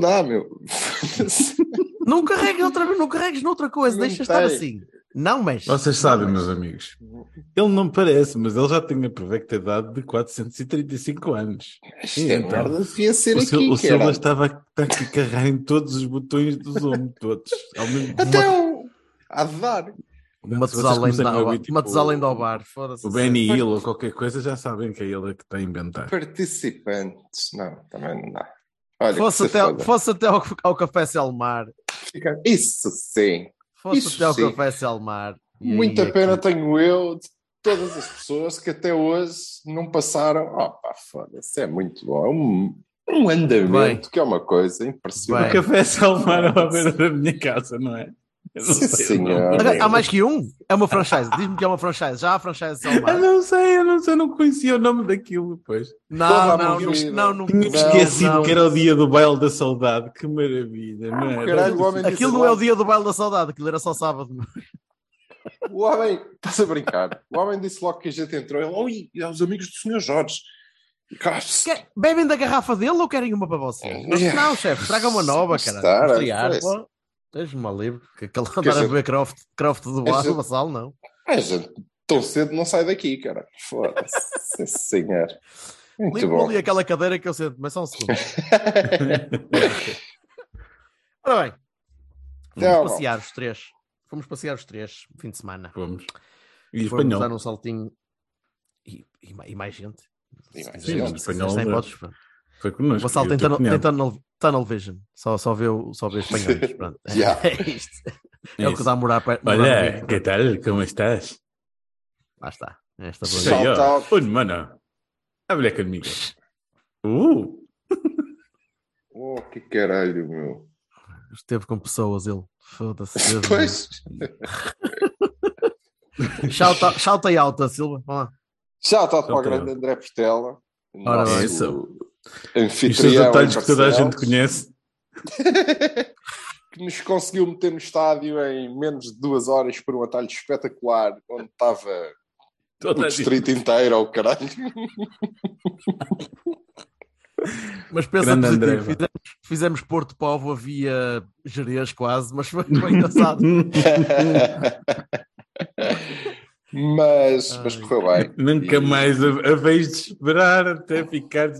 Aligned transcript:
Não 0.00 0.08
dá, 0.08 0.22
meu. 0.22 0.46
Não 2.06 2.24
carregues 2.24 2.64
outra 2.64 2.86
vez, 2.86 2.98
não 2.98 3.06
carregues 3.06 3.42
noutra 3.42 3.68
coisa, 3.68 3.94
Não 3.98 4.06
deixa 4.06 4.22
estar 4.22 4.38
tem. 4.46 4.56
assim. 4.56 4.80
Não 5.14 5.42
mexe. 5.42 5.66
Vocês 5.66 5.96
sabem, 5.98 6.26
meus 6.26 6.48
amigos, 6.48 6.96
ele 7.54 7.68
não 7.68 7.86
parece, 7.90 8.38
mas 8.38 8.56
ele 8.56 8.68
já 8.68 8.80
tem 8.80 9.04
a 9.04 9.10
provecta 9.10 9.56
idade 9.56 9.92
de 9.92 10.02
435 10.02 11.34
anos. 11.34 11.78
Esta 12.02 12.20
E 12.20 12.32
então, 12.32 12.50
merda 12.50 12.78
devia 12.80 13.12
ser 13.12 13.36
o, 13.36 13.40
aqui, 13.40 13.46
Sil- 13.52 13.70
o. 13.72 13.76
Silva 13.76 14.10
estava 14.10 14.46
a, 14.46 14.82
a 14.82 14.86
carregar 14.86 15.46
em 15.46 15.58
todos 15.58 15.96
os 15.96 16.04
botões 16.06 16.56
do 16.56 16.72
Zoom, 16.80 17.08
todos. 17.20 17.50
Ao 17.76 17.86
mesmo 17.86 18.14
Até 18.16 18.24
o... 18.24 18.32
De 18.34 18.40
dar. 18.40 18.88
A 19.30 19.44
da 21.34 21.38
ouvir, 21.44 21.58
tipo, 21.58 21.74
do 22.18 22.34
bar, 22.34 22.62
foda-se. 22.64 23.06
O 23.06 23.10
Benny 23.10 23.50
Hill 23.50 23.68
ou 23.68 23.80
qualquer 23.82 24.12
coisa, 24.12 24.40
já 24.40 24.56
sabem 24.56 24.92
que 24.92 25.02
é 25.02 25.06
ele 25.06 25.34
que 25.34 25.42
está 25.42 25.58
a 25.58 25.60
inventar. 25.62 26.08
Participantes. 26.08 27.50
Não, 27.52 27.76
também 27.90 28.22
não 28.22 28.32
dá. 28.32 28.48
Olha, 29.00 29.14
Fosse 29.16 29.44
até, 29.46 29.60
foda. 29.60 29.84
fosse 29.84 30.10
até 30.10 30.26
ao, 30.26 30.44
ao 30.62 30.74
Café 30.76 31.06
Selmar. 31.06 31.66
Isso 32.44 32.90
sim. 32.90 33.46
Fosse 33.76 33.98
Isso 33.98 34.16
até 34.16 34.24
ao 34.24 34.34
sim. 34.34 34.50
Café 34.50 34.70
Selmar. 34.72 35.34
Aí 35.60 35.68
Muita 35.72 36.02
é 36.02 36.10
pena 36.12 36.36
tenho 36.36 36.78
eu 36.78 37.14
de 37.16 37.28
todas 37.62 37.96
as 37.96 38.06
pessoas 38.08 38.58
que 38.58 38.70
até 38.70 38.92
hoje 38.94 39.34
não 39.66 39.90
passaram. 39.90 40.46
Oh, 40.54 40.70
pá, 40.70 40.94
foda-se, 41.10 41.60
é 41.60 41.66
muito 41.66 42.04
bom. 42.06 42.26
É 42.26 42.28
um, 42.30 42.74
um 43.10 43.28
andamento 43.28 44.02
Bem. 44.02 44.10
que 44.12 44.18
é 44.18 44.22
uma 44.22 44.40
coisa 44.40 44.84
O 44.84 44.88
impressionante. 44.88 45.52
café 45.52 45.84
Salmar 45.84 46.56
à 46.58 46.66
beira 46.66 46.92
da 46.92 47.10
minha 47.10 47.38
casa, 47.38 47.78
não 47.78 47.96
é? 47.96 48.10
Eu 48.54 48.62
senhor. 48.64 49.54
Agora, 49.54 49.84
Há 49.84 49.88
mais 49.88 50.08
que 50.08 50.22
um? 50.22 50.48
É 50.68 50.74
uma 50.74 50.88
franchise. 50.88 51.30
Diz-me 51.36 51.56
que 51.56 51.64
é 51.64 51.68
uma 51.68 51.78
franchise. 51.78 52.16
Já 52.20 52.34
há 52.34 52.38
franchise 52.38 52.80
Eu 52.84 52.92
Selmar? 52.92 53.18
não 53.18 53.42
sei, 53.42 53.78
eu 53.78 53.84
não 53.84 53.98
sei, 53.98 54.12
eu 54.14 54.16
não 54.16 54.28
conhecia 54.30 54.76
o 54.76 54.78
nome 54.78 55.04
daquilo 55.06 55.56
depois. 55.56 55.88
Não, 56.10 56.28
Porra, 56.28 56.56
não, 56.56 56.80
não, 56.80 56.92
não, 57.12 57.34
não. 57.34 57.46
Tinha 57.46 57.68
esquecido 57.68 58.32
não. 58.34 58.42
que 58.42 58.50
era 58.50 58.64
o 58.66 58.70
dia 58.70 58.94
do 58.94 59.08
baile 59.08 59.38
da 59.38 59.50
saudade. 59.50 60.10
Que 60.12 60.26
maravilha, 60.26 61.10
não 61.10 61.30
é? 61.42 61.46
Caralho, 61.46 61.76
o 61.76 61.82
homem 61.82 62.04
Aquilo 62.06 62.32
não 62.32 62.44
é 62.44 62.50
o 62.50 62.56
dia 62.56 62.74
do 62.74 62.84
baile 62.84 63.04
da 63.04 63.12
saudade, 63.12 63.50
aquilo 63.50 63.68
era 63.68 63.78
só 63.78 63.92
sábado. 63.94 64.30
O 65.70 65.82
homem, 65.82 66.20
estás 66.34 66.60
a 66.60 66.66
brincar? 66.66 67.20
O 67.34 67.38
homem 67.38 67.58
disse 67.60 67.82
logo 67.82 67.98
que 67.98 68.08
a 68.08 68.12
gente 68.12 68.34
entrou. 68.36 68.60
Ele, 68.60 68.70
oi, 68.72 69.08
é 69.16 69.28
os 69.28 69.40
amigos 69.40 69.66
do 69.68 69.72
Sr. 69.72 70.00
Jorge. 70.00 70.40
Quer- 71.64 71.88
Bebem 71.96 72.26
da 72.26 72.36
garrafa 72.36 72.76
dele 72.76 72.90
ou 72.92 73.08
querem 73.08 73.32
uma 73.32 73.48
para 73.48 73.56
vocês? 73.56 74.04
Yeah. 74.20 74.42
Não, 74.42 74.54
chefe, 74.54 74.86
traga 74.86 75.08
uma 75.08 75.22
nova, 75.22 75.56
cara. 75.58 75.76
Estar, 75.78 76.58
Uma 77.54 77.70
livre. 77.72 78.00
Que 78.18 78.24
aquele 78.26 78.46
Que 78.46 78.58
andar 78.60 78.78
a 78.78 78.80
beber 78.82 79.02
croft, 79.04 79.36
croft 79.56 79.84
do 79.84 80.02
que 80.04 80.10
bar, 80.10 80.18
gente- 80.22 80.28
do 80.30 80.34
Vassal, 80.36 80.68
não. 80.68 80.94
a 81.26 81.36
gente 81.40 81.70
tão 82.06 82.22
cedo 82.22 82.52
não 82.52 82.64
sai 82.64 82.84
daqui, 82.84 83.16
cara. 83.18 83.46
Foda-se, 83.68 84.20
sim, 84.56 84.66
senhor. 84.66 85.28
Muito 85.98 86.16
Ligo 86.18 86.36
bom. 86.36 86.46
ali 86.48 86.56
aquela 86.56 86.84
cadeira 86.84 87.18
que 87.18 87.28
eu 87.28 87.34
sento, 87.34 87.56
mas 87.58 87.72
só 87.72 87.82
um 87.82 87.86
segundo. 87.86 88.08
Ora 91.24 91.42
bem, 91.42 91.52
fomos 92.54 92.68
Não, 92.68 92.82
passear 92.84 93.18
os 93.18 93.30
três. 93.32 93.64
Fomos 94.08 94.26
passear 94.26 94.54
os 94.54 94.64
três, 94.64 95.06
fim 95.20 95.30
de 95.30 95.36
semana. 95.38 95.70
Vamos. 95.74 96.04
E 96.72 96.88
Fomos 96.88 97.04
espanhol. 97.04 97.20
dar 97.20 97.32
um 97.34 97.38
saltinho. 97.38 97.92
E, 98.86 99.04
e 99.22 99.34
e 99.48 99.54
mais 99.54 99.74
gente. 99.74 100.02
E 100.54 100.64
mais 100.64 100.76
quiserem, 100.76 101.06
gente. 101.08 101.16
Espanhol, 101.18 101.54
pronto. 101.54 102.14
Foi 102.60 102.70
O 102.70 102.74
connosco. 102.74 103.02
Vassal 103.08 103.24
o 103.24 103.28
teu 103.28 103.36
tunnel, 103.38 103.56
cunhado. 103.58 104.24
Tunnel, 104.38 104.64
vision. 104.64 104.96
Só, 105.14 105.36
só, 105.38 105.52
vê, 105.54 105.68
o- 105.68 105.92
só 105.94 106.08
vê 106.08 106.20
espanhóis. 106.20 106.72
Pronto. 106.76 106.98
Yeah. 107.10 107.40
É 107.48 107.70
isto. 107.70 108.10
É 108.56 108.66
o 108.66 108.70
que 108.70 108.74
Isso. 108.76 108.84
dá 108.84 108.92
a 108.92 108.96
morar 108.96 109.22
no 109.26 109.50
Olha, 109.50 110.06
que 110.06 110.20
tal? 110.20 110.38
Como 110.64 110.80
estás? 110.82 111.40
Lá 112.40 112.48
está. 112.48 112.78
Esta 112.98 113.26
boa- 113.26 113.76
Shout. 113.76 114.14
Un 114.14 114.28
mano. 114.30 114.80
Habla 115.48 115.70
conmigo. 115.72 116.06
Uh, 117.04 117.58
Oh, 119.20 119.42
que 119.50 119.60
caralho, 119.60 120.28
meu. 120.28 120.68
Esteve 121.34 121.66
com 121.66 121.78
pessoas, 121.78 122.26
ele. 122.28 122.42
Foda-se. 122.60 123.40
Pois, 123.48 123.88
aí 127.28 127.36
alta, 127.36 127.68
Silva. 127.68 128.02
Vamos 128.06 128.24
lá. 128.24 128.32
já 128.80 129.04
está 129.04 129.22
para 129.22 129.34
o 129.34 129.42
grande 129.42 129.70
André 129.72 129.96
Portela. 129.96 130.58
Ora 130.94 131.24
nosso 131.24 131.82
bem. 131.82 132.07
Isso. 132.54 132.86
Estes 132.86 133.00
Anfitrião 133.00 133.24
detalhes 133.26 133.56
que 133.56 133.66
toda 133.66 133.86
a 133.86 133.90
gente 133.90 134.16
conhece. 134.16 134.72
que 136.72 136.84
nos 136.84 137.00
conseguiu 137.00 137.46
meter 137.46 137.72
no 137.72 137.78
estádio 137.78 138.38
em 138.44 138.78
menos 138.78 139.06
de 139.06 139.20
duas 139.20 139.48
horas 139.48 139.80
por 139.80 139.96
um 139.96 140.02
atalho 140.02 140.26
espetacular, 140.26 141.16
onde 141.30 141.48
estava 141.50 141.88
o 141.88 142.18
Toda 142.80 143.06
a 143.06 143.10
gente. 143.10 143.18
distrito 143.18 143.50
inteiro, 143.50 143.96
ao 143.96 144.10
caralho. 144.10 144.38
Mas 147.92 148.06
pensa 148.06 148.36
positivo. 148.36 148.82
Fizemos, 148.82 149.10
fizemos 149.42 149.80
Porto 149.80 150.16
Povo, 150.16 150.52
havia 150.52 151.22
Jerez 151.44 151.92
quase, 151.92 152.34
mas 152.34 152.48
foi, 152.48 152.64
foi 152.64 152.92
engraçado. 152.92 153.40
mas, 156.96 157.58
mas 157.62 157.76
correu 157.76 158.06
bem. 158.06 158.30
Nunca 158.38 158.76
E- 158.76 158.80
mais 158.80 159.22
a, 159.22 159.28
a 159.28 159.54
vez 159.56 159.88
de 159.88 159.96
esperar 160.12 160.66
até 160.68 161.04
ficar 161.04 161.50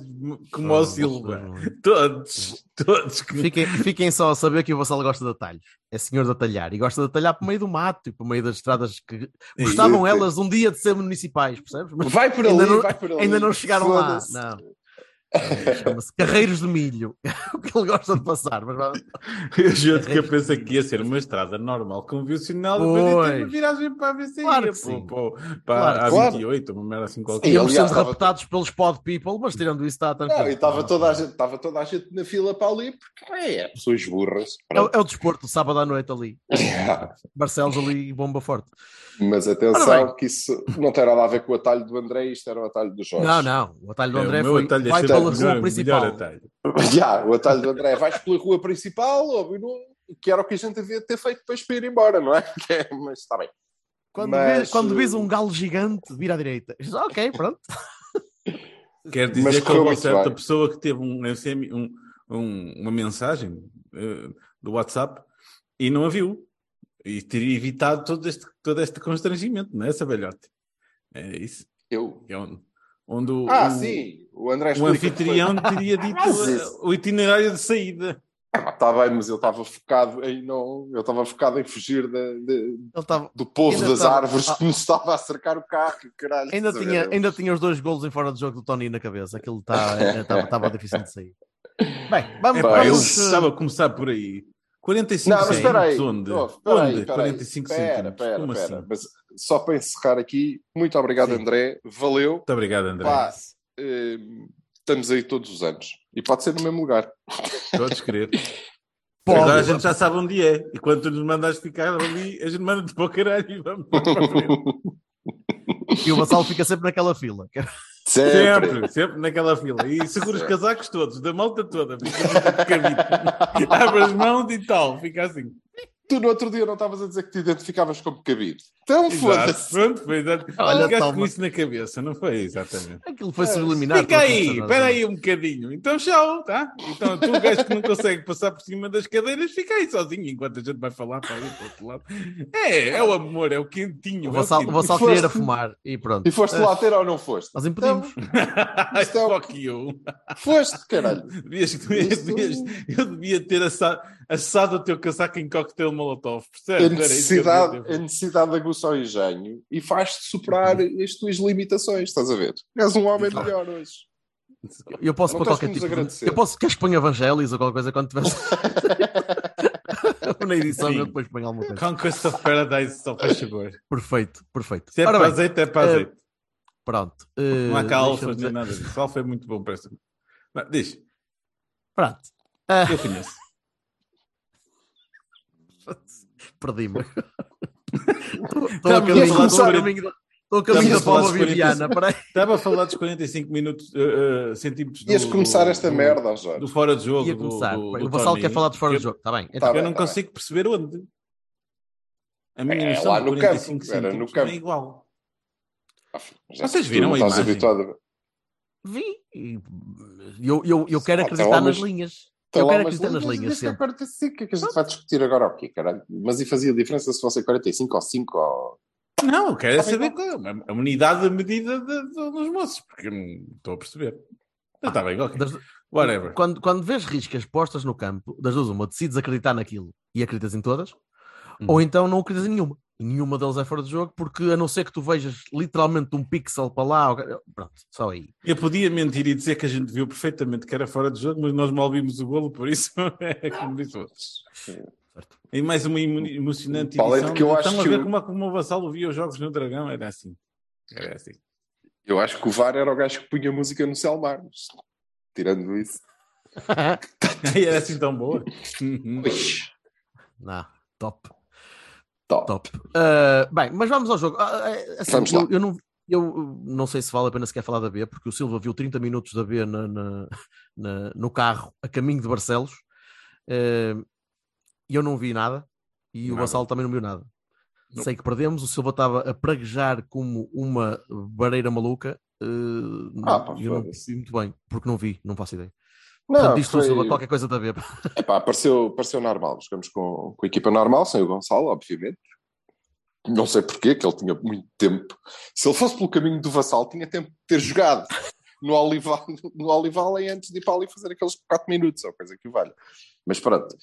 como 0.53 0.73
o 0.73 0.85
Silva. 0.85 1.43
Todos, 1.83 2.65
todos. 2.77 3.23
que- 3.23 3.39
Fiquem, 3.39 3.67
fiquem 3.67 4.11
só 4.11 4.31
a 4.31 4.35
saber 4.37 4.63
que 4.63 4.73
o 4.73 4.79
Vassal 4.79 5.03
gosta 5.03 5.25
de 5.25 5.31
atalhos. 5.31 5.63
É 5.91 5.99
senhor 5.99 6.25
de 6.25 6.31
atalhar. 6.31 6.73
E 6.75 6.79
gosta 6.79 7.01
de 7.01 7.07
atalhar 7.07 7.35
por 7.39 7.47
meio 7.47 7.59
do 7.59 7.69
mato 7.69 8.11
e 8.11 8.13
por 8.13 8.27
meio 8.27 8.43
das 8.43 8.57
estradas 8.57 9.01
que 9.01 9.29
gostavam 9.59 10.07
E- 10.07 10.11
elas 10.11 10.39
um 10.39 10.49
dia 10.49 10.71
de 10.71 10.79
ser 10.79 10.95
municipais, 10.95 11.59
percebes? 11.61 11.93
Mas 11.97 12.13
Vai 12.13 12.31
por 12.31 12.47
ali, 12.47 12.51
Ainda 12.61 12.67
não- 12.67 12.83
vai 12.83 12.95
por 12.95 13.11
ali. 13.13 13.21
ainda 13.23 13.41
não 13.41 13.53
chegaram 13.53 13.89
lá. 13.89 14.19
Não. 14.31 14.59
Chama-se 15.85 16.13
Carreiros 16.17 16.61
de 16.61 16.67
Milho. 16.67 17.15
o 17.55 17.59
que 17.59 17.77
ele 17.77 17.87
gosta 17.87 18.15
de 18.17 18.25
passar. 18.25 18.65
Mas 18.65 19.03
Eu 19.59 19.71
juro 19.77 20.03
que 20.03 20.19
eu 20.19 20.23
pensei 20.27 20.57
que 20.57 20.75
ia 20.75 20.83
ser 20.83 21.01
uma 21.03 21.19
estrada 21.19 21.59
normal, 21.59 22.07
convencional, 22.07 22.79
depois 22.79 23.03
Pois. 23.15 23.37
uma 23.43 23.47
viragem 23.49 23.95
para 23.97 24.09
a 24.09 24.13
VCI, 24.15 24.43
Claro 24.43 24.71
pô, 24.83 25.03
pô, 25.07 25.31
Claro 25.33 25.61
para 25.67 26.07
a 26.07 26.11
que 26.11 26.17
sim. 26.17 26.39
28, 26.39 26.73
uma 26.73 26.85
merda 26.85 27.05
assim 27.05 27.23
qualquer. 27.23 27.49
E, 27.49 27.53
Íamos 27.53 27.73
sendo 27.75 27.93
raptados 27.93 28.45
pelos 28.47 28.71
pod 28.71 29.01
people, 29.03 29.39
mas 29.39 29.55
tirando 29.55 29.81
isso 29.81 29.97
está 29.97 30.15
tranquilo. 30.15 30.43
Não, 30.43 30.49
e 30.51 30.55
estava 30.55 30.83
toda, 30.85 31.11
a 31.11 31.15
gente, 31.15 31.31
estava 31.31 31.59
toda 31.59 31.81
a 31.81 31.85
gente 31.85 32.07
na 32.13 32.25
fila 32.25 32.55
para 32.55 32.69
ali, 32.69 32.93
porque 32.93 33.33
é, 33.33 33.55
é 33.65 33.69
pessoas 33.69 34.05
burras. 34.07 34.57
É, 34.73 34.81
o- 34.81 34.91
é 34.95 34.99
o 34.99 35.05
desporto, 35.05 35.47
sábado 35.47 35.79
à 35.79 35.85
noite 35.87 36.11
ali. 36.11 36.39
Pronto. 36.49 37.15
Barcelos 37.35 37.77
ali, 37.77 38.13
bomba 38.13 38.41
forte. 38.41 38.71
Mas 39.21 39.49
atenção 39.49 40.15
que 40.15 40.27
isso 40.27 40.65
não 40.79 40.93
tem 40.93 41.05
nada 41.05 41.25
a 41.25 41.27
ver 41.27 41.41
com 41.45 41.51
o 41.51 41.57
atalho 41.57 41.85
do 41.85 41.99
André, 41.99 42.27
isto 42.27 42.49
era 42.49 42.61
o 42.61 42.65
atalho 42.67 42.95
do 42.95 43.03
Jorge. 43.03 43.27
Não, 43.27 43.43
não. 43.43 43.75
O 43.83 43.91
atalho 43.91 44.13
do 44.13 44.19
É, 44.19 44.21
André 44.23 44.41
o 44.41 44.45
meu 44.45 44.53
foi 44.53 44.63
atalho 44.65 44.87
é 44.89 44.91
pela 45.19 45.31
o 45.31 45.37
melhor- 45.37 45.53
rua 45.53 45.63
principal. 45.63 46.05
atalho. 46.05 46.51
Já, 46.93 47.25
o 47.25 47.35
atalho 47.35 47.63
do 47.63 47.71
André, 47.71 47.97
vais 47.97 48.19
pela 48.19 48.39
rua 48.39 48.61
principal, 48.61 49.29
óbvio, 49.31 49.61
não- 49.61 49.79
que 50.23 50.31
era 50.33 50.41
o 50.41 50.45
que 50.45 50.55
a 50.55 50.59
gente 50.59 50.75
devia 50.77 51.01
ter 51.05 51.17
feito 51.19 51.39
depois 51.39 51.63
para 51.67 51.77
ir 51.77 51.85
embora, 51.85 52.21
não 52.21 52.35
é? 52.35 52.43
Que 52.67 52.73
é- 52.73 52.89
Mas 52.93 53.21
está 53.21 53.37
bem. 53.39 53.49
Quando, 54.13 54.31
Mas, 54.31 54.57
vês, 54.59 54.71
quando 54.71 54.95
vês 54.95 55.15
uh, 55.15 55.19
um 55.19 55.29
galo 55.29 55.51
gigante, 55.51 56.15
vira 56.17 56.35
à 56.35 56.37
direita. 56.37 56.75
Diz, 56.81 56.93
ok, 56.95 57.31
pronto. 57.33 57.61
Quer 59.13 59.31
dizer 59.31 59.43
Mas 59.43 59.61
que 59.61 59.73
houve 59.73 59.97
certa 59.97 60.25
bem. 60.25 60.35
pessoa 60.35 60.71
que 60.71 60.81
teve 60.81 60.99
um, 60.99 61.21
um- 61.23 61.95
um- 62.31 62.73
uma 62.83 62.91
mensagem 62.91 63.63
eh, 63.95 64.29
do 64.63 64.73
WhatsApp 64.73 65.23
e 65.79 65.89
não 65.91 66.05
a 66.05 66.09
viu. 66.11 66.45
E 67.05 67.23
teria 67.23 67.57
evitado 67.57 68.05
todo 68.05 68.29
este, 68.29 68.45
todo 68.63 68.83
este 68.83 68.99
constrangimento, 69.01 69.75
não 69.75 69.87
é, 69.87 69.89
essa 69.89 70.05
velhote? 70.05 70.49
É 71.15 71.37
isso. 71.39 71.65
Eu. 71.91 72.23
É 72.29 72.37
onde, 73.09 73.33
o, 73.33 73.47
Ah, 73.49 73.69
o- 73.69 73.71
sim, 73.79 74.29
o 74.33 74.51
André 74.51 74.75
o 74.79 74.87
anfitrião 74.87 75.57
teria 75.57 75.97
dito 75.99 76.19
eh, 76.19 76.71
o 76.83 76.93
itinerário 76.95 77.51
de 77.53 77.59
saída. 77.59 78.23
Está 78.57 78.93
bem, 78.93 79.15
mas 79.15 79.29
eu 79.29 79.37
estava 79.37 79.63
focado 79.65 80.25
em 80.25 80.43
não. 80.43 80.89
Eu 80.93 81.01
estava 81.01 81.25
focado 81.25 81.61
em 81.61 81.65
fugir 81.65 82.09
de- 82.09 82.19
Ele 82.47 82.79
estava. 82.97 83.31
do 83.35 83.45
povo 83.45 83.79
das 83.81 83.91
estava- 83.99 84.17
árvores 84.17 84.49
Ah. 84.49 84.55
que 84.57 84.65
nos 84.65 84.79
estava 84.79 85.15
a 85.15 85.19
cercar 85.19 85.59
o 85.59 85.63
carro, 85.63 85.97
caralho. 86.17 86.51
Ainda 86.53 86.73
tinha, 86.73 87.09
ainda 87.11 87.31
tinha 87.31 87.53
os 87.53 87.61
dois 87.61 87.79
golos 87.79 88.05
em 88.05 88.11
fora 88.11 88.33
de 88.33 88.41
jogo 88.41 88.57
do 88.57 88.65
Tony 88.65 88.89
na 88.89 88.99
cabeça. 88.99 89.37
Aquilo 89.37 89.63
tá- 89.63 89.99
estava 90.21 90.41
estava 90.43 90.71
difícil 90.71 91.03
de 91.03 91.13
sair. 91.13 91.35
Bem, 91.79 92.41
vamos, 92.43 92.63
eu 92.63 92.69
vamos, 92.71 93.19
eh, 93.19 93.23
estava 93.25 93.49
a 93.49 93.53
começar 93.53 93.91
por 93.91 94.09
aí. 94.09 94.45
45 94.89 95.29
Não, 95.29 95.47
mas 95.47 95.57
espera 95.57 95.81
aí. 95.81 95.91
centímetros 95.97 96.19
onde? 96.19 96.33
Oh, 96.33 96.47
espera 96.47 96.83
aí, 96.83 96.91
onde? 96.93 97.01
aí. 97.01 97.07
45 97.07 97.71
Espera, 97.71 97.89
centímetros. 97.89 98.27
espera, 98.27 98.41
Como 98.41 98.53
espera. 98.55 98.79
assim? 98.79 98.87
Mas 98.89 99.01
só 99.37 99.59
para 99.59 99.77
encerrar 99.77 100.19
aqui, 100.19 100.61
muito 100.75 100.99
obrigado, 100.99 101.35
Sim. 101.35 101.43
André. 101.43 101.79
Valeu. 101.85 102.33
Muito 102.37 102.53
obrigado, 102.55 102.87
André. 102.87 103.05
Pá, 103.05 103.31
eh, 103.79 104.17
estamos 104.79 105.11
aí 105.11 105.23
todos 105.23 105.51
os 105.51 105.63
anos. 105.63 105.91
E 106.15 106.23
pode 106.23 106.43
ser 106.43 106.55
no 106.55 106.63
mesmo 106.63 106.81
lugar. 106.81 107.07
Podes 107.77 108.01
crer. 108.01 108.31
Pode. 109.27 109.41
Agora 109.43 109.61
a 109.61 109.63
gente 109.63 109.83
já 109.83 109.93
sabe 109.93 110.17
onde 110.17 110.41
é. 110.47 110.65
E 110.73 110.79
quando 110.79 111.03
tu 111.03 111.11
nos 111.11 111.23
mandas 111.23 111.59
ficar 111.59 111.93
ali, 111.95 112.43
a 112.43 112.49
gente 112.49 112.63
manda-te 112.63 112.95
para 112.95 113.05
o 113.05 113.11
caralho 113.11 113.51
e 113.51 113.61
vamos 113.61 113.87
para 113.91 114.01
a 114.01 114.29
frente. 114.29 116.07
E 116.07 116.13
o 116.13 116.17
Vassal 116.17 116.43
fica 116.45 116.65
sempre 116.65 116.85
naquela 116.85 117.15
fila. 117.15 117.47
Sempre. 118.09 118.71
Sempre, 118.71 118.89
sempre 118.89 119.21
naquela 119.21 119.55
fila. 119.55 119.87
E 119.87 120.07
segura 120.09 120.39
os 120.39 120.43
casacos 120.43 120.89
todos, 120.89 121.21
da 121.21 121.31
malta 121.31 121.63
toda. 121.63 121.99
Fica. 121.99 123.69
Abre 123.71 124.03
as 124.03 124.13
mãos 124.15 124.51
e 124.51 124.65
tal. 124.65 124.99
Fica 124.99 125.27
assim. 125.27 125.53
Tu 126.09 126.19
no 126.19 126.29
outro 126.29 126.51
dia 126.51 126.65
não 126.65 126.73
estavas 126.73 127.03
a 127.03 127.07
dizer 127.07 127.23
que 127.25 127.31
te 127.33 127.39
identificavas 127.41 128.01
como 128.01 128.23
cabido. 128.23 128.57
Então 128.83 129.11
foda-se. 129.11 129.71
Pronto, 129.71 130.03
foi 130.03 130.19
exato. 130.21 130.47
Olha, 130.59 131.13
com 131.13 131.27
isso 131.27 131.39
na 131.43 131.51
cabeça, 131.51 132.01
não 132.01 132.15
foi? 132.15 132.37
Exatamente. 132.41 133.01
Aquilo 133.07 133.31
foi 133.31 133.47
subliminar. 133.47 133.99
Fica 133.99 134.19
aí, 134.21 134.59
espera 134.59 134.85
aí 134.87 135.05
um 135.05 135.15
bocadinho. 135.15 135.71
Então, 135.71 135.99
tchau, 135.99 136.43
tá? 136.45 136.73
Então, 136.89 137.19
tu, 137.19 137.31
gajo 137.39 137.65
que 137.67 137.75
não 137.75 137.83
consegue 137.83 138.25
passar 138.25 138.51
por 138.53 138.63
cima 138.63 138.89
das 138.89 139.07
cadeiras, 139.07 139.51
fica 139.51 139.75
aí 139.75 139.91
sozinho 139.91 140.27
enquanto 140.27 140.61
a 140.61 140.63
gente 140.63 140.79
vai 140.79 140.91
falar 140.91 141.21
para 141.21 141.37
ali 141.37 141.51
para 141.51 141.61
o 141.61 141.65
outro 141.69 141.87
lado. 141.87 142.03
É, 142.55 142.89
é 142.89 143.03
o 143.03 143.13
amor, 143.13 143.53
é 143.53 143.59
o 143.59 143.67
quentinho. 143.67 144.31
O 144.31 144.35
é 144.35 144.37
Vassal, 144.39 144.59
o 144.59 144.61
quentinho. 144.63 144.77
Vassal 144.81 144.99
Foste- 144.99 145.13
queria 145.15 145.23
ir 145.23 145.27
a 145.27 145.29
fumar 145.29 145.75
e 145.85 145.99
pronto. 145.99 146.27
E 146.27 146.31
foste 146.31 146.57
lá 146.57 146.75
ter 146.75 146.93
ou 146.95 147.05
não 147.05 147.19
foste? 147.19 147.51
Nós 147.55 147.67
impedimos. 147.67 148.09
Isto 149.03 149.19
é 149.19 149.27
o- 149.27 149.29
Fuck 149.29 149.55
you. 149.61 150.01
Foste, 150.39 150.87
caralho. 150.89 151.27
Devias, 151.27 151.75
devias, 151.75 152.23
devias- 152.23 152.59
eu 152.89 153.05
devia 153.05 153.47
ter 153.47 153.63
assado, 153.63 154.01
assado 154.29 154.77
o 154.77 154.85
teu 154.85 154.99
casaco 154.99 155.39
em 155.39 155.49
cocktail 155.49 155.93
molotov. 155.93 156.45
A 156.45 156.51
Percebes? 156.51 156.69
Era 156.69 156.83
eu 156.83 156.89
devia 156.89 157.09
necessidade, 157.09 157.83
ter 157.83 157.95
a 157.95 157.99
necessidade 157.99 158.57
aguça 158.57 158.89
o 158.89 158.97
engenho 158.97 159.63
e 159.71 159.81
faz-te 159.81 160.25
superar 160.29 160.77
as 160.81 161.15
tuas 161.15 161.37
limitações, 161.37 162.11
estás 162.11 162.31
a 162.31 162.37
ver? 162.37 162.55
És 162.77 162.95
um 162.97 163.07
homem 163.07 163.31
melhor 163.33 163.69
hoje. 163.69 164.09
Eu 165.01 165.15
posso 165.15 165.37
pôr 165.37 165.47
qualquer 165.47 165.69
tipo 165.69 165.81
de... 165.81 165.87
agradecer. 165.87 166.29
Eu 166.29 166.35
posso... 166.35 166.59
Queres 166.59 166.75
que 166.75 166.81
ponha 166.81 166.97
Evangelis 166.97 167.53
ou 167.53 167.59
qualquer 167.59 167.75
coisa 167.75 167.93
quando 167.93 168.09
tivesse... 168.09 168.37
Na 170.47 170.55
edição 170.55 170.91
Sim. 170.91 170.99
eu 170.99 171.07
depois 171.07 171.29
ponho 171.29 171.47
alguma 171.47 171.67
coisa. 171.67 171.81
Conquest 171.81 172.25
of 172.25 172.43
Paradise, 172.43 173.03
só 173.03 173.17
faz 173.17 173.39
favor. 173.39 173.71
Perfeito, 173.89 174.45
perfeito. 174.53 174.93
Se 174.93 175.03
é 175.03 175.05
para 175.05 175.27
azeite, 175.27 175.61
é 175.61 175.67
para 175.67 175.91
eh, 175.91 175.95
azeite. 175.95 176.13
Pronto. 176.85 177.27
Não 177.37 177.77
há 177.77 177.85
cá 177.85 177.97
alfas 177.99 178.27
nem 178.29 178.37
dizer- 178.37 178.53
nada 178.53 178.73
disso. 178.73 179.01
Alfa 179.01 179.21
é 179.21 179.23
muito 179.23 179.47
bom 179.47 179.63
para 179.63 179.75
essa. 179.75 179.91
Diz, 180.71 180.99
Pronto. 181.95 182.21
Ah, 182.69 182.87
eu 182.91 182.99
conheço. 182.99 183.31
Perdi-me. 186.61 187.01
Estou 188.35 188.69
Tá, 188.83 188.99
a 188.99 189.01
caminho, 189.03 190.03
da- 190.03 190.13
estou 190.45 190.59
a 190.59 190.63
caminho 190.65 190.95
da 190.95 191.01
falar 191.01 191.21
Palma 191.21 191.21
dos 191.23 191.31
40. 191.31 191.47
Viviana. 191.47 191.89
Peraí. 191.89 192.15
Estava 192.29 192.55
a 192.55 192.59
falar 192.59 192.85
dos 192.85 192.95
45 192.97 193.53
minutos, 193.53 193.93
eh, 193.95 194.55
centímetros 194.55 195.05
do, 195.05 195.13
Ias 195.13 195.25
começar 195.25 195.65
do- 195.65 195.71
esta 195.71 195.91
do- 195.91 195.97
merda, 195.97 196.35
Jorge. 196.37 196.61
do 196.61 196.69
fora 196.69 196.97
de 196.97 197.05
jogo. 197.05 197.29
Ia 197.29 197.37
começar. 197.37 197.77
do- 197.77 197.93
Bem, 197.93 198.03
do 198.03 198.07
o 198.09 198.11
Vassal 198.11 198.35
quer 198.37 198.51
falar 198.51 198.69
de 198.71 198.79
fora 198.79 198.95
eu, 198.95 198.99
do 198.99 199.03
jogo. 199.03 199.17
Está 199.19 199.33
bem. 199.33 199.49
Tá 199.49 199.69
Eu 199.69 199.73
bem, 199.73 199.83
não 199.83 199.93
tá 199.93 199.99
consigo 200.01 200.33
perceber 200.33 200.67
onde. 200.67 201.03
A 202.57 202.65
minha 202.65 202.77
É, 202.91 202.95
noção 202.95 203.13
lá 203.13 203.21
de 203.21 203.27
no 203.27 203.37
45 203.37 203.79
campo, 203.79 203.93
era 203.93 204.01
no 204.01 204.07
centímetros 204.09 204.33
campo. 204.33 204.51
é 204.51 204.55
igual. 204.55 205.07
Já 206.53 206.67
Vocês 206.67 206.87
viram 206.87 207.15
a 207.15 207.19
imagem? 207.19 207.41
habituado 207.41 207.97
Vi. 208.85 209.05
Eu, 210.41 210.63
eu, 210.65 210.87
eu 210.89 211.01
quero 211.01 211.23
acreditar 211.23 211.61
nas 211.61 211.77
linhas. 211.77 212.31
Tem 212.51 212.61
Eu 212.63 212.67
lá 212.67 212.73
quero 212.73 212.85
umas 212.85 212.95
acreditar 212.95 213.21
nas 213.21 213.37
linhas, 213.37 213.53
é 213.53 213.57
sempre. 213.57 213.77
45, 213.79 214.33
o 214.35 214.37
que 214.39 214.45
é 214.45 214.47
que 214.47 214.55
a 214.55 214.59
gente 214.59 214.75
vai 214.75 214.85
discutir 214.85 215.23
agora 215.23 215.47
o 215.49 215.57
quê, 215.57 215.69
caralho? 215.69 216.03
Mas 216.09 216.41
e 216.41 216.47
fazia 216.47 216.73
diferença 216.73 217.13
se 217.13 217.21
fosse 217.21 217.43
45 217.45 217.95
ou 217.95 218.01
5 218.01 218.39
ou... 218.39 218.79
Não, 219.25 219.49
eu 219.49 219.57
quero 219.57 219.77
é 219.79 219.83
saber 219.83 220.11
qual 220.13 220.27
é 220.27 220.63
a 220.69 220.73
unidade 220.73 221.23
de 221.23 221.31
medida 221.31 221.79
de- 221.81 222.03
de- 222.09 222.15
dos 222.31 222.49
moços, 222.51 222.81
porque 222.89 223.11
não 223.11 223.45
estou 223.57 223.75
a 223.75 223.77
perceber. 223.77 224.17
Não, 224.83 224.89
Está 224.89 225.03
bem, 225.03 225.21
ok. 225.21 225.37
Das- 225.39 225.59
Whatever. 225.91 226.33
Quando, 226.35 226.61
quando 226.61 226.83
vês 226.83 227.05
riscas 227.05 227.45
postas 227.45 227.83
no 227.85 227.95
campo, 227.95 228.37
das 228.41 228.55
duas, 228.55 228.69
uma, 228.69 228.87
decides 228.87 229.17
acreditar 229.17 229.53
naquilo 229.55 229.91
e 230.15 230.23
acreditas 230.23 230.55
em 230.55 230.61
todas, 230.63 230.93
Hum. 231.61 231.67
ou 231.67 231.81
então 231.81 232.07
não 232.07 232.21
acreditas 232.21 232.47
em 232.47 232.53
nenhuma. 232.55 232.77
Nenhuma 233.01 233.39
delas 233.39 233.57
é 233.57 233.65
fora 233.65 233.81
de 233.83 233.91
jogo, 233.91 234.13
porque 234.17 234.43
a 234.43 234.57
não 234.57 234.67
ser 234.67 234.85
que 234.85 234.93
tu 234.93 235.01
vejas 235.01 235.45
literalmente 235.53 236.09
um 236.17 236.25
pixel 236.25 236.69
para 236.69 236.83
lá, 236.83 237.15
pronto, 237.55 237.73
só 237.93 238.11
aí. 238.11 238.29
Eu 238.45 238.57
podia 238.57 238.91
mentir 238.91 239.25
e 239.27 239.35
dizer 239.37 239.55
que 239.55 239.67
a 239.67 239.69
gente 239.69 239.93
viu 239.93 240.05
perfeitamente 240.07 240.67
que 240.67 240.75
era 240.75 240.85
fora 240.87 241.09
de 241.09 241.21
jogo, 241.21 241.41
mas 241.41 241.53
nós 241.55 241.71
mal 241.71 241.89
vimos 241.93 242.19
o 242.19 242.27
golo, 242.27 242.51
por 242.51 242.69
isso 242.69 242.91
é 243.21 243.51
como 243.51 243.77
disse 243.77 243.97
o 243.97 244.01
outro. 244.01 244.17
Certo. 244.53 244.93
E 245.53 245.63
mais 245.63 245.87
uma 245.87 246.01
emo- 246.01 246.27
emocionante 246.27 247.01
além 247.01 247.11
de 247.13 247.17
edição. 247.19 247.35
que 247.35 247.43
eu 247.45 247.55
Estão 247.55 247.73
acho 247.73 247.81
a 247.81 247.85
ver 247.85 247.99
que- 247.99 248.03
como, 248.05 248.23
como 248.23 248.49
o 248.49 248.53
Vassalo 248.53 248.91
via 248.91 249.09
os 249.09 249.15
jogos 249.15 249.39
no 249.39 249.51
Dragão, 249.51 249.89
era 249.89 250.09
assim. 250.09 250.37
Era 250.93 251.15
assim. 251.15 251.33
Eu 252.05 252.19
acho 252.19 252.41
que 252.41 252.49
o 252.49 252.51
VAR 252.51 252.75
era 252.77 252.91
o 252.93 252.97
gajo 252.97 253.21
que 253.21 253.29
punha 253.29 253.53
música 253.53 253.87
no 253.87 253.95
Selmar. 253.95 254.43
mas, 254.43 254.67
Tirando 255.35 255.77
isso... 255.77 256.01
E 257.57 257.65
era 257.67 257.79
assim 257.79 257.97
tão 257.99 258.17
boa. 258.17 258.43
Não, 260.41 260.67
top. 260.99 261.31
Top. 262.29 262.47
Top. 262.47 262.71
Uh, 262.89 263.53
bem, 263.55 263.71
mas 263.73 263.89
vamos 263.89 264.09
ao 264.11 264.19
jogo. 264.19 264.37
Ah, 264.39 264.69
assim, 265.01 265.13
Vamos 265.13 265.33
eu, 265.33 265.41
lá. 265.41 265.47
eu 265.51 265.59
não, 265.61 265.77
eu 266.09 266.61
não 266.65 266.87
sei 266.87 267.01
se 267.03 267.11
vale 267.11 267.29
a 267.29 267.31
pena 267.31 267.47
sequer 267.47 267.63
falar 267.63 267.81
da 267.81 267.91
B, 267.91 268.07
porque 268.07 268.29
o 268.29 268.33
Silva 268.33 268.59
viu 268.61 268.73
30 268.75 268.99
minutos 268.99 269.33
da 269.33 269.43
B 269.45 269.65
na, 269.67 269.89
na- 269.89 270.29
na- 270.77 271.13
no 271.15 271.31
carro 271.31 271.73
a 271.83 271.89
caminho 271.89 272.21
de 272.23 272.29
Barcelos 272.29 272.73
uh, 273.49 274.07
e 274.89 274.95
eu 274.95 275.03
não 275.03 275.17
vi 275.19 275.33
nada 275.35 275.67
e 276.15 276.27
o 276.31 276.35
Nada. 276.35 276.41
Vassalo 276.47 276.67
também 276.67 276.85
não 276.85 276.91
viu 276.91 277.01
nada. 277.01 277.25
Não. 277.95 278.03
Sei 278.03 278.15
que 278.15 278.23
perdemos, 278.23 278.63
o 278.63 278.67
Silva 278.69 278.91
estava 278.91 279.21
a 279.21 279.33
praguejar 279.35 280.05
como 280.09 280.51
uma 280.53 281.01
bareira 281.35 281.71
maluca. 281.71 282.21
uh, 282.43 283.23
Ah, 283.27 283.55
e 283.59 283.65
eu 283.65 283.75
não 283.75 283.83
percebi 283.83 284.17
muito 284.19 284.33
bem, 284.33 284.53
porque 284.69 284.89
não 284.89 284.97
vi, 284.99 285.21
não 285.25 285.35
faço 285.35 285.55
ideia. 285.55 285.73
Não, 286.29 286.41
Portanto, 286.41 286.71
tu, 286.71 286.83
foi- 286.83 287.09
qualquer 287.09 287.27
coisa 287.27 287.49
da 287.49 287.59
B. 287.59 287.69
Epá, 288.17 288.37
apareceu, 288.37 288.89
apareceu 288.89 289.21
normal. 289.21 289.59
Jogamos 289.63 289.89
com, 289.89 290.35
com 290.37 290.45
a 290.45 290.47
equipa 290.47 290.71
normal, 290.71 291.07
sem 291.07 291.23
o 291.23 291.27
Gonçalo, 291.27 291.69
obviamente. 291.69 292.19
Não 293.27 293.47
sei 293.47 293.63
porquê, 293.63 293.95
que 293.95 294.07
ele 294.07 294.17
tinha 294.17 294.35
muito 294.35 294.69
tempo. 294.77 295.17
Se 295.55 295.69
ele 295.69 295.77
fosse 295.77 295.97
pelo 295.97 296.09
caminho 296.09 296.41
do 296.41 296.51
Vassal, 296.51 296.89
tinha 296.89 297.07
tempo 297.09 297.29
de 297.29 297.37
ter 297.47 297.59
jogado 297.59 298.07
no 298.63 298.75
Olival, 298.75 299.27
no 299.55 299.69
Olival 299.69 300.17
antes 300.17 300.51
de 300.51 300.59
ir 300.59 300.65
para 300.65 300.75
ali 300.75 300.91
fazer 300.91 301.13
aqueles 301.13 301.37
4 301.49 301.67
minutos, 301.69 302.05
ou 302.05 302.13
coisa 302.13 302.37
que 302.37 302.49
o 302.49 302.53
valha. 302.53 302.75
Mas 303.27 303.41
pronto, 303.41 303.75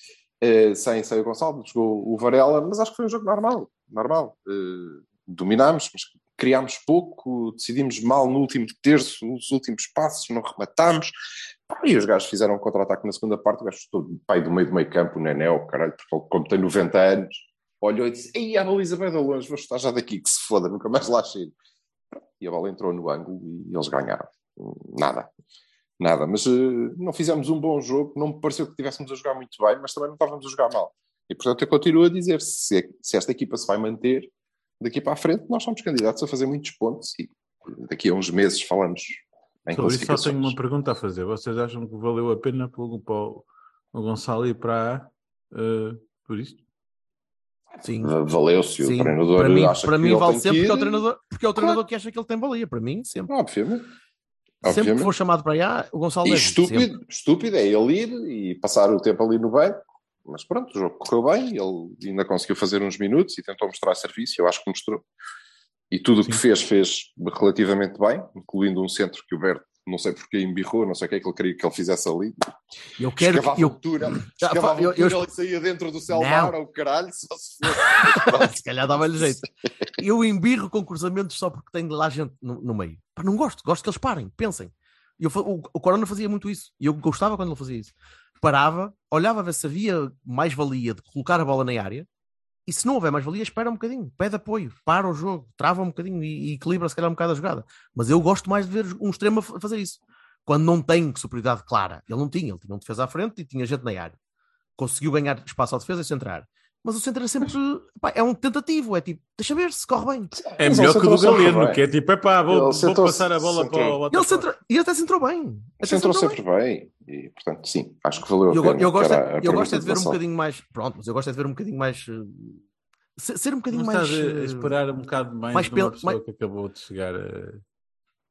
eh, 0.42 0.76
sem, 0.76 1.04
sem 1.04 1.20
o 1.20 1.24
Gonçalo, 1.24 1.64
jogou 1.66 2.14
o 2.14 2.18
Varela, 2.18 2.62
mas 2.62 2.80
acho 2.80 2.92
que 2.92 2.98
foi 2.98 3.06
um 3.06 3.10
jogo 3.10 3.26
normal. 3.26 3.70
Normal. 3.90 4.38
Eh, 4.48 5.04
dominámos, 5.28 5.90
mas 5.94 6.04
criámos 6.38 6.78
pouco, 6.86 7.52
decidimos 7.54 8.00
mal 8.02 8.30
no 8.30 8.40
último 8.40 8.66
terço, 8.82 9.26
nos 9.26 9.52
últimos 9.52 9.88
passos, 9.88 10.28
não 10.30 10.42
rematámos. 10.42 11.12
E 11.84 11.98
os 11.98 12.06
gajos 12.06 12.30
fizeram 12.30 12.56
um 12.56 12.60
contra-ataque 12.60 13.06
na 13.06 13.12
segunda 13.12 13.38
parte, 13.38 13.62
o 13.62 13.66
gajo 13.66 13.78
estou 13.78 14.08
pai 14.26 14.42
do 14.42 14.52
meio 14.52 14.68
do 14.68 14.74
meio 14.74 14.90
campo, 14.90 15.20
o 15.20 15.22
Nenel, 15.22 15.66
caralho, 15.68 15.94
porque 16.10 16.28
como 16.30 16.48
tem 16.48 16.60
90 16.60 17.00
anos, 17.00 17.36
olhou 17.82 18.08
e 18.08 18.12
disse: 18.12 18.32
Ei, 18.36 18.58
a 18.58 18.64
baliza 18.64 18.96
bem 18.98 19.10
de 19.10 19.18
longe, 19.18 19.48
vou 19.48 19.56
estar 19.56 19.78
já 19.78 19.92
daqui, 19.92 20.20
que 20.20 20.30
se 20.30 20.42
foda, 20.48 20.70
nunca 20.70 20.90
mais 20.90 21.08
lá 21.08 21.24
chego. 21.24 21.52
E 22.40 22.48
a 22.48 22.52
bola 22.52 22.70
entrou 22.70 22.94
no 22.94 23.10
ângulo 23.10 23.40
e 23.68 23.74
eles 23.74 23.88
ganharam. 23.88 24.28
Nada. 24.98 25.30
Nada. 26.00 26.28
Mas 26.28 26.46
eh, 26.46 26.50
não 26.98 27.14
fizemos 27.14 27.50
um 27.50 27.60
bom 27.60 27.80
jogo, 27.82 28.14
não 28.16 28.28
me 28.28 28.42
pareceu 28.42 28.66
que 28.66 28.72
estivéssemos 28.72 29.12
a 29.12 29.16
jogar 29.16 29.34
muito 29.34 29.56
bem, 29.60 29.80
mas 29.82 29.94
também 29.94 30.10
não 30.10 30.16
estávamos 30.16 30.46
a 30.46 30.50
jogar 30.50 30.70
mal. 30.72 30.94
E 31.30 31.36
portanto 31.36 31.62
eu 31.62 31.68
continuo 31.68 32.04
a 32.04 32.10
dizer: 32.10 32.42
se, 32.42 32.90
se 33.02 33.18
esta 33.18 33.32
equipa 33.32 33.58
se 33.58 33.66
vai 33.66 33.78
manter, 33.78 34.30
daqui 34.82 35.02
para 35.02 35.14
a 35.14 35.18
frente, 35.18 35.46
nós 35.50 35.64
somos 35.64 35.82
candidatos 35.82 36.22
a 36.22 36.28
fazer 36.28 36.46
muitos 36.46 36.72
pontos 36.72 37.14
e 37.20 37.30
daqui 37.90 38.10
a 38.10 38.14
uns 38.14 38.30
meses 38.30 38.62
falamos 38.62 39.02
em 39.68 39.76
Sobre 39.76 39.96
isso 39.96 40.06
só 40.06 40.30
tenho 40.30 40.40
uma 40.40 40.56
pergunta 40.56 40.92
a 40.92 40.96
fazer. 40.96 41.26
Vocês 41.26 41.58
acham 41.58 41.88
que 41.88 41.96
valeu 41.98 42.32
a 42.32 42.38
pena 42.38 42.70
para 42.70 42.82
o, 42.82 43.44
Gonçalo 43.94 44.46
ir 44.48 44.56
para 44.56 44.96
a 44.96 45.10
eh, 45.58 45.96
por 46.26 46.40
isto? 46.40 46.64
Sim. 47.82 48.04
Valeu-se 48.04 48.84
o 48.84 48.88
Sim, 48.88 49.00
treinador 49.00 49.40
para 49.40 49.50
mim, 49.50 49.66
acha 49.66 49.86
para 49.86 49.98
que 49.98 50.04
mim 50.04 50.10
ele 50.10 50.18
vale 50.18 50.32
tem 50.34 50.42
sempre 50.42 50.62
que 50.62 50.68
porque 50.68 50.72
é 50.72 50.76
o 50.76 50.80
treinador, 50.80 51.20
porque 51.30 51.46
é 51.46 51.50
o 51.50 51.54
treinador 51.54 51.86
que 51.86 51.96
acha 51.96 52.12
que 52.12 52.18
ele 52.18 52.26
tem 52.26 52.40
valia. 52.40 52.68
Para 52.68 52.80
mim, 52.80 53.04
sempre. 53.04 53.36
Obviamente. 53.36 53.84
Sempre 53.84 54.02
que 54.62 54.80
Obviamente. 54.80 55.04
for 55.04 55.14
chamado 55.14 55.44
para 55.44 55.54
aí, 55.54 55.90
o 55.92 56.00
Gonçalo 56.00 56.28
E 56.28 56.32
deve 56.32 56.42
ir, 56.42 56.48
sempre. 56.48 56.64
estúpido, 56.64 57.06
estúpido 57.10 57.58
é 57.58 57.68
ele 57.68 57.94
ir 57.94 58.10
e 58.30 58.56
passar 58.56 58.90
o 58.92 59.00
tempo 59.00 59.24
ali 59.24 59.38
no 59.38 59.52
banco. 59.52 59.82
Mas 60.26 60.44
pronto, 60.44 60.76
o 60.76 60.80
jogo 60.80 60.98
correu 60.98 61.24
bem, 61.24 61.50
ele 61.50 62.10
ainda 62.10 62.26
conseguiu 62.26 62.56
fazer 62.56 62.82
uns 62.82 62.98
minutos 62.98 63.38
e 63.38 63.44
tentou 63.44 63.68
mostrar 63.68 63.94
serviço, 63.94 64.42
eu 64.42 64.48
acho 64.48 64.64
que 64.64 64.70
mostrou. 64.70 65.04
E 65.92 66.00
tudo 66.00 66.22
o 66.22 66.26
que 66.26 66.34
fez, 66.34 66.62
fez 66.62 67.12
relativamente 67.40 68.00
bem, 68.00 68.22
incluindo 68.36 68.84
um 68.84 68.88
centro 68.90 69.24
que 69.28 69.36
o 69.36 69.40
Berto, 69.40 69.64
não 69.88 70.00
sei 70.00 70.14
porque 70.14 70.40
embirrou, 70.40 70.84
não 70.86 70.96
sei 70.96 71.06
o 71.06 71.10
que 71.10 71.16
é 71.16 71.20
que 71.20 71.28
ele 71.28 71.36
queria 71.36 71.56
que 71.58 71.66
ele 71.66 71.76
fizesse 71.76 72.10
ali. 72.10 72.34
Eu 73.00 73.12
quero 73.12 73.38
Escavava 73.38 73.56
que 73.56 73.64
eu, 73.64 73.68
altura, 73.70 74.08
Ah, 74.42 74.82
eu- 74.82 74.94
eu- 74.94 75.22
ele 75.22 75.30
saía 75.32 75.60
dentro 75.62 75.92
do 75.92 76.00
Selmar, 76.00 76.54
ou 76.56 76.68
caralho, 76.68 77.10
só 77.14 77.36
se 77.38 77.58
se 78.58 78.64
calhar 78.64 78.88
dava-lhe 78.88 79.18
jeito. 79.18 79.40
Eu 80.02 80.24
embirro 80.26 80.70
com 80.70 80.84
cruzamentos 80.84 81.38
só 81.38 81.50
porque 81.50 81.70
tem 81.72 81.88
de 81.88 81.94
lá 81.94 82.10
gente 82.10 82.34
no, 82.42 82.62
no 82.62 82.76
meio. 82.76 82.98
Pá, 83.16 83.24
não 83.24 83.38
gosto, 83.38 83.64
gosto 83.64 83.82
que 83.84 83.90
eles 83.90 83.98
parem, 83.98 84.30
pensem. 84.36 84.70
Eu, 85.20 85.30
o, 85.34 85.62
o 85.74 85.80
Corona 85.80 86.06
fazia 86.06 86.28
muito 86.28 86.50
isso 86.50 86.72
e 86.80 86.86
eu 86.88 86.94
gostava 86.94 87.38
quando 87.38 87.50
ele 87.50 87.56
fazia 87.58 87.78
isso. 87.78 87.94
parava, 88.42 88.94
olhava 89.10 89.40
a 89.40 89.44
ver 89.44 89.54
se 89.54 89.66
havia 89.66 90.12
mais-valia 90.26 90.94
de 90.94 91.02
colocar 91.02 91.40
a 91.40 91.46
bola 91.46 91.64
na 91.64 91.82
área, 91.82 92.06
e 92.68 92.74
se 92.74 92.86
não 92.86 92.96
houver 92.96 93.12
mais-valia, 93.12 93.44
espera 93.44 93.70
um 93.70 93.74
bocadinho, 93.74 94.12
pede 94.18 94.36
apoio, 94.36 94.74
para 94.84 95.08
o 95.08 95.14
jogo, 95.14 95.48
trava 95.56 95.82
um 95.82 95.88
bocadinho 95.88 96.24
e, 96.24 96.52
e 96.52 96.54
equilibra 96.54 96.90
se 96.90 96.96
calhar 96.96 97.10
um 97.10 97.14
bocado 97.14 97.34
a 97.34 97.36
jogada. 97.36 97.66
Mas 97.96 98.10
eu 98.10 98.20
gosto 98.20 98.50
mais 98.50 98.66
de 98.66 98.72
ver 98.72 98.98
um 99.00 99.10
extremo 99.10 99.40
a 99.40 99.42
fa- 99.44 99.60
fazer 99.60 99.78
isso. 99.78 100.00
Quando 100.44 100.64
não 100.64 100.82
tem 100.82 101.14
superioridade 101.16 101.64
clara. 101.66 102.04
Ele 102.08 102.20
não 102.20 102.30
tinha, 102.30 102.52
ele 102.52 102.60
tinha 102.60 102.76
um 102.76 102.80
defesa 102.80 103.04
à 103.04 103.08
frente 103.08 103.42
e 103.42 103.46
tinha 103.46 103.66
gente 103.66 103.84
na 103.84 103.92
área. 103.92 104.18
Conseguiu 104.76 105.12
ganhar 105.12 105.42
espaço 105.46 105.76
à 105.76 105.80
defesa 105.80 106.02
e 106.02 106.06
centrar. 106.06 106.48
Mas 106.86 106.96
o 106.96 107.00
centro 107.00 107.24
é 107.24 107.28
sempre, 107.28 107.52
pá, 108.00 108.12
é 108.14 108.22
um 108.22 108.32
tentativo, 108.36 108.96
é 108.96 109.02
tipo, 109.02 109.20
deixa 109.36 109.56
ver 109.56 109.74
se 109.74 109.88
corre 109.88 110.06
bem. 110.20 110.30
É 110.60 110.70
Mas 110.70 110.78
melhor 110.78 110.92
ele 110.92 111.00
que 111.02 111.08
o 111.08 111.16
do 111.16 111.22
Galeno, 111.24 111.66
bem. 111.66 111.74
que 111.74 111.82
é 111.82 111.88
tipo, 111.88 112.12
epá, 112.12 112.44
vou, 112.44 112.54
Ele 112.54 112.62
vou 112.62 112.74
centrou- 112.74 113.06
passar 113.08 113.32
a 113.32 113.40
bola 113.40 113.68
para 113.68 113.96
o 113.98 114.06
Ele 114.14 114.24
centra, 114.24 114.56
e 114.70 114.78
até 114.78 114.94
centrou 114.94 115.20
bem. 115.20 115.60
Até 115.80 115.88
Centrou 115.88 116.14
centrou 116.14 116.30
sempre 116.30 116.44
bem. 116.44 116.92
E, 117.08 117.30
portanto, 117.30 117.68
sim, 117.68 117.96
acho 118.04 118.22
que 118.24 118.30
valeu 118.30 118.52
a 118.52 118.56
Eu, 118.56 118.62
go- 118.62 118.70
pena. 118.70 118.84
eu 118.84 118.92
gosto, 118.92 119.12
é, 119.14 119.18
a 119.38 119.40
eu 119.44 119.52
gosto 119.54 119.76
é 119.76 119.80
de 119.80 119.86
ver 119.86 119.98
um 119.98 120.04
bocadinho 120.04 120.38
mais. 120.38 120.62
Pronto, 120.72 120.98
mas 120.98 121.08
eu 121.08 121.14
gosto 121.16 121.28
é 121.28 121.32
de 121.32 121.38
ver 121.38 121.46
um 121.48 121.50
bocadinho 121.50 121.78
mais. 121.78 122.06
eh, 122.08 122.24
se- 123.18 123.38
ser 123.40 123.54
um 123.54 123.58
bocadinho 123.58 123.82
estás 123.82 124.10
mais. 124.12 124.20
a, 124.20 124.24
a 124.24 124.42
eh, 124.42 124.46
esperar 124.46 124.90
um 124.92 124.98
bocado 124.98 125.36
mais, 125.36 125.54
mais 125.56 125.66
de 125.66 125.72
uma 125.72 125.76
pelo- 125.76 125.92
pessoa 125.92 126.14
mais- 126.14 126.24
que 126.26 126.32
acabou 126.32 126.70
de 126.70 126.80
chegar 126.80 127.16
a- 127.16 127.54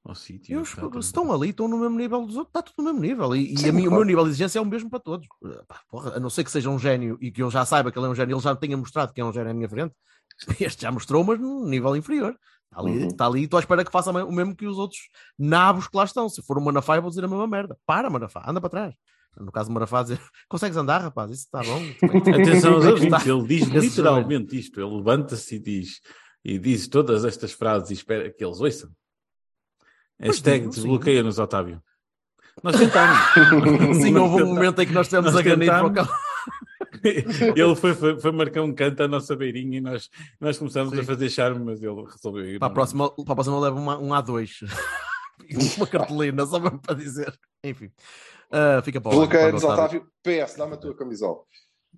ao 0.04 0.14
sítio. 0.14 0.62
Estão 0.98 1.32
ali, 1.32 1.50
estão 1.50 1.66
no 1.66 1.78
mesmo 1.78 1.96
nível 1.96 2.26
dos 2.26 2.36
outros, 2.36 2.50
está 2.50 2.62
tudo 2.62 2.84
no 2.84 2.84
mesmo 2.92 3.00
nível. 3.00 3.34
E, 3.36 3.56
Sim, 3.58 3.72
mim- 3.72 3.88
o 3.88 3.90
meu 3.90 4.04
nível 4.04 4.24
de 4.24 4.30
exigência 4.30 4.58
é 4.58 4.62
o 4.62 4.66
mesmo 4.66 4.90
para 4.90 5.00
todos. 5.00 5.26
Pá, 5.66 5.80
porra, 5.88 6.16
a 6.16 6.20
não 6.20 6.28
ser 6.30 6.44
que 6.44 6.50
seja 6.50 6.68
um 6.70 6.78
gênio 6.78 7.16
e 7.20 7.30
que 7.32 7.42
eu 7.42 7.50
já 7.50 7.64
saiba 7.64 7.90
que 7.90 7.98
ele 7.98 8.06
é 8.06 8.08
um 8.10 8.14
gênio, 8.14 8.34
ele 8.36 8.42
já 8.42 8.54
tenha 8.54 8.76
mostrado 8.76 9.12
que 9.12 9.20
é 9.20 9.24
um 9.24 9.32
gênio 9.32 9.50
à 9.50 9.54
minha 9.54 9.68
frente. 9.68 9.94
Este 10.60 10.82
já 10.82 10.90
mostrou, 10.92 11.24
mas 11.24 11.38
num 11.40 11.64
nível 11.66 11.96
inferior. 11.96 12.36
Está 12.70 12.80
ali, 12.82 12.98
Uhum. 12.98 13.06
está 13.08 13.26
ali 13.26 13.40
e 13.40 13.44
estou 13.44 13.56
à 13.56 13.60
espera 13.60 13.84
que 13.84 13.92
faça 13.92 14.10
o 14.10 14.32
mesmo 14.32 14.54
que 14.56 14.66
os 14.66 14.78
outros 14.78 15.00
nabos 15.38 15.86
que 15.88 15.96
lá 15.96 16.04
estão. 16.04 16.28
Se 16.28 16.42
for 16.42 16.58
um 16.58 16.62
Manafá, 16.64 16.96
eu 16.96 17.02
vou 17.02 17.08
dizer 17.10 17.24
a 17.24 17.28
mesma 17.28 17.46
merda. 17.46 17.76
Para, 17.86 18.10
Manafá, 18.10 18.44
anda 18.48 18.60
para 18.60 18.70
trás. 18.70 18.94
No 19.36 19.50
caso 19.52 19.68
do 19.68 19.74
Manafá, 19.74 20.02
dizer: 20.02 20.20
consegues 20.48 20.76
andar, 20.76 21.00
rapaz? 21.00 21.30
Isso 21.30 21.44
está 21.44 21.62
bom. 21.62 21.80
Atenção 22.42 22.74
aos 22.74 22.84
ouvintes, 22.84 23.26
ele 23.26 23.46
diz 23.46 23.68
literalmente 23.68 24.58
isto. 24.58 24.80
Ele 24.80 24.96
levanta-se 24.96 25.54
e 25.56 25.58
diz, 25.58 26.00
e 26.44 26.58
diz 26.58 26.86
todas 26.88 27.24
estas 27.24 27.52
frases 27.52 27.90
e 27.90 27.94
espera 27.94 28.30
que 28.32 28.44
eles 28.44 28.60
ouçam. 28.60 28.90
Hashtag 30.20 30.68
desbloqueia-nos, 30.68 31.38
Otávio. 31.38 31.82
Nós 32.62 32.76
tentamos. 32.76 33.18
Sim, 34.00 34.16
houve 34.16 34.42
um 34.42 34.54
momento 34.54 34.80
em 34.80 34.86
que 34.86 34.92
nós 34.92 35.08
temos 35.08 35.32
nós 35.32 35.40
a 35.40 35.42
ganir 35.42 35.66
para 35.66 35.86
o 35.86 35.90
tentámos. 35.90 36.10
campo. 36.10 36.24
ele 37.56 37.76
foi, 37.76 37.94
foi, 37.94 38.20
foi 38.20 38.32
marcar 38.32 38.62
um 38.62 38.72
canto 38.74 39.02
à 39.02 39.08
nossa 39.08 39.36
beirinha 39.36 39.78
e 39.78 39.80
nós, 39.80 40.08
nós 40.40 40.56
começamos 40.56 40.94
Sim. 40.94 41.00
a 41.00 41.04
fazer 41.04 41.28
charme, 41.28 41.64
mas 41.64 41.82
ele 41.82 42.02
resolveu 42.04 42.46
ir. 42.46 42.58
Para 42.58 42.68
a 42.68 42.70
próxima, 42.70 43.10
para 43.10 43.32
a 43.32 43.34
próxima 43.34 43.60
leva 43.60 43.76
uma, 43.78 43.98
um 43.98 44.08
A2 44.10 44.50
e 45.48 45.56
uma 45.76 45.86
cartolina, 45.86 46.46
só 46.46 46.58
mesmo 46.58 46.78
para 46.80 46.94
dizer. 46.94 47.36
Enfim, 47.62 47.90
Ah, 48.50 48.80
fica 48.82 49.00
para 49.00 49.14
o 49.14 49.20
o 49.20 49.22
Otávio. 49.24 50.06
PS, 50.22 50.54
dá-me 50.56 50.74
a 50.74 50.76
tua 50.76 50.96
camisola. 50.96 51.40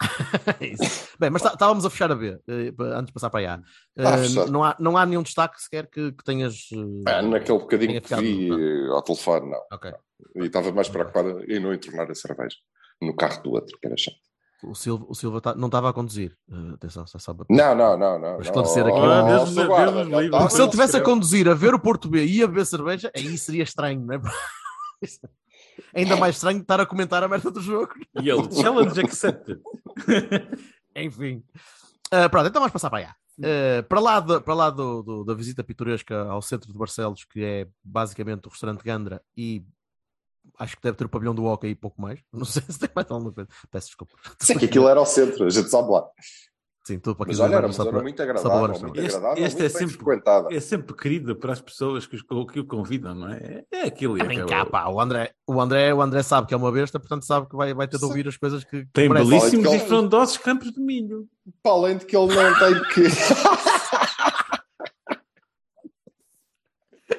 É. 0.61 0.75
Bem, 1.19 1.31
mas 1.31 1.43
tá- 1.43 1.53
estávamos 1.55 1.85
a 1.87 1.91
fechar 1.91 2.13
a 2.13 2.15
B, 2.15 2.39
eh, 2.49 2.73
antes 2.95 3.07
de 3.07 3.13
passar 3.13 3.31
para 3.31 3.55
a 3.55 4.19
fechar. 4.19 4.47
não, 4.49 4.63
há, 4.65 4.77
não 4.79 4.97
há 4.97 5.07
nenhum 5.07 5.23
destaque 5.23 5.61
sequer 5.61 5.89
que, 5.89 6.13
que 6.13 6.25
tenhas. 6.25 6.69
eh, 6.73 7.11
Ah, 7.11 7.23
naquele 7.23 7.59
bocadinho 7.59 8.01
que 8.01 8.09
ficado- 8.09 8.21
vi 8.23 8.49
não. 8.49 8.95
ao 8.95 9.03
telefone, 9.03 9.51
não. 9.51 9.61
Ok. 9.73 9.93
E 10.37 10.45
estava 10.47 10.71
mais 10.73 10.89
preocupado 10.89 11.43
em 11.51 11.59
não 11.61 11.73
entornar 11.73 12.11
a 12.11 12.15
cerveja 12.15 12.57
no 13.01 13.15
carro 13.17 13.43
do 13.43 13.53
outro, 13.53 13.77
que 13.81 13.87
era 13.87 13.97
chato. 13.97 14.17
O 14.65 14.75
Silva, 14.75 15.05
o 15.09 15.15
Silva 15.15 15.41
tá- 15.41 15.55
não 15.55 15.67
estava 15.69 15.91
a 15.91 15.93
conduzir. 15.93 16.35
Atenção, 16.75 17.07
só 17.07 17.19
sabe. 17.19 17.45
Não, 17.51 17.75
não, 17.75 17.97
não, 17.99 18.19
não. 18.19 18.41
Esclarecer 18.41 18.85
não. 18.87 18.97
aqui. 18.97 19.07
Oh, 19.07 19.11
Ah, 19.11 19.23
Deus 19.23 19.55
guarda, 19.67 20.05
Deus 20.05 20.31
Porque 20.31 20.51
se 20.55 20.63
ele 20.63 20.71
tivesse 20.71 20.97
a 20.97 21.01
conduzir 21.03 21.49
a 21.49 21.55
ver 21.55 21.75
o 21.75 21.79
Porto 21.79 22.09
B 22.09 22.25
e 22.25 22.43
a 22.43 22.47
beber 22.47 22.65
cerveja, 22.67 23.11
aí 23.15 23.37
seria 23.39 23.63
estranho, 23.63 24.01
não 24.01 24.15
é? 24.15 24.21
Ainda 25.95 26.17
mais 26.17 26.37
estranho 26.37 26.61
estar 26.61 26.81
a 26.81 26.87
comentar 26.87 27.23
a 27.23 27.29
merda 27.29 27.51
do 27.51 27.61
jogo. 27.61 27.93
E 28.21 28.29
ele, 28.31 28.53
challenge 28.55 29.01
accepted. 29.01 29.61
Enfim. 30.95 31.43
Ah, 32.11 32.29
pronto, 32.29 32.49
então 32.49 32.61
vamos 32.61 32.73
passar 32.73 32.91
para 32.91 32.99
aí. 33.01 33.05
Ah, 33.43 33.83
para 33.89 34.01
lá, 34.01 34.21
da- 34.21 34.41
para 34.41 34.55
lá 34.55 34.71
do, 34.71 35.03
do- 35.03 35.25
da 35.25 35.35
visita 35.35 35.63
pitoresca 35.65 36.23
ao 36.29 36.41
centro 36.41 36.73
de 36.73 36.79
Barcelos, 36.79 37.25
que 37.25 37.43
é 37.45 37.69
basicamente 37.85 38.47
o 38.47 38.51
restaurante 38.51 38.83
Gandra, 38.83 39.23
e 39.37 39.63
acho 40.59 40.77
que 40.77 40.83
deve 40.83 40.97
ter 40.97 41.05
o 41.05 41.09
pavilhão 41.09 41.35
do 41.35 41.45
Hockey 41.45 41.69
e 41.69 41.75
pouco 41.75 42.01
mais. 42.01 42.21
Não 42.33 42.45
sei 42.47 42.63
se 42.69 42.79
tem 42.79 42.89
mais 42.95 43.11
alguma 43.11 43.33
coisa. 43.33 43.49
Peço 43.71 43.89
desculpa. 43.89 44.15
Sei 44.39 44.57
que 44.57 44.65
aquilo 44.67 44.89
era 44.89 45.01
ao 45.01 45.07
centro, 45.07 45.45
a 45.45 45.51
gente 45.51 45.69
sabe 45.69 45.91
lá. 45.91 46.07
Sim, 46.87 47.01
tudo 47.01 47.17
para 47.17 47.25
aqui 47.25 47.33
Mas 47.33 47.41
olha, 47.41 47.57
era 47.57 47.67
uma 47.67 47.73
zona 47.73 48.01
muito 48.01 48.23
agradável, 48.23 48.79
muito 48.79 49.01
Este- 49.01 49.17
agradável, 49.17 49.45
este 49.45 49.57
muito 49.61 49.67
é 49.67 49.79
sempre- 49.79 49.95
frequentada. 49.97 50.55
É 50.55 50.61
sempre 50.61 50.95
querida 50.97 51.35
para 51.35 51.53
as 51.53 51.61
pessoas 51.61 52.07
que, 52.07 52.15
os- 52.15 52.23
que 52.23 52.61
o 52.61 52.65
convidam, 52.65 53.13
não 53.13 53.29
é? 53.29 53.65
É 53.73 53.83
aquilo. 53.89 54.15
A 54.15 54.21
é 54.21 54.25
brincar, 54.25 54.45
aquela- 54.45 54.67
pá. 54.67 54.87
O 54.89 55.01
André, 55.01 55.33
o, 55.49 55.61
André, 55.61 55.93
o 55.93 56.01
André 56.01 56.23
sabe 56.23 56.47
que 56.47 56.55
é 56.55 56.57
uma 56.57 56.71
besta, 56.71 57.01
portanto 57.01 57.25
sabe 57.27 57.49
que 57.49 57.57
vai, 57.57 57.75
vai 57.75 57.89
ter 57.89 57.99
de 57.99 58.05
ouvir 58.05 58.29
as 58.29 58.37
coisas 58.37 58.63
que. 58.63 58.85
que 58.85 58.89
Tem 58.93 59.09
merece. 59.09 59.29
belíssimos 59.29 59.73
e 59.73 59.81
frondosos 59.81 60.37
campos 60.37 60.71
de 60.71 60.81
milho. 60.81 61.27
Para 61.61 61.73
além 61.73 61.97
de 61.97 62.07
que 62.07 62.17
ele 62.17 62.33
não 62.33 62.57
tem 62.57 62.81
que. 62.95 63.03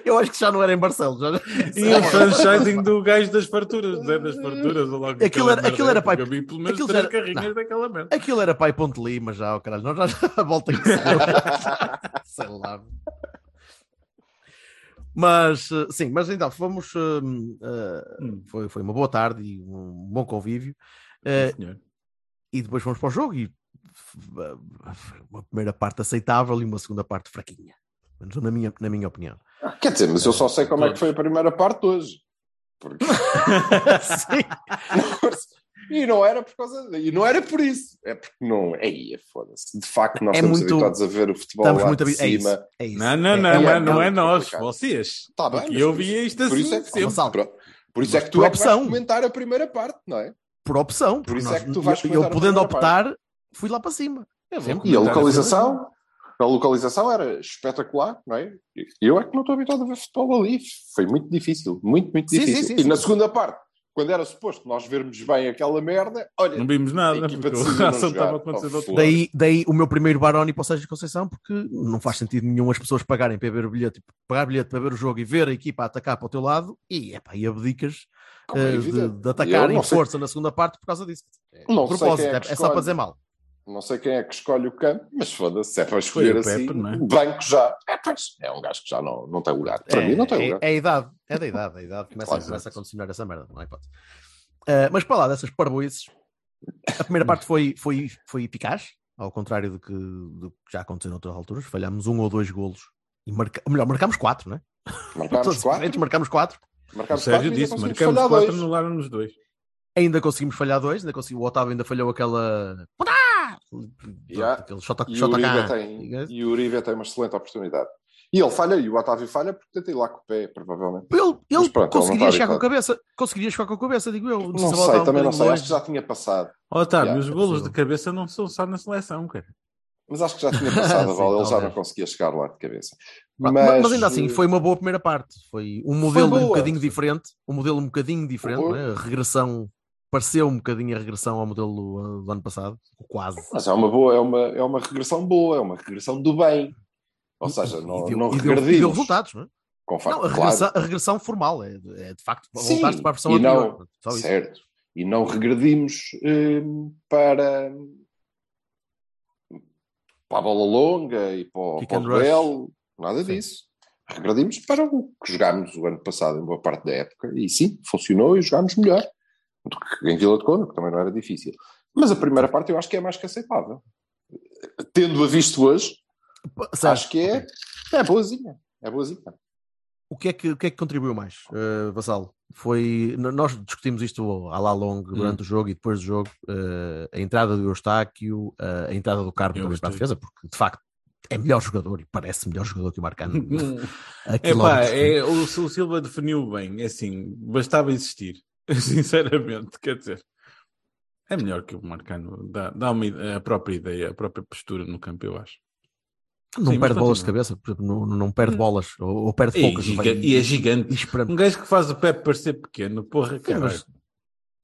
Eu 0.08 0.18
acho 0.20 0.32
que 0.32 0.40
já 0.40 0.52
não 0.52 0.62
era 0.64 0.74
em 0.74 0.78
Barcelos. 0.78 1.20
Já... 1.20 1.30
E 1.76 1.94
o 1.96 2.04
franchising 2.04 2.82
do 2.82 3.02
gajo 3.04 3.32
das 3.32 3.46
farturas, 3.46 4.00
Zé 4.06 4.20
das 4.20 4.36
farturas. 4.36 4.90
ou 4.90 4.98
logo 5.00 5.24
Aquilo 5.24 5.50
era- 5.50 5.68
aquilo 5.68 5.90
era 5.90 6.02
pai- 6.02 6.16
Eu 6.20 6.26
vi 6.26 6.42
pelo 6.42 6.60
menos 6.60 6.74
aquilo 6.74 6.88
três 6.88 7.04
era- 7.06 7.12
carrinhas 7.12 7.44
não. 7.46 7.54
daquela 7.54 7.90
merda. 7.90 8.16
Aquilo 8.16 8.42
era 8.42 8.56
pai 8.56 8.72
Ponte 8.74 9.02
Lima 9.04 9.34
já, 9.34 9.56
o 9.56 9.62
caralho. 9.62 9.84
Nós 9.84 9.98
já 9.98 10.06
a 10.38 10.44
volta 10.44 10.72
que. 10.74 10.80
Sei 12.26 12.48
lá. 12.48 12.82
Mas, 15.14 15.72
eh, 15.72 15.88
sim, 15.90 16.12
mas 16.12 16.30
então, 16.30 16.52
fomos. 16.52 16.94
eh, 16.96 17.22
Hum. 18.22 18.44
foi, 18.48 18.70
foi 18.70 18.82
uma 18.82 18.94
boa 18.94 19.08
tarde 19.08 19.42
e 19.44 19.60
um 19.60 20.08
bom 20.12 20.26
convívio. 20.26 20.76
Senhor. 21.56 21.78
e 22.54 22.62
depois 22.62 22.82
fomos 22.82 23.00
para 23.00 23.08
o 23.08 23.12
jogo 23.12 23.34
e 23.34 23.52
uma 25.30 25.44
primeira 25.44 25.74
parte 25.74 26.02
aceitável 26.02 26.62
e 26.62 26.66
uma 26.66 26.78
segunda 26.80 27.04
parte 27.04 27.30
fraquinha. 27.30 27.74
Menos 28.20 28.36
na 28.38 28.50
minha, 28.52 28.74
na 28.80 28.90
minha 28.90 29.08
opinião. 29.08 29.38
Quer 29.82 29.92
dizer, 29.92 30.08
mas 30.08 30.26
eu 30.26 30.34
só 30.34 30.48
sei 30.48 30.66
como 30.66 30.86
é 30.86 30.94
que 30.94 31.00
foi 31.00 31.10
a 31.10 31.14
primeira 31.14 31.52
parte 31.52 31.86
hoje. 31.86 32.20
Porque... 32.80 33.06
sim, 34.02 34.44
E 35.90 36.06
não 36.06 36.26
era 36.26 36.44
por 36.44 36.54
causa 36.54 36.90
e 36.98 37.12
não 37.12 37.26
era 37.26 37.42
por 37.42 37.62
isso. 37.62 37.98
É 38.04 38.14
porque 38.14 38.36
não. 38.42 38.74
Aí, 38.76 39.18
foda-se. 39.32 39.80
De 39.80 39.88
facto, 39.88 40.22
nós 40.22 40.36
É 40.36 40.40
estamos 40.40 40.60
muito- 40.60 40.74
habituados 40.74 41.02
a 41.02 41.08
ver 41.08 41.30
o 41.30 41.36
futebol 41.36 41.66
estamos 41.66 41.82
lá 41.82 41.88
muito 41.88 42.04
de 42.06 42.12
habi- 42.12 42.22
é 42.22 42.28
isso, 42.28 42.50
cima. 42.50 42.66
é 42.78 42.86
isso. 42.86 43.00
Não, 43.00 43.16
não, 43.18 43.30
É- 43.30 43.38
não, 43.38 43.50
é- 43.50 43.54
não, 43.62 43.70
é 43.72 43.80
não 43.80 44.02
é 44.02 44.10
nós, 44.10 44.44
complicado. 44.44 44.62
vocês. 44.64 45.16
Tá 45.34 45.50
bem, 45.50 45.74
eu 45.80 45.92
por 45.92 45.98
via 45.98 46.24
isto 46.24 46.38
por 46.40 46.46
assim 46.48 46.60
isso 46.62 46.76
é 46.76 46.82
que, 46.82 46.90
sempre. 46.92 47.50
Por 47.94 48.04
isso 48.04 48.18
é 48.18 48.22
que 48.22 48.30
tu 48.30 48.40
por 48.40 48.46
é 48.46 48.50
que 48.50 48.58
vais 48.58 48.70
opção. 48.70 48.86
comentar 48.86 49.24
a 49.24 49.30
primeira 49.30 49.66
parte, 49.66 49.98
não 50.06 50.18
é? 50.20 50.34
Por 50.66 50.76
opção. 50.78 51.22
Por 51.24 51.38
isso 51.38 51.48
porque 51.48 51.62
é 51.64 51.66
que 51.66 51.72
tu 51.72 51.82
vais 51.82 52.04
eu, 52.04 52.14
eu 52.24 52.30
podendo 52.30 52.60
optar, 52.60 53.16
fui 53.54 53.70
lá 53.70 53.80
para 53.80 53.92
cima. 53.92 54.28
E 54.84 54.94
a 54.94 55.00
localização, 55.00 55.88
a 56.40 56.46
localização 56.46 57.12
era 57.12 57.40
espetacular, 57.40 58.20
não 58.26 58.36
é? 58.36 58.52
Eu 59.02 59.20
é 59.20 59.24
que 59.24 59.34
não 59.34 59.42
estou 59.42 59.54
habituado 59.56 59.84
a 59.84 59.88
ver 59.88 59.96
futebol 59.96 60.42
ali. 60.44 60.60
Foi 60.94 61.06
muito 61.06 61.30
difícil, 61.30 61.80
muito, 61.84 62.12
muito 62.14 62.30
Sim, 62.30 62.40
sim, 62.40 62.46
difícil. 62.46 62.68
sim, 62.68 62.76
e 62.76 62.84
sim. 62.84 62.88
na 62.88 62.96
segunda 62.96 63.28
parte, 63.28 63.60
quando 63.94 64.12
era 64.12 64.24
suposto 64.24 64.68
nós 64.68 64.86
vermos 64.86 65.20
bem 65.24 65.48
aquela 65.48 65.82
merda, 65.82 66.30
olha, 66.40 66.56
Não 66.56 66.68
vimos 66.68 66.94
nada, 66.94 67.28
porque 67.28 67.48
a 67.84 67.90
ação 67.90 68.10
jogar. 68.10 68.36
estava 68.36 68.38
acontecendo 68.38 68.84
Oh. 68.88 68.94
Daí, 68.94 69.28
daí 69.34 69.64
o 69.68 69.74
meu 69.74 69.88
primeiro 69.88 70.20
Baroni 70.20 70.54
para 70.54 70.62
o 70.62 70.64
Sérgio 70.64 70.88
Conceição, 70.88 71.28
porque 71.28 71.52
não 71.72 72.00
faz 72.00 72.18
sentido 72.18 72.46
nenhum 72.46 72.70
as 72.70 72.78
pessoas 72.78 73.02
pagarem 73.02 73.40
para 73.40 73.50
ver 73.50 73.66
o 73.66 73.72
bilhete, 73.72 74.00
pagar 74.28 74.46
bilhete 74.46 74.70
para 74.70 74.80
ver 74.80 74.94
o 74.94 74.96
jogo 74.96 75.20
e 75.20 75.26
ver 75.26 75.48
a 75.48 75.52
equipa 75.52 75.82
a 75.82 75.86
atacar 75.88 76.16
para 76.16 76.28
o 76.28 76.30
teu 76.30 76.42
lado 76.42 76.78
e, 76.88 77.16
epá, 77.16 77.36
e 77.36 77.48
abdicas 77.48 78.06
é 78.56 78.76
eh, 78.76 78.78
de, 78.78 79.10
de 79.10 79.30
atacar 79.30 79.72
em 79.72 79.82
força 79.82 80.20
na 80.20 80.28
segunda 80.28 80.52
parte 80.52 80.78
por 80.80 80.86
causa 80.86 81.04
disso. 81.04 81.24
É, 81.52 81.66
Não 81.68 81.88
propósito, 81.88 82.28
é 82.28 82.36
é, 82.36 82.52
é 82.52 82.56
só 82.56 82.70
para 82.70 82.80
dizer 82.82 82.94
mal. 82.94 83.18
Não 83.68 83.82
sei 83.82 83.98
quem 83.98 84.14
é 84.14 84.24
que 84.24 84.34
escolhe 84.34 84.68
o 84.68 84.72
campo, 84.72 85.06
mas 85.12 85.34
foda-se, 85.34 85.74
se 85.74 85.82
é 85.82 85.86
para 85.86 86.00
escolher 86.00 86.36
o 86.36 86.40
assim, 86.40 86.66
Pepe, 86.66 86.74
não 86.74 86.94
é? 86.94 86.98
banco 86.98 87.42
já. 87.42 87.78
É, 87.90 87.98
pois, 87.98 88.38
é 88.42 88.50
um 88.50 88.62
gajo 88.62 88.82
que 88.82 88.90
já 88.90 89.02
não, 89.02 89.28
não 89.28 89.42
tem 89.42 89.54
lugar. 89.54 89.84
Para 89.84 90.02
é, 90.02 90.08
mim 90.08 90.16
não 90.16 90.26
tem 90.26 90.42
é, 90.42 90.46
lugar. 90.46 90.60
é 90.62 90.68
a 90.68 90.72
idade, 90.72 91.12
é 91.28 91.38
da 91.38 91.48
idade, 91.48 91.78
a 91.78 91.84
idade 91.84 92.10
começa, 92.10 92.30
Claro, 92.32 92.46
começa 92.46 92.70
a 92.70 92.72
condicionar 92.72 93.10
essa 93.10 93.26
merda, 93.26 93.46
não 93.54 93.62
é 93.62 93.66
hipótese. 93.66 93.90
Eh, 94.68 94.90
mas 94.90 95.04
para 95.04 95.18
lá 95.18 95.28
dessas 95.28 95.50
parboices, 95.50 96.10
a 97.00 97.04
primeira 97.04 97.26
parte 97.28 97.46
foi, 97.46 97.76
foi, 97.78 98.10
foi 98.26 98.46
eficaz, 98.46 98.92
ao 99.18 99.32
contrário 99.32 99.72
do 99.72 99.80
que, 99.80 99.94
do 99.94 100.52
que 100.66 100.72
já 100.72 100.82
aconteceu 100.82 101.12
noutras 101.12 101.36
alturas. 101.36 101.66
Falhámos 101.66 102.08
um 102.08 102.20
ou 102.20 102.30
dois 102.30 102.50
golos, 102.50 102.82
e 103.26 103.34
marca, 103.34 103.62
ou 103.66 103.72
melhor, 103.72 103.86
marcámos 103.86 104.16
quatro, 104.16 104.50
né? 104.50 104.62
Marcámos 105.14 105.44
Todos 105.48 105.62
quatro, 105.62 106.00
marcámos 106.00 106.30
quatro. 106.30 106.60
O 106.94 106.98
marcámos 107.00 107.24
Sérgio 107.24 107.52
quatro 107.52 107.60
e 107.60 107.66
disse, 107.66 107.78
falhar 108.06 108.30
quatro, 108.30 108.48
dois. 108.48 108.62
anularam-nos 108.62 109.10
dois. 109.10 109.34
Ainda 109.98 110.22
conseguimos 110.22 110.56
falhar 110.56 110.80
dois, 110.80 111.02
ainda 111.02 111.12
consegui, 111.12 111.36
o 111.36 111.44
Otávio 111.44 111.72
ainda 111.72 111.84
falhou 111.84 112.10
aquela. 112.10 112.78
Yeah. 114.30 114.62
Aquele 114.62 114.80
shot, 114.80 115.04
E 115.08 115.22
o, 115.22 115.28
Uribe 115.28 115.68
tem, 115.68 116.28
e 116.30 116.46
o 116.46 116.50
Uribe 116.52 116.82
tem 116.84 116.94
uma 116.94 117.04
excelente 117.04 117.36
oportunidade. 117.36 117.90
E 118.32 118.40
ele 118.40 118.52
falha, 118.52 118.76
e 118.76 118.90
o 118.90 118.96
Otávio 118.96 119.28
falha 119.28 119.54
porque 119.54 119.70
tenta 119.74 119.90
ir 119.90 119.94
lá 119.96 120.08
com 120.08 120.20
o 120.20 120.26
pé, 120.28 120.48
provavelmente. 120.48 121.08
Ele, 121.12 121.38
ele 121.50 121.70
pronto, 121.70 121.92
conseguiria 121.92 122.28
está 122.28 122.32
chegar 122.34 122.48
com 122.48 122.54
a 122.54 122.60
cabeça, 122.60 123.00
conseguiria 123.18 123.50
chegar 123.50 123.66
com 123.66 123.74
a 123.74 123.80
cabeça, 123.80 124.12
digo 124.12 124.30
eu. 124.30 124.52
Não 124.52 124.58
Se 124.60 124.76
sei, 124.76 125.00
um 125.00 125.04
também 125.04 125.24
não 125.24 125.32
sei. 125.32 125.42
Acho 125.42 125.50
longe. 125.50 125.64
que 125.64 125.70
já 125.70 125.82
tinha 125.82 126.02
passado. 126.02 126.52
Ó, 126.70 126.82
Otávio, 126.82 127.08
Yeah, 127.14 127.26
os 127.26 127.32
é 127.32 127.34
golos 127.34 127.64
de 127.64 127.72
cabeça 127.72 128.14
não 128.14 128.28
são 128.28 128.48
só 128.48 128.66
na 128.66 128.78
seleção, 128.78 129.28
cara. 129.28 129.46
Mas 130.10 130.22
acho 130.22 130.36
que 130.36 130.42
já 130.42 130.52
tinha 130.52 130.72
passado 130.74 131.12
a 131.12 131.14
bola, 131.16 131.42
ele 131.42 131.50
já 131.50 131.62
não 131.62 131.72
conseguia 131.72 132.06
chegar 132.06 132.30
lá 132.30 132.48
de 132.48 132.58
cabeça. 132.58 132.96
Mas, 133.38 133.54
Mas, 133.54 133.82
mas 133.82 133.92
ainda 133.92 134.08
assim, 134.08 134.26
eh, 134.26 134.30
foi 134.30 134.46
uma 134.46 134.60
boa 134.60 134.76
primeira 134.76 135.00
parte. 135.00 135.36
Foi 135.50 135.82
um 135.86 135.96
modelo 135.96 136.28
um 136.28 136.30
boa. 136.32 136.48
bocadinho 136.48 136.80
diferente, 136.80 137.32
um 137.48 137.54
modelo 137.54 137.78
um 137.78 137.86
bocadinho 137.86 138.28
diferente, 138.28 138.76
é? 138.76 138.92
a 138.92 138.94
regressão 138.94 139.70
pareceu 140.10 140.48
um 140.48 140.58
bocadinho 140.58 140.96
a 140.96 141.00
regressão 141.00 141.40
ao 141.40 141.46
modelo 141.46 142.20
uh, 142.20 142.24
do 142.24 142.32
ano 142.32 142.42
passado, 142.42 142.80
quase. 143.08 143.38
Mas 143.52 143.68
é 143.68 143.74
uma 143.74 143.90
boa, 143.90 144.16
é 144.16 144.20
uma, 144.20 144.40
é 144.40 144.64
uma 144.64 144.80
regressão 144.80 145.26
boa, 145.26 145.58
é 145.58 145.60
uma 145.60 145.76
regressão 145.76 146.22
do 146.22 146.36
bem. 146.36 146.74
Ou 147.40 147.50
seja, 147.50 147.82
não, 147.82 148.06
deu, 148.06 148.18
não 148.18 148.28
e 148.34 148.40
deu, 148.40 148.56
regredimos. 148.56 148.80
deu 148.80 148.90
resultados, 148.90 149.34
não 149.34 149.44
é? 149.44 149.48
Não, 149.90 149.96
a 149.98 149.98
claro. 149.98 150.28
regressão, 150.34 150.72
a 150.74 150.80
regressão 150.80 151.20
formal 151.20 151.64
é, 151.64 151.78
de- 151.78 152.02
é 152.04 152.14
de 152.14 152.24
facto 152.24 152.50
Sim, 152.58 152.74
voltaste 152.74 153.02
para 153.02 153.10
a 153.10 153.14
versão 153.14 153.32
e 153.34 153.40
não- 153.40 153.60
anterior. 153.60 153.88
Isso. 154.08 154.20
Certo. 154.20 154.62
E 154.96 155.06
não 155.06 155.24
regredimos 155.24 156.10
hum, 156.24 156.94
para, 157.08 157.72
para 160.28 160.40
a 160.40 160.42
bola 160.42 160.66
longa 160.66 161.34
e 161.36 161.46
para, 161.46 161.62
o- 161.62 161.88
para 161.88 161.98
o 162.00 162.04
duelo, 162.04 162.72
nada 163.00 163.24
Sim. 163.24 163.36
disso. 163.36 163.66
Regredimos 164.10 164.60
para 164.60 164.84
o 164.86 165.12
que 165.24 165.32
jogámos 165.34 165.76
o 165.76 165.86
ano 165.86 166.00
passado, 166.00 166.40
em 166.40 166.46
boa 166.46 166.62
parte 166.62 166.86
da 166.86 166.94
época, 166.94 167.32
e 167.36 167.48
sim, 167.50 167.80
funcionou 167.86 168.38
e 168.38 168.42
jogámos 168.42 168.76
melhor 168.76 169.04
do 169.68 169.78
que 169.80 170.10
em 170.10 170.18
Vila 170.18 170.38
de 170.38 170.44
Conde, 170.44 170.68
que 170.68 170.76
também 170.76 170.92
não 170.92 171.00
era 171.00 171.12
difícil. 171.12 171.54
Mas 171.96 172.12
a 172.12 172.16
primeira 172.16 172.48
parte 172.48 172.72
eu 172.72 172.78
acho 172.78 172.90
que 172.90 172.98
é 172.98 173.02
mais 173.02 173.18
que 173.18 173.26
aceitável. 173.26 173.82
Tendo-a 174.94 175.28
visto 175.28 175.64
hoje, 175.64 175.96
acho 176.84 177.10
que 177.10 177.20
é, 177.20 177.46
é 177.94 178.04
boazinha. 178.04 178.58
É 178.82 178.92
boazinha. 178.92 179.34
O 180.10 180.18
que 180.18 180.30
é 180.30 180.34
que, 180.34 180.52
o 180.52 180.58
que, 180.58 180.68
é 180.68 180.70
que 180.70 180.78
contribuiu 180.78 181.14
mais, 181.14 181.36
uh, 181.52 181.92
Vassalo? 181.92 182.34
Foi, 182.54 183.16
nós 183.18 183.62
discutimos 183.66 184.02
isto 184.02 184.50
à 184.50 184.58
la 184.58 184.72
longa 184.72 185.12
durante 185.12 185.42
o 185.42 185.46
jogo 185.46 185.68
e 185.68 185.74
depois 185.74 186.00
do 186.00 186.06
jogo, 186.06 186.30
uh, 186.48 187.10
a 187.12 187.20
entrada 187.20 187.58
do 187.58 187.68
Eustáquio, 187.68 188.48
uh, 188.60 188.88
a 188.90 188.94
entrada 188.94 189.22
do 189.22 189.34
Carmo 189.34 189.62
também 189.62 189.78
para 189.78 189.90
a 189.90 189.92
defesa, 189.92 190.16
porque 190.16 190.48
de 190.50 190.58
facto 190.58 190.82
é 191.30 191.38
melhor 191.38 191.62
jogador 191.62 192.00
e 192.00 192.06
parece 192.06 192.48
melhor 192.48 192.66
jogador 192.66 192.94
que 192.94 193.00
o 193.00 193.04
Marcano. 193.04 193.34
a 194.26 194.36
É 194.36 195.18
é, 195.18 195.24
o, 195.24 195.44
o 195.44 195.70
Silva 195.70 196.00
definiu 196.00 196.50
bem, 196.52 196.82
é 196.82 196.86
assim, 196.86 197.34
bastava 197.38 197.92
existir, 197.92 198.36
sinceramente, 198.82 199.80
quer 199.82 199.98
dizer, 199.98 200.22
é 201.30 201.38
melhor 201.38 201.64
que 201.64 201.76
o 201.76 201.82
Marcano, 201.84 202.50
dá, 202.50 202.70
dá 202.72 202.92
uma, 202.92 203.36
a 203.36 203.40
própria 203.40 203.76
ideia, 203.76 204.10
a 204.10 204.14
própria 204.14 204.44
postura 204.44 204.86
no 204.86 205.00
campo, 205.00 205.26
eu 205.26 205.38
acho. 205.38 205.58
Não 206.58 206.74
Sim, 206.74 206.80
perde 206.80 206.96
bolas 206.96 207.20
de 207.20 207.26
cabeça, 207.26 207.60
não, 207.80 208.06
não 208.06 208.32
perde 208.32 208.56
bolas, 208.56 208.98
ou, 209.00 209.26
ou 209.26 209.34
perde 209.34 209.58
E, 209.60 209.62
poucas. 209.62 209.86
giga- 209.86 210.04
vai- 210.04 210.18
e 210.18 210.36
é 210.36 210.42
gigante. 210.42 210.94
esperando. 210.94 211.32
Um 211.32 211.36
gajo 211.36 211.60
que 211.62 211.68
faz 211.68 211.90
o 211.92 211.96
Pepe 211.96 212.24
parecer 212.24 212.54
pequeno, 212.54 213.04
porra, 213.04 213.40
caralho. 213.40 213.64
mas 213.66 213.86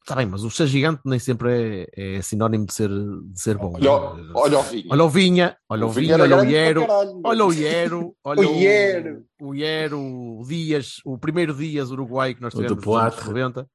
está 0.03 0.15
bem, 0.15 0.25
mas 0.25 0.43
o 0.43 0.49
ser 0.51 0.67
gigante 0.67 1.01
nem 1.05 1.17
sempre 1.17 1.87
é, 1.95 2.17
é 2.17 2.21
sinónimo 2.21 2.65
de 2.65 2.73
ser, 2.73 2.89
de 2.89 3.41
ser 3.41 3.57
bom. 3.57 3.73
Olha, 3.75 3.91
o- 3.91 4.37
olha 4.37 4.59
o 4.59 4.63
Vinha. 4.63 4.87
Olha 4.89 5.03
o 5.05 5.09
Vinha, 5.09 5.57
olha 5.69 5.85
o 5.85 5.89
Vinha, 5.89 6.17
olha 6.17 6.37
o 6.37 6.43
Iero, 6.45 6.85
olha 7.23 7.45
o 7.45 7.53
Iero, 7.53 8.15
olha 8.23 8.47
O 8.49 8.55
Iero. 8.55 9.25
o 9.41 9.55
Iero, 9.55 9.99
o 9.99 10.43
Dias, 10.47 10.97
o 11.05 11.17
primeiro 11.17 11.53
Dias 11.55 11.89
Uruguai 11.89 12.33
que 12.35 12.41
nós 12.41 12.53
tivemos 12.53 12.85
nos 12.85 12.95
anos 12.95 13.15
Poitre. 13.15 13.29
90. 13.29 13.69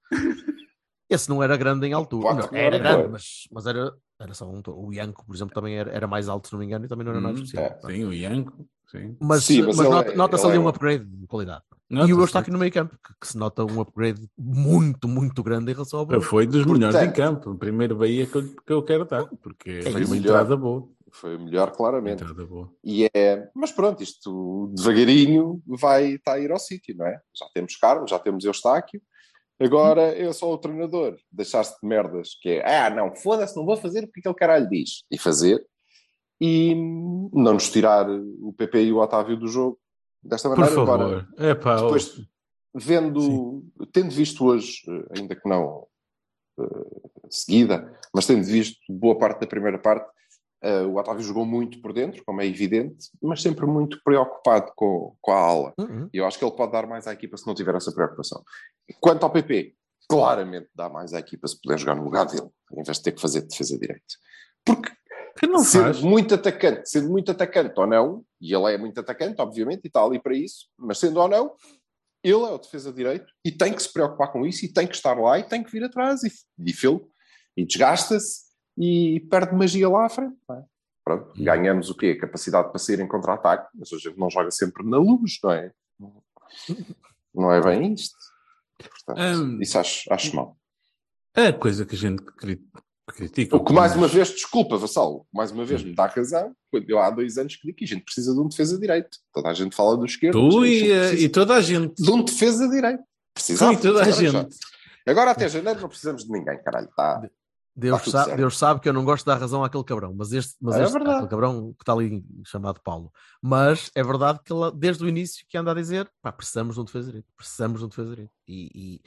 Esse 1.11 1.29
não 1.31 1.43
era 1.43 1.57
grande 1.57 1.87
em 1.87 1.93
altura. 1.95 2.35
Não, 2.35 2.49
era 2.53 2.79
grande, 2.79 3.09
mas, 3.09 3.49
mas 3.51 3.67
era, 3.67 3.93
era 4.21 4.35
só 4.35 4.47
um. 4.47 4.61
O 4.67 4.93
Ianco, 4.93 5.25
por 5.25 5.35
exemplo, 5.35 5.55
também 5.55 5.77
era, 5.79 5.91
era 5.91 6.07
mais 6.07 6.29
alto, 6.29 6.49
se 6.49 6.53
não 6.53 6.61
me 6.61 6.67
engano, 6.67 6.85
e 6.85 6.89
também 6.89 7.05
não 7.05 7.13
era 7.13 7.21
nada 7.23 7.33
Hum, 7.39 7.43
especial. 7.43 7.79
Sim, 7.87 8.05
o 8.05 8.13
Ianco, 8.13 8.67
sim. 8.91 9.17
Mas, 9.21 9.45
Sim, 9.45 9.63
mas 9.63 9.77
mas 9.77 9.89
nota- 9.89 10.11
é- 10.13 10.17
nota-se 10.17 10.43
ele 10.45 10.51
ali 10.53 10.57
é 10.59 10.61
um 10.61 10.65
um- 10.65 10.69
upgrade 10.69 11.05
de 11.05 11.27
qualidade. 11.27 11.63
e 11.91 12.13
o 12.13 12.21
Eustáquio 12.21 12.53
no 12.53 12.59
meio 12.59 12.73
campo, 12.73 12.97
que, 13.03 13.15
que 13.21 13.27
se 13.29 13.39
nota 13.39 13.65
um 13.65 13.81
upgrade 13.81 14.29
muito, 14.39 15.07
muito 15.09 15.43
grande 15.43 15.71
em 15.71 15.75
relação 15.75 16.01
ao 16.01 16.07
Bruno. 16.07 16.23
Foi 16.23 16.47
dos 16.47 16.65
melhores 16.67 16.97
em 16.97 17.07
Portanto- 17.07 17.17
campo. 17.17 17.51
O 17.53 17.59
primeiro 17.59 17.97
Bahia 17.97 18.27
que 18.27 18.37
eu, 18.37 18.43
que 18.67 18.73
eu 18.73 18.83
quero 18.83 19.05
dar, 19.07 19.25
porque 19.43 19.71
É 19.85 19.91
foi 19.91 20.05
uma 20.05 20.17
entrada 20.17 20.57
boa. 20.57 20.89
Foi 21.11 21.37
o 21.37 21.41
melhor, 21.41 21.73
claramente. 21.73 22.23
entrada 22.23 22.45
boa. 22.45 22.71
E 22.85 23.09
é, 23.15 23.49
mas 23.55 23.73
pronto, 23.73 24.03
isto 24.03 24.71
devagarinho 24.77 25.63
vai 25.67 26.13
estar 26.17 26.35
a 26.35 26.39
ir 26.41 26.53
ao 26.53 26.59
sítio, 26.59 26.95
não 26.97 27.07
é? 27.07 27.19
Já 27.35 27.47
temos 27.55 27.75
Carlos, 27.77 28.11
já 28.11 28.19
temos 28.19 28.45
Eustáquio. 28.45 29.01
Agora 29.61 30.03
é 30.03 30.31
só 30.33 30.53
o 30.53 30.59
treinador 30.59 31.17
deixar-se 31.33 31.81
de 31.81 31.89
merdas, 31.89 32.31
que 32.41 32.49
é 32.51 32.87
ah, 32.87 32.91
não, 32.91 33.17
foda-se, 33.17 33.57
não 33.57 33.65
vou 33.65 33.77
fazer 33.77 34.03
porque 34.07 34.21
aquele 34.21 34.35
caralho 34.35 34.69
diz. 34.69 35.03
E 35.11 35.19
fazer. 35.19 35.65
E 36.41 36.75
não 37.33 37.55
nos 37.55 37.71
tirar 37.71 38.09
o 38.09 38.53
PP 38.53 38.85
e 38.85 38.93
o 38.93 38.99
Otávio 38.99 39.37
do 39.37 39.49
jogo 39.49 39.79
desta 40.23 40.49
Por 40.49 40.59
maneira. 40.59 40.77
favor. 40.77 41.01
Agora, 41.01 41.29
É 41.37 41.55
pá, 41.55 41.77
depois, 41.77 42.21
vendo, 42.75 43.65
tendo 43.93 44.11
visto 44.11 44.45
hoje, 44.45 44.83
eh, 44.89 45.19
ainda 45.19 45.35
que 45.35 45.49
não 45.49 45.87
eh, 46.61 47.01
seguida, 47.31 47.93
mas 48.15 48.27
tendo 48.27 48.45
visto 48.45 48.79
boa 48.89 49.19
parte 49.19 49.41
da 49.41 49.47
primeira 49.47 49.79
parte, 49.79 50.09
eh, 50.63 50.83
o 50.83 50.97
Otávio 50.97 51.23
jogou 51.23 51.45
muito 51.45 51.81
por 51.81 51.93
dentro, 51.93 52.23
como 52.25 52.41
é 52.41 52.47
evidente, 52.47 53.09
mas 53.23 53.43
sempre 53.43 53.67
muito 53.67 54.01
preocupado 54.05 54.73
com, 54.77 55.17
com 55.21 55.33
a 55.33 55.39
ala. 55.39 55.75
Uhum. 55.79 56.09
E 56.13 56.19
eu 56.19 56.27
acho 56.27 56.39
que 56.39 56.45
ele 56.45 56.57
pode 56.57 56.73
dar 56.73 56.87
mais 56.87 57.07
à 57.07 57.13
equipa 57.13 57.37
se 57.37 57.47
não 57.47 57.55
tiver 57.55 57.75
essa 57.75 57.93
preocupação. 57.93 58.43
Quanto 59.01 59.25
ao 59.25 59.31
PP, 59.31 59.75
claramente 60.09 60.69
dá 60.75 60.89
mais 60.89 61.13
à 61.15 61.19
equipa 61.19 61.47
se 61.47 61.61
puder 61.61 61.79
jogar 61.79 61.95
no 61.95 62.05
lugar 62.05 62.27
dele, 62.27 62.49
em 62.73 62.83
vez 62.83 62.97
de 62.97 63.05
ter 63.05 63.13
que 63.13 63.21
fazer 63.21 63.43
defesa 63.43 63.79
direita. 63.79 64.15
Porque 64.65 64.91
que 65.39 65.47
não 65.47 65.61
sendo 65.65 65.85
faz. 65.85 66.01
muito 66.01 66.35
atacante, 66.35 66.89
sendo 66.91 67.09
muito 67.11 67.31
atacante 67.31 67.75
ou 67.79 67.87
não, 67.87 68.25
e 68.41 68.55
ele 68.55 68.75
é 68.75 68.79
muito 68.79 68.99
atacante, 69.01 69.41
obviamente, 69.41 69.85
e 69.85 69.87
está 69.89 70.03
ali 70.03 70.21
para 70.21 70.35
isso, 70.35 70.67
mas 70.77 70.99
sendo 70.99 71.21
ou 71.21 71.29
não, 71.29 71.55
ele 72.23 72.35
é 72.43 72.49
o 72.51 72.59
defesa 72.59 72.93
direito 72.93 73.27
e 73.45 73.53
tem 73.53 73.73
que 73.73 73.83
se 73.83 73.93
preocupar 73.93 74.33
com 74.33 74.45
isso 74.47 74.65
e 74.65 74.73
tem 74.73 74.87
que 74.87 74.95
estar 74.95 75.15
lá 75.19 75.39
e 75.39 75.45
tem 75.45 75.63
que 75.63 75.71
vir 75.71 75.85
atrás 75.85 76.23
e, 76.25 76.33
e 76.67 76.73
filo, 76.73 77.09
e 77.57 77.65
desgasta-se 77.65 78.49
e 78.77 79.21
perde 79.31 79.55
magia 79.55 79.89
lá 79.89 80.07
à 80.07 80.09
frente. 80.09 80.37
é? 80.51 80.63
Pronto, 81.05 81.31
Hum. 81.39 81.45
ganhamos 81.45 81.89
o 81.91 81.95
quê? 81.95 82.15
Capacidade 82.17 82.69
para 82.71 82.79
sair 82.79 83.01
em 83.01 83.09
contra-ataque, 83.09 83.69
mas 83.75 83.93
a 83.93 83.97
gente 83.97 84.19
não 84.19 84.29
joga 84.29 84.51
sempre 84.51 84.85
na 84.85 84.99
luz, 84.99 85.39
não 85.43 85.51
é? 85.53 85.73
Não 87.35 87.53
é 87.53 87.61
bem 87.63 87.93
isto. 87.95 88.17
Portanto, 88.79 89.21
Hum. 89.43 89.59
isso 89.61 89.79
acho, 89.79 90.13
acho 90.13 90.35
mal. 90.37 90.57
É 91.35 91.47
a 91.49 91.53
coisa 91.53 91.87
que 91.87 91.95
a 91.95 91.99
gente 91.99 92.23
O 93.53 93.65
que 93.65 93.73
mais 93.73 93.97
uma 93.97 94.07
vez, 94.07 94.29
desculpa, 94.31 94.77
Vassal, 94.77 95.27
mais 95.33 95.51
uma 95.51 95.65
vez 95.65 95.83
me 95.83 95.95
dá 95.95 96.07
razão, 96.07 96.55
quando 96.71 96.89
eu 96.89 96.99
há 96.99 97.11
dois 97.11 97.39
anos 97.39 97.57
que 97.57 97.67
digo 97.67 97.79
que 97.79 97.85
a 97.85 97.89
gente 97.89 98.05
precisa 98.05 98.33
de 98.35 98.41
um 98.41 98.49
defesa 98.49 98.79
direito. 98.79 99.19
Toda 99.33 99.49
a 99.49 99.55
gente 99.55 99.75
fala 99.75 99.97
do 99.97 100.05
esquerdo. 100.05 100.35
Tu 100.39 100.65
gente 100.67 100.85
e, 100.87 100.93
eh, 100.93 101.15
e 101.15 101.29
toda 101.29 101.55
a 101.55 101.61
gente. 101.61 101.95
de 102.03 102.11
um 102.11 102.23
defesa 102.23 102.69
direito. 102.69 103.03
Precisava. 103.35 103.73
Tu 103.75 103.79
e 103.79 103.83
toda 103.83 104.01
a 104.01 104.03
Agora 104.03 104.23
já- 104.23 104.31
gente. 104.43 104.57
Agora 105.07 105.31
até 105.31 105.49
janeiro 105.49 105.81
não 105.81 105.89
precisamos 105.89 106.25
de 106.25 106.31
ninguém, 106.31 106.63
caralho. 106.63 106.89
Tá. 106.97 107.23
Deus, 107.75 108.03
Tá 108.07 108.11
sabe. 108.11 108.37
Deus 108.37 108.59
sabe 108.59 108.81
que 108.81 108.89
eu 108.89 108.93
não 108.93 109.05
gosto 109.05 109.23
de 109.25 109.27
dar 109.27 109.39
razão 109.39 109.63
àquele 109.63 109.85
cabrão, 109.85 110.13
mas 110.13 110.33
este, 110.33 110.57
mas 110.61 110.75
É 110.75 110.83
este 110.83 110.93
verdade. 110.95 111.15
aquele 111.15 111.31
cabrão 111.31 111.73
que 111.75 111.83
está 111.85 111.93
ali 111.93 112.25
chamado 112.45 112.81
Paulo. 112.83 113.13
Mas 113.41 113.89
é 113.95 114.03
verdade 114.03 114.41
que 114.45 114.53
ele, 114.53 114.73
desde 114.75 115.05
o 115.05 115.09
início, 115.09 115.47
que 115.49 115.57
anda 115.57 115.71
a 115.71 115.75
dizer: 115.75 116.11
pá, 116.21 116.33
precisamos 116.33 116.75
de 116.75 116.81
um 116.81 116.85
defesa 116.85 117.07
direito, 117.07 117.29
precisamos 117.37 117.79
de 117.79 117.85
um 117.85 117.89
defesa 117.89 118.11
direito. 118.11 118.33
E, 118.49 118.71
e, 118.75 119.01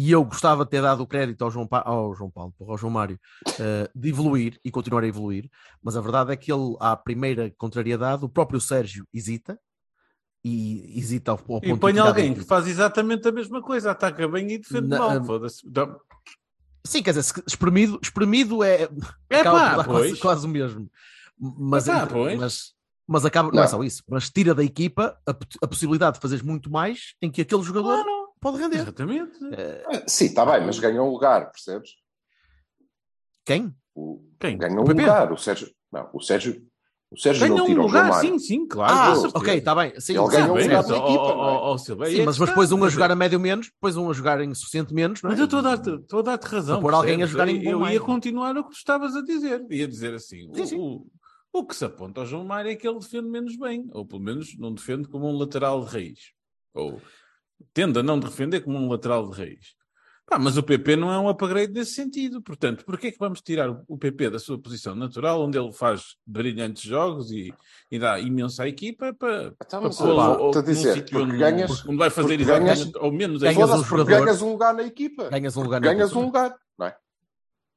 e 0.00 0.10
eu 0.12 0.24
gostava 0.24 0.64
de 0.64 0.70
ter 0.70 0.80
dado 0.82 1.02
o 1.02 1.06
crédito 1.06 1.42
ao 1.42 1.50
João, 1.50 1.66
Pa- 1.66 1.82
ao 1.84 2.14
João 2.14 2.30
Paulo, 2.30 2.54
ao 2.60 2.78
João 2.78 2.92
Mário, 2.92 3.18
eh, 3.58 3.90
de 3.94 4.08
evoluir 4.10 4.58
e 4.64 4.70
continuar 4.70 5.02
a 5.02 5.06
evoluir, 5.08 5.50
mas 5.82 5.96
a 5.96 6.00
verdade 6.00 6.32
é 6.32 6.36
que 6.36 6.52
ele, 6.52 6.76
à 6.78 6.94
primeira 6.96 7.52
contrariedade, 7.58 8.24
o 8.24 8.28
próprio 8.28 8.60
Sérgio 8.60 9.04
hesita. 9.12 9.58
E 10.44 10.96
hesita 10.96 11.32
ao, 11.32 11.36
ao 11.36 11.42
ponto 11.44 11.66
E 11.66 11.76
põe 11.76 11.98
alguém 11.98 12.32
que 12.32 12.44
faz 12.44 12.68
exatamente 12.68 13.26
a 13.26 13.32
mesma 13.32 13.60
coisa, 13.60 13.90
ataca 13.90 14.26
bem 14.28 14.52
e 14.52 14.58
defende 14.58 14.86
Na- 14.86 14.98
mal. 14.98 15.24
Foda-se. 15.24 15.68
Dá- 15.68 15.96
Sim, 16.86 17.02
quer 17.02 17.12
dizer, 17.12 17.42
espremido, 17.46 17.98
espremido 18.00 18.62
é, 18.62 18.88
É 19.28 19.40
acaba 19.40 19.74
pá, 19.76 19.84
quase, 19.84 20.16
quase 20.16 20.46
o 20.46 20.48
mesmo. 20.48 20.88
Mas, 21.38 21.88
É 21.88 21.92
pá, 21.92 22.02
entre- 22.04 22.14
pois. 22.14 22.38
mas, 22.38 22.72
mas 23.06 23.24
acaba, 23.24 23.50
não. 23.50 23.58
é 23.58 23.62
Não. 23.62 23.68
só 23.68 23.82
isso, 23.82 24.02
mas 24.08 24.30
tira 24.30 24.54
da 24.54 24.62
equipa 24.62 25.18
a, 25.26 25.32
a 25.32 25.66
possibilidade 25.68 26.14
de 26.14 26.20
fazeres 26.22 26.42
muito 26.44 26.70
mais 26.70 27.14
em 27.20 27.30
que 27.32 27.42
aquele 27.42 27.62
jogador 27.62 28.02
Claro. 28.04 28.17
Pode 28.40 28.58
render. 28.58 28.78
Exatamente. 28.80 29.38
Ah, 29.86 30.02
Sim, 30.06 30.26
está 30.26 30.44
bem, 30.46 30.64
mas 30.66 30.78
ganhou 30.78 31.06
um 31.08 31.10
lugar, 31.12 31.50
percebes? 31.50 31.90
quem? 33.44 33.74
O, 33.94 34.22
Quem? 34.38 34.56
Ganhou 34.58 34.80
O 34.80 34.82
um 34.82 34.86
PP? 34.86 35.00
lugar. 35.00 35.32
O 35.32 35.36
Sérgio. 35.36 35.68
Não, 35.90 36.08
o 36.12 36.20
Sérgio. 36.20 36.62
O 37.10 37.18
Sérgio 37.18 37.40
Ganha 37.48 37.56
não 37.56 37.64
um 37.64 37.66
tira 37.68 37.80
o 37.80 37.88
João 37.88 38.04
lugar, 38.04 38.20
sim, 38.20 38.38
sim, 38.38 38.66
claro. 38.68 38.92
ah, 38.94 39.14
certeza. 39.14 39.38
ok, 39.38 39.54
está 39.54 39.74
bem. 39.74 39.98
Sim, 39.98 40.12
Ele 40.18 40.28
ganhou 40.28 40.56
um 40.56 40.60
lugar 40.60 40.86
na 40.86 40.96
equipa, 40.98 42.04
é? 42.04 42.10
Sim, 42.10 42.20
é 42.20 42.24
mas 42.26 42.34
que 42.36 42.40
depois 42.44 42.50
pões 42.54 42.72
um 42.72 42.84
a 42.84 42.88
jogar 42.90 43.10
a 43.10 43.14
médio 43.16 43.40
menos, 43.40 43.70
depois 43.70 43.96
um 43.96 44.10
a 44.10 44.12
jogar 44.12 44.40
em 44.42 44.54
suficiente 44.54 44.92
menos, 44.92 45.22
não 45.22 45.30
é? 45.30 45.32
Mas 45.32 45.38
eu 45.40 45.46
estou 45.46 45.60
a 45.60 45.62
dar-te 45.62 45.88
a 45.90 46.22
dar-te 46.22 46.44
razão. 46.44 46.76
Para 46.76 46.82
pôr 46.82 46.94
alguém 46.94 47.22
a 47.22 47.26
jogar 47.26 47.48
em 47.48 47.64
bom 47.64 47.70
Eu 47.70 47.80
mais. 47.80 47.94
ia 47.94 48.00
continuar 48.00 48.54
o 48.58 48.62
que 48.64 48.70
tu 48.72 48.76
estavas 48.76 49.16
a 49.16 49.22
dizer. 49.22 49.64
Ia 49.70 49.88
dizer 49.88 50.12
assim: 50.14 50.50
Sim, 50.54 50.66
sim. 50.66 50.76
O, 50.76 50.82
o, 51.54 51.60
o 51.60 51.66
que 51.66 51.74
se 51.74 51.86
aponta 51.86 52.20
ao 52.20 52.26
João 52.26 52.44
Mário 52.44 52.70
é 52.70 52.76
que 52.76 52.86
ele 52.86 52.98
defende 52.98 53.26
menos 53.30 53.56
bem, 53.56 53.88
ou 53.94 54.04
pelo 54.04 54.20
menos 54.20 54.54
não 54.58 54.74
defende 54.74 55.08
como 55.08 55.26
um 55.28 55.38
lateral 55.38 55.82
de 55.86 55.90
raiz. 55.90 56.18
Ou 56.74 57.00
tende 57.74 57.98
a 57.98 58.02
não 58.02 58.18
defender 58.18 58.60
como 58.60 58.78
um 58.78 58.88
lateral 58.90 59.28
de 59.30 59.36
raiz. 59.36 59.76
Pá, 60.26 60.38
mas 60.38 60.58
o 60.58 60.62
PP 60.62 60.94
não 60.96 61.10
é 61.10 61.18
um 61.18 61.26
upgrade 61.26 61.72
nesse 61.72 61.92
sentido. 61.94 62.42
Portanto, 62.42 62.84
porquê 62.84 63.06
é 63.06 63.10
que 63.10 63.18
vamos 63.18 63.40
tirar 63.40 63.70
o 63.88 63.96
PP 63.96 64.28
da 64.28 64.38
sua 64.38 64.58
posição 64.58 64.94
natural, 64.94 65.40
onde 65.42 65.56
ele 65.58 65.72
faz 65.72 66.16
brilhantes 66.26 66.82
jogos 66.82 67.30
e, 67.30 67.50
e 67.90 67.98
dá 67.98 68.20
imenso 68.20 68.60
à 68.60 68.68
equipa 68.68 69.14
para, 69.18 69.54
Então, 69.64 69.88
para 69.90 70.36
num 70.38 70.62
dizer, 70.62 70.92
sítio 70.94 71.22
onde, 71.22 71.38
ganhas- 71.38 71.82
onde 71.86 71.96
vai 71.96 72.10
fazer 72.10 72.38
exatamente 72.38 72.78
ganhas- 72.90 72.94
ou 72.96 73.10
menos 73.10 73.40
ganhas 73.40 73.70
um 73.70 73.82
jogador- 73.84 74.24
ganhas 74.24 74.42
um 74.42 74.52
lugar 74.52 74.74
na 74.74 74.82
equipa. 74.82 75.30
Ganhas 75.30 75.56
um 75.56 75.62
lugar 75.62 75.80
na 75.80 75.86
Ganhas 75.86 76.10
equipa. 76.10 76.20
um 76.20 76.26
lugar, 76.26 76.54
não 76.78 76.86
é? 76.86 76.96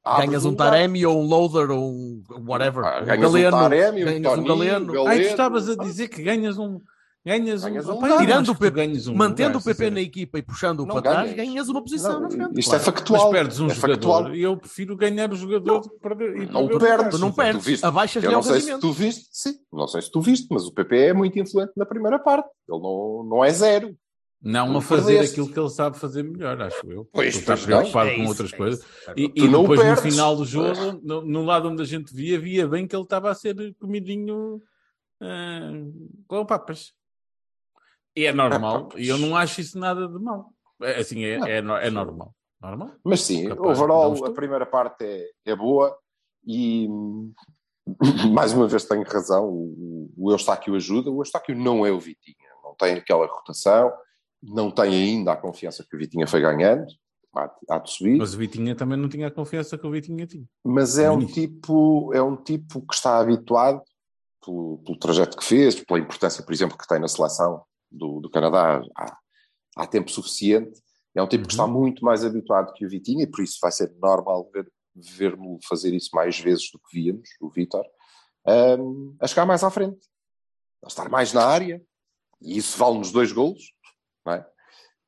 Abres 0.04 0.26
Ganhas 0.30 0.46
um 0.46 0.50
lugar. 0.50 0.72
Taremi 0.72 1.06
ou 1.06 1.22
um 1.24 1.26
Loader 1.28 1.72
ou 1.72 1.89
um 1.89 2.24
whatever. 2.48 2.84
Ah, 2.84 3.00
um 3.02 3.06
ganhas 3.06 3.30
um 3.30 3.32
Galeno. 3.32 3.52
Taremi, 3.58 4.02
um 4.02 4.06
ganhas 4.06 4.20
um 4.39 4.44
Toninho, 4.44 4.48
Galeno. 4.58 4.86
Galeno. 4.94 5.08
Ai, 5.10 5.20
tu 5.22 5.28
estavas 5.28 5.70
a 5.70 5.76
dizer 5.76 6.08
que 6.10 6.22
ganhas 6.22 6.58
um. 6.58 6.82
Ganhas, 7.23 7.63
Ganhas 7.63 7.88
um, 7.88 7.91
um 7.93 7.97
Opa, 7.97 8.17
Tirando 8.17 8.49
o 8.49 8.53
tu 8.55 8.60
PP, 8.60 8.75
ganhas 8.75 9.07
um 9.07 9.13
Mantendo 9.15 9.60
lugar, 9.60 9.62
o 9.62 9.63
PP 9.75 9.89
na 9.91 10.01
equipa 10.01 10.39
e 10.39 10.41
puxando-o 10.41 10.86
Não 10.88 10.95
para 10.95 11.12
trás, 11.12 11.34
ganhas. 11.34 11.49
ganhas 11.49 11.69
uma 11.69 11.81
posição 11.84 12.13
Não, 12.13 12.21
na 12.21 12.29
frente. 12.31 12.60
Isto 12.60 12.69
claro. 12.69 12.81
é 12.81 12.86
factual. 12.86 13.21
Mas 13.23 13.31
perdes 13.39 13.60
um 13.60 13.65
é 13.67 13.73
jogador 13.75 13.93
factual. 13.93 14.36
e 14.36 14.41
eu 14.41 14.57
prefiro 14.57 14.95
ganhar 14.97 15.31
o 15.31 15.36
jogador 15.36 15.81
do 15.81 15.89
que 15.91 15.99
perder. 15.99 16.49
Não 16.51 16.67
perder 16.67 16.75
o 16.75 16.79
perdes. 16.79 17.10
Tu 17.12 17.17
não 17.19 17.31
Tu 17.31 17.36
perdes, 17.36 17.65
viste. 17.65 17.86
abaixas-lhe 17.86 18.27
Eu 18.27 18.31
não 18.31 18.41
sei 18.41 18.62
se 18.62 18.79
tu 18.79 18.91
viste, 18.91 19.27
sim, 19.31 19.53
não 19.71 19.88
sei 19.88 20.01
se 20.01 20.12
tu 20.12 20.19
viste, 20.19 20.47
mas 20.49 20.65
o 20.65 20.73
PP 20.73 20.97
é 20.97 21.13
muito 21.13 21.38
influente 21.38 21.73
na 21.77 21.86
primeira 21.86 22.17
parte. 22.17 22.49
Ele 22.67 22.81
não, 22.81 23.23
não 23.29 23.45
é 23.45 23.51
zero. 23.51 23.95
Não 24.43 24.71
Tu 24.71 24.77
a 24.79 24.81
fazer 24.81 25.12
perdeste. 25.13 25.39
aquilo 25.39 25.53
que 25.53 25.60
ele 25.60 25.69
sabe 25.69 25.99
fazer 25.99 26.23
melhor, 26.23 26.60
acho 26.60 26.91
eu. 26.91 27.07
Pois, 27.13 27.39
tu 27.39 27.47
não. 27.51 27.57
preocupado 27.57 28.10
É 28.10 28.15
com 28.15 28.21
isso, 28.21 28.29
outras 28.31 28.53
é 28.53 28.57
coisas. 28.57 28.79
isso. 28.79 28.89
E, 29.15 29.29
Tu 29.29 29.45
e 29.45 29.47
não 29.47 29.62
depois 29.62 29.79
perdes. 29.79 30.03
no 30.03 30.10
final 30.12 30.36
do 30.36 30.45
jogo, 30.45 30.99
no, 31.03 31.21
no 31.21 31.45
lado 31.45 31.69
onde 31.69 31.84
a 31.84 31.86
gente 31.86 32.12
via, 32.12 32.39
via 32.39 32.67
bem 32.67 32.88
que 32.88 32.95
ele 32.95 33.03
estava 33.03 33.29
a 33.29 33.36
ser 33.36 33.75
comidinho 33.79 34.60
ah, 35.21 35.71
com 36.27 36.43
papas. 36.47 36.93
E 38.15 38.26
é 38.26 38.34
normal, 38.34 38.84
papas. 38.86 39.02
e 39.02 39.08
eu 39.08 39.17
não 39.17 39.36
acho 39.36 39.62
isso 39.62 39.80
nada 39.80 40.08
de 40.08 40.19
mal. 40.19 40.52
É, 40.82 41.00
assim, 41.00 41.24
é, 41.24 41.39
é, 41.50 41.58
é 41.58 41.62
normal. 41.89 42.34
Normal. 42.62 42.91
Mas 43.04 43.21
sim, 43.21 43.47
Capaz, 43.47 43.80
overall, 43.80 44.26
a 44.26 44.32
primeira 44.32 44.65
parte 44.65 45.04
é, 45.04 45.30
é 45.45 45.56
boa 45.56 45.97
e 46.45 46.88
mais 48.32 48.54
uma 48.54 48.67
vez 48.67 48.86
tenho 48.86 49.04
razão. 49.04 49.47
O, 49.50 50.12
o 50.17 50.32
Eustáquio 50.32 50.76
ajuda. 50.76 51.10
O 51.10 51.21
Eustáquio 51.21 51.56
não 51.56 51.86
é 51.86 51.91
o 51.91 52.00
Vitinha, 52.00 52.36
não 52.63 52.76
tem 52.76 52.95
aquela 52.95 53.26
rotação, 53.26 53.91
não 54.41 54.69
tem 54.69 54.93
ainda 54.93 55.34
a 55.34 55.38
confiança 55.38 55.86
que 55.89 55.95
o 55.95 56.00
Vitinha 56.00 56.28
foi 56.28 56.41
ganhando. 56.41 56.86
Há, 57.34 57.50
há 57.69 57.80
de 57.80 57.89
subir, 57.89 58.17
Mas 58.17 58.34
o 58.34 58.38
Vitinha 58.38 58.76
também 58.76 58.97
não 58.97 59.08
tinha 59.08 59.28
a 59.28 59.32
confiança 59.32 59.78
que 59.78 59.88
o 59.88 59.91
Vitinha 59.91 60.28
tinha. 60.28 60.43
mas 60.65 60.97
é 60.97 61.10
um 61.10 61.26
tipo 61.26 62.13
é 62.13 62.21
um 62.21 62.36
tipo 62.36 62.86
que 62.86 62.93
está 62.93 63.19
habituado 63.19 63.82
pelo, 64.45 64.80
pelo 64.80 65.00
trajeto 65.00 65.38
que 65.38 65.45
fez, 65.45 65.76
pela 65.76 66.00
importância, 66.02 66.43
por 66.43 66.52
exemplo, 66.52 66.78
que 66.78 66.86
tem 66.86 67.00
na 67.00 67.08
seleção 67.08 67.63
do, 67.91 68.19
do 68.19 68.30
Canadá 68.30 68.82
há, 68.95 69.17
há 69.77 69.88
tempo 69.88 70.10
suficiente. 70.10 70.82
É 71.13 71.21
um 71.21 71.27
tipo 71.27 71.45
que 71.45 71.54
está 71.54 71.67
muito 71.67 72.06
mais 72.06 72.23
habituado 72.23 72.73
que 72.73 72.86
o 72.86 72.89
Vitinha 72.89 73.23
e 73.23 73.27
por 73.27 73.43
isso 73.43 73.58
vai 73.62 73.71
ser 73.71 73.93
normal 74.01 74.49
ver, 74.54 74.71
ver-me 74.95 75.60
fazer 75.67 75.93
isso 75.93 76.10
mais 76.13 76.39
vezes 76.39 76.71
do 76.71 76.80
que 76.80 76.93
víamos, 76.93 77.30
o 77.41 77.49
Vítor, 77.49 77.86
hum, 78.80 79.15
a 79.19 79.27
chegar 79.27 79.45
mais 79.45 79.63
à 79.63 79.69
frente, 79.69 79.99
a 80.84 80.88
estar 80.88 81.10
mais 81.10 81.34
na 81.34 81.45
área 81.45 81.82
e 82.41 82.58
isso 82.58 82.77
vale 82.77 82.97
nos 82.97 83.12
dois 83.12 83.32
golos, 83.32 83.73
não 84.25 84.34
é? 84.34 84.47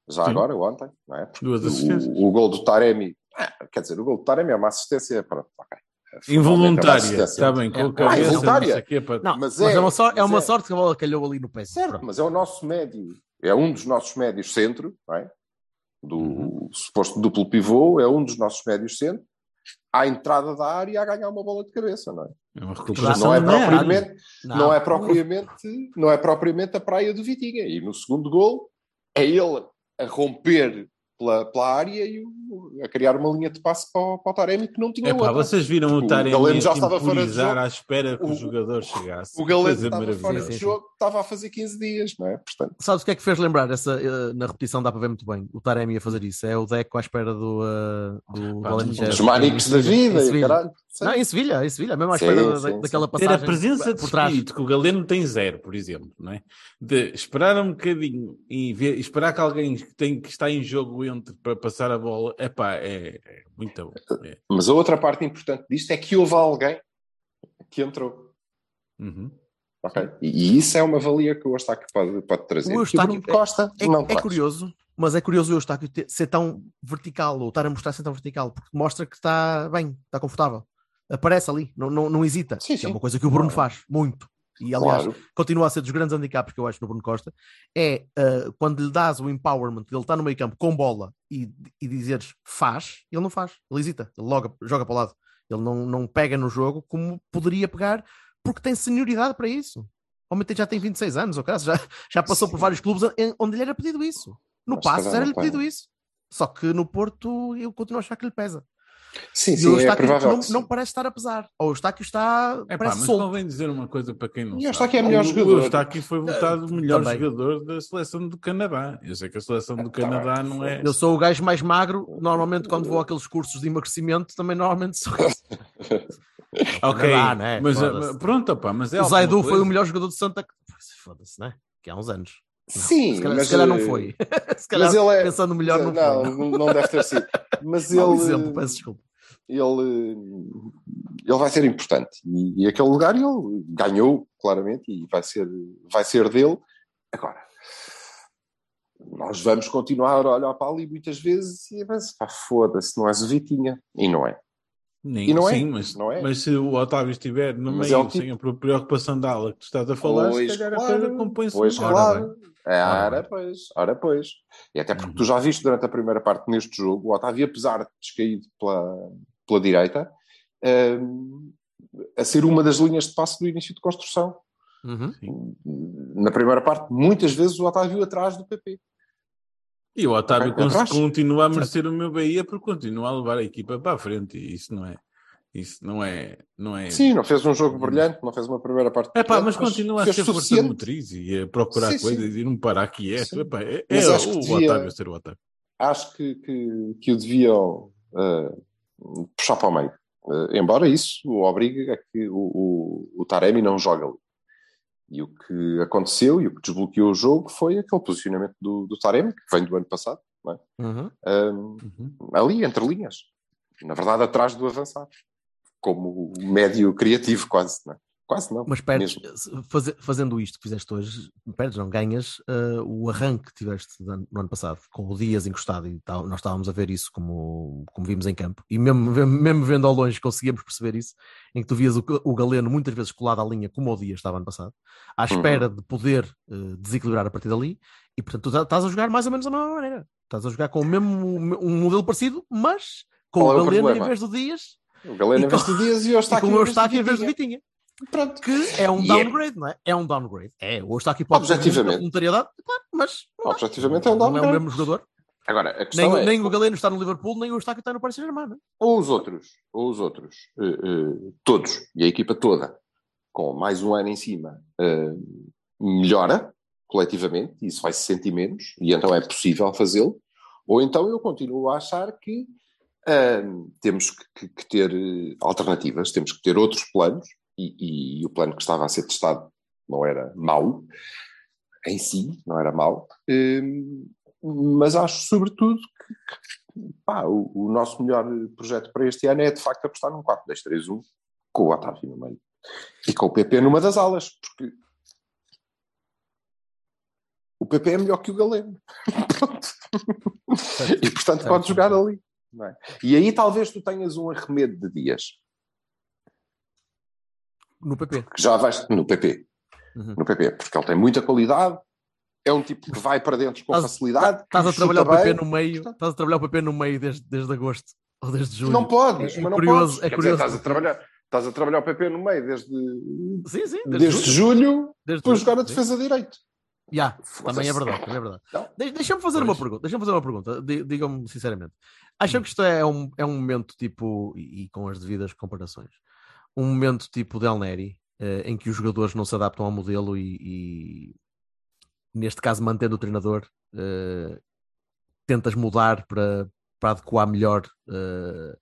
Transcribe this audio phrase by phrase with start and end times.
[0.09, 0.31] Já Sim.
[0.31, 1.31] agora, ontem, não é?
[2.11, 5.23] O, o gol do Taremi, ah, quer dizer, o gol do Taremi é uma assistência,
[5.23, 5.79] pronto, ok.
[6.27, 7.23] É Involuntária, assistência.
[7.23, 7.81] está bem, com É.
[7.83, 8.75] a Ah, cabeça, involuntária?
[8.75, 10.41] não quê, para- Não, Mas mas, é, é, uma, sor- é mas uma é.
[10.41, 11.65] sorte que a bola calhou ali no pé.
[11.65, 13.07] Certo, mas é o nosso médio,
[13.41, 15.29] é um dos nossos médios centro, não é?
[16.05, 16.69] do Uhum.
[16.73, 19.23] suposto duplo pivô, é um dos nossos médios centro,
[19.91, 22.29] à entrada da área a ganhar uma bola de cabeça, não é?
[22.57, 24.57] É uma Isto recuperação não é propriamente, Não.
[24.57, 27.63] não é propriamente, não é propriamente a praia do Vitinha.
[27.65, 28.69] E no segundo gol
[29.15, 29.65] é ele
[29.97, 34.17] a romper pela, pela área e o- a criar uma linha de passe para, o-
[34.19, 35.33] para o Taremi que não tinha Epá, outra.
[35.33, 37.59] vocês viram O o Taremi Galeno já a estava fora de jogo.
[37.59, 39.41] à espera que o, O- jogador chegasse.
[39.41, 42.37] O Galeno estava fora de jogo, estava a fazer 15 dias, não é?
[42.37, 43.69] Portanto, Sabes o que é que fez lembrar?
[43.69, 45.47] Essa, eh, na repetição dá para ver muito bem.
[45.53, 46.45] O Taremi a fazer isso.
[46.45, 49.05] É o Deco à espera do, eh, do Pá, Valencia.
[49.07, 50.71] dos os maniques da vida, Em e caralho.
[50.89, 51.05] Sim.
[51.05, 53.11] Não, em Sevilha, em Sevilha, mesmo à Sim, espera da- sim, daquela sim.
[53.17, 56.41] Ter passagem a presença de espírito que o Galeno tem zero, por exemplo, não é?
[56.79, 61.03] De esperar um bocadinho e ver, esperar que alguém que, tem, que está em jogo
[61.03, 63.93] entre para passar a bola, epá, é, é muito bom.
[64.23, 64.37] É.
[64.49, 66.79] Mas a outra parte importante disto é que houve alguém
[67.71, 68.31] que entrou.
[68.99, 69.31] Uhum.
[69.83, 70.09] Ok?
[70.21, 72.69] E, e isso é uma valia que o Eustáquio pode, pode trazer.
[72.69, 74.21] O Que o Eustáquio Bruno Costa É, não é traz.
[74.21, 78.03] curioso, mas é curioso o Eustáquio ter- ser tão vertical, ou estar a mostrar ser
[78.03, 80.63] tão vertical, porque mostra que está bem, está confortável.
[81.09, 82.57] Aparece ali, não, não, não hesita.
[82.61, 82.87] Sim, que sim.
[82.87, 83.71] É uma coisa que o Bruno Claro.
[83.71, 84.27] faz, muito.
[84.61, 85.19] E aliás, Claro.
[85.35, 87.33] continua a ser dos grandes handicaps que eu acho no Bruno Costa,
[87.75, 91.51] é uh, quando lhe dás o empowerment, ele está no meio campo com bola e,
[91.81, 95.15] e dizeres faz, ele não faz, ele hesita, ele logo, joga para o lado.
[95.49, 98.05] Ele não, não pega no jogo como poderia pegar,
[98.43, 99.79] porque tem senioridade para isso.
[100.29, 101.79] O homem tem- já tem 26 anos, ou já,
[102.11, 102.61] já passou por Sim.
[102.61, 103.03] vários clubes
[103.39, 104.35] onde lhe era pedido isso.
[104.65, 105.67] No Mas Passos era-lhe não pedido tem.
[105.67, 105.87] isso.
[106.31, 108.63] Só que no Porto eu continuo a achar que lhe pesa.
[109.31, 110.31] Sim, e o sim, é provável.
[110.37, 111.47] não, não parece estar a pesar.
[111.59, 112.53] Ou o Eustáquio está.
[112.67, 113.23] Epá, parece mas solto.
[113.25, 114.65] convém dizer uma coisa para quem não E o sabe.
[114.69, 115.55] Eustáquio é melhor O- jogador.
[115.55, 117.19] O Eustáquio foi votado o melhor também.
[117.19, 118.99] jogador da seleção do Canadá.
[119.03, 120.81] Eu sei que a seleção do Tá Canadá não é...
[120.83, 122.07] Eu sou o gajo mais magro.
[122.19, 125.13] Normalmente, quando vou àqueles cursos de emagrecimento, também normalmente sou.
[126.81, 127.61] Ok, Canadá, não é?
[127.61, 130.45] mas uh, pronto, opá, mas é o Zaidu foi o melhor jogador de Santa.
[131.03, 131.53] Foda-se, né?
[131.81, 132.41] Que há uns anos.
[132.69, 134.15] Sim, Se calhar, mas, se calhar não eh, foi.
[134.57, 136.49] se calhar, mas ele é- pensando melhor, não, não, foi.
[136.49, 137.25] não, não deve ter sido.
[137.61, 139.01] Mas ele, exemplo, peço desculpa.
[139.49, 140.15] ele,
[141.25, 142.21] ele vai ser importante.
[142.25, 143.25] E, e aquele lugar ele
[143.67, 145.47] ganhou, claramente, e vai ser,
[145.91, 146.57] vai ser dele.
[147.11, 147.41] Agora,
[149.11, 153.27] nós vamos continuar a olhar para ali muitas vezes e pá, foda-se, não és o
[153.27, 153.81] Vitinha.
[153.95, 154.39] E não é.
[155.03, 156.21] Nem, E não é, sim, mas, não é.
[156.21, 159.51] mas se o Otávio estiver no Mas meio é tipo- sem a preocupação da ala
[159.51, 160.93] que tu estás a falar, Pois, se calhar claro.
[160.95, 161.91] a coisa compõe-se Pois, melhor.
[161.91, 162.35] claro.
[162.65, 163.29] É, Ora ora, bem.
[163.29, 164.27] pois, ora, pois.
[164.73, 165.15] E até porque Uhum.
[165.15, 169.09] tu já viste durante a primeira parte neste jogo, o Otávio, apesar de descaído pela,
[169.45, 170.09] pela direita,
[171.01, 171.51] hum,
[172.17, 174.37] a ser uma das linhas de passe do início de construção.
[174.85, 175.53] Uhum.
[176.15, 178.79] Na primeira parte, muitas vezes o Otávio atrás do PP.
[179.95, 180.89] E o Otávio atrás.
[180.89, 184.37] continua a merecer o meu Bahia porque continua a levar a equipa para a frente.
[184.37, 184.95] E isso não é.
[185.53, 186.37] Isso não é.
[186.57, 186.89] Não é...
[186.89, 190.01] Sim, não fez um jogo brilhante, não fez uma primeira parte É pá, mas continua
[190.01, 190.67] a ser força suficiente.
[190.67, 192.03] motriz e a procurar Sim, sim.
[192.05, 193.27] coisas e não parar quieto.
[193.27, 193.39] Sim.
[193.41, 195.39] Epá, é Mas é acho que o devia- Otávio ser o Otávio.
[195.77, 199.91] Acho que, que, que o deviam uh, puxar para o meio.
[200.23, 204.13] Uh, embora isso o obrigue a que o, o, o Taremi não jogue ali.
[205.13, 208.97] E o que aconteceu e o que desbloqueou o jogo foi aquele posicionamento do, do
[208.97, 210.59] Taremi, que vem do ano passado, não é?
[210.79, 211.11] Uhum.
[211.27, 212.29] Um, Uhum.
[212.33, 213.17] ali entre linhas.
[213.83, 215.09] Na verdade, atrás do avançado.
[215.79, 217.97] Como médio criativo, quase, não é?
[218.33, 218.65] Quase não.
[218.67, 219.17] Mas perdes,
[219.69, 224.39] faze- fazendo isto que fizeste hoje, perdes, não ganhas eh, o arranque que tiveste no
[224.39, 226.27] ano passado, com o Dias encostado e tal.
[226.27, 228.63] Nós estávamos a ver isso como, como vimos em campo.
[228.69, 231.13] E mesmo, mesmo vendo ao longe conseguíamos perceber isso,
[231.55, 234.19] em que tu vias o, o Galeno muitas vezes colado à linha como o Dias
[234.19, 234.73] estava ano passado,
[235.17, 235.27] à Uhum.
[235.37, 237.79] espera de poder eh, desequilibrar a partir dali.
[238.17, 240.07] E portanto tu tá- estás a jogar mais ou menos da mesma maneira.
[240.25, 241.07] Estás a jogar com o mesmo
[241.61, 244.05] um modelo parecido, mas com Qual é o o Galeno em problema?
[244.07, 244.61] vez do Dias
[245.05, 246.99] O Galeno em vez de Dias e o Eustáquio com o em vez de Eustáquio
[246.99, 247.61] em vez de Vitinha.
[248.11, 248.41] Pronto.
[248.41, 248.51] Que
[248.81, 249.75] é um é- downgrade, não é?
[249.85, 250.53] É um downgrade.
[250.59, 252.11] É, o Eustáquio pode ter Objetivamente.
[252.11, 252.47] claro,
[252.93, 254.53] mas Objetivamente é um não é o downgrade.
[254.63, 255.07] mesmo jogador.
[255.45, 257.91] Agora, a Nem, questão é, nem o Galeno está no Liverpool, nem o Eustáquio está
[257.93, 258.53] no Paris Saint-Germain.
[258.53, 258.55] é?
[258.79, 262.77] ou os outros, ou os outros, eh, eh, todos, e a equipa toda,
[263.31, 265.11] com mais um ano em cima, eh,
[265.79, 266.53] melhora
[266.87, 270.17] coletivamente, e isso vai se sentir menos, e então é possível fazê-lo,
[270.65, 272.47] ou então eu continuo a achar que
[273.81, 277.27] temos que, que- que ter alternativas, temos que ter outros planos,
[277.57, 279.51] e, e o plano que estava a ser testado
[279.87, 280.83] não era mau,
[281.85, 283.61] em si, não era mau, eh,
[284.41, 289.51] mas acho sobretudo que, que, pá, o, o nosso melhor projeto para este ano é
[289.51, 291.01] de facto apostar num 4-2-3-1
[291.51, 292.39] com o Otávio no meio
[293.07, 294.73] e com o PP numa das alas, porque
[297.59, 298.81] o PP é melhor que o Galeno.
[301.01, 302.21] E portanto pode jogar ali.
[302.61, 302.75] é?
[303.03, 305.39] E aí talvez tu tenhas um arremedo de dias,
[307.85, 308.25] No PP.
[308.37, 309.45] já vais no PP.
[309.95, 310.15] Uhum.
[310.17, 311.77] No PP, porque ele tem muita qualidade,
[312.45, 314.43] é um tipo que vai para dentro com facilidade.
[314.43, 315.33] Estás a trabalhar o PP bem.
[315.35, 318.71] no meio, estás a trabalhar o PP no meio desde, desde agosto ou desde julho.
[318.73, 320.11] Não podes, É- é mas não curioso, podes.
[320.11, 320.37] é curioso.
[320.37, 322.67] dizer, estás a trabalhar, estás a trabalhar o PP no meio desde,
[323.47, 324.57] Sim, sim, desde, desde julho.
[324.65, 326.37] julho Desde para jogar a defesa de direito.
[326.91, 327.11] Já,
[327.45, 328.41] também é verdade, também é verdade.
[328.77, 329.81] De- Deixa-me fazer uma pergunta.
[329.81, 330.61] Deixa-me fazer uma pergunta.
[330.61, 331.73] Di- Digam-me sinceramente.
[332.19, 332.43] Acham Hum.
[332.43, 335.89] que isto é um, é um momento tipo, e, e com as devidas comparações,
[336.55, 340.15] um momento tipo Del Neri, eh, em que os jogadores não se adaptam ao modelo
[340.15, 341.15] e, e,
[342.13, 344.39] neste caso mantendo o treinador, eh,
[345.25, 348.57] tentas mudar para, para adequar melhor eh,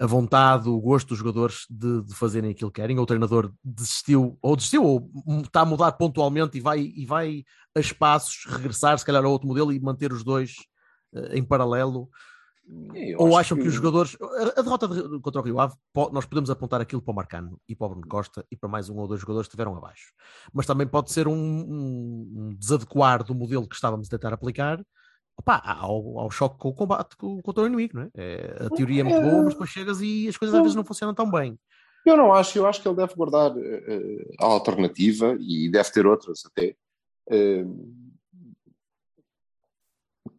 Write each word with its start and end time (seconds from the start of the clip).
a 0.00 0.06
vontade, 0.06 0.68
o 0.68 0.80
gosto 0.80 1.08
dos 1.08 1.18
jogadores 1.18 1.66
de, 1.68 2.02
de 2.02 2.14
fazerem 2.14 2.50
aquilo 2.50 2.70
que 2.70 2.80
querem, 2.80 2.96
ou 2.96 3.02
o 3.02 3.06
treinador 3.06 3.52
desistiu, 3.62 4.38
ou 4.40 4.56
desistiu, 4.56 4.84
ou 4.84 5.10
está 5.42 5.62
a 5.62 5.66
mudar 5.66 5.92
pontualmente 5.92 6.56
e 6.56 6.60
vai, 6.60 6.80
e 6.80 7.04
vai 7.04 7.44
a 7.74 7.80
espaços 7.80 8.46
regressar, 8.46 8.98
se 8.98 9.04
calhar, 9.04 9.24
a 9.24 9.28
outro 9.28 9.48
modelo 9.48 9.72
e 9.72 9.80
manter 9.80 10.12
os 10.12 10.24
dois 10.24 10.54
em 11.32 11.42
paralelo. 11.42 12.08
Eu 12.94 13.20
ou 13.20 13.36
acham 13.36 13.56
que... 13.56 13.66
os 13.66 13.72
jogadores. 13.74 14.16
A, 14.56 14.60
derrota 14.62 14.86
de- 14.88 15.20
contra 15.20 15.40
o 15.40 15.44
Rio 15.44 15.58
Ave, 15.58 15.74
nós 16.12 16.26
podemos 16.26 16.50
apontar 16.50 16.80
aquilo 16.80 17.00
para 17.00 17.12
o 17.12 17.14
Marcano 17.14 17.58
e 17.68 17.74
para 17.74 17.86
o 17.86 17.90
Bruno 17.90 18.06
Costa 18.06 18.44
e 18.50 18.56
para 18.56 18.68
mais 18.68 18.88
um 18.90 18.96
ou 18.98 19.08
dois 19.08 19.20
jogadores 19.20 19.46
que 19.48 19.52
estiveram 19.52 19.74
abaixo. 19.76 20.12
Mas 20.52 20.66
também 20.66 20.86
pode 20.86 21.10
ser 21.10 21.26
um, 21.26 21.32
um- 21.34 22.54
desadequar 22.58 23.24
do 23.24 23.34
modelo 23.34 23.66
que 23.66 23.74
estávamos 23.74 24.06
a 24.06 24.10
tentar 24.10 24.32
aplicar 24.34 24.84
opá, 25.36 25.62
ao, 25.64 26.18
ao 26.18 26.30
choque 26.30 26.58
com 26.58 26.68
o 26.68 26.74
combate 26.74 27.16
com, 27.16 27.40
contra 27.40 27.62
o 27.62 27.66
inimigo, 27.66 27.96
não 27.96 28.02
é? 28.02 28.10
É, 28.16 28.66
A 28.66 28.70
teoria 28.70 29.00
é 29.00 29.04
muito 29.04 29.20
boa, 29.20 29.42
mas 29.44 29.54
depois 29.54 29.70
chegas 29.70 30.00
e 30.00 30.28
as 30.28 30.36
coisas 30.36 30.54
às 30.54 30.62
vezes 30.62 30.74
não 30.74 30.84
funcionam 30.84 31.14
tão 31.14 31.30
bem. 31.30 31.58
Eu 32.04 32.16
não 32.16 32.32
acho, 32.34 32.58
eu 32.58 32.66
acho 32.66 32.82
que 32.82 32.88
ele 32.88 32.96
deve 32.96 33.14
guardar 33.14 33.52
eh, 33.56 34.34
a 34.40 34.44
alternativa 34.46 35.36
e 35.40 35.70
deve 35.70 35.90
ter 35.92 36.06
outras 36.06 36.42
até. 36.46 36.74
eh, 37.30 37.64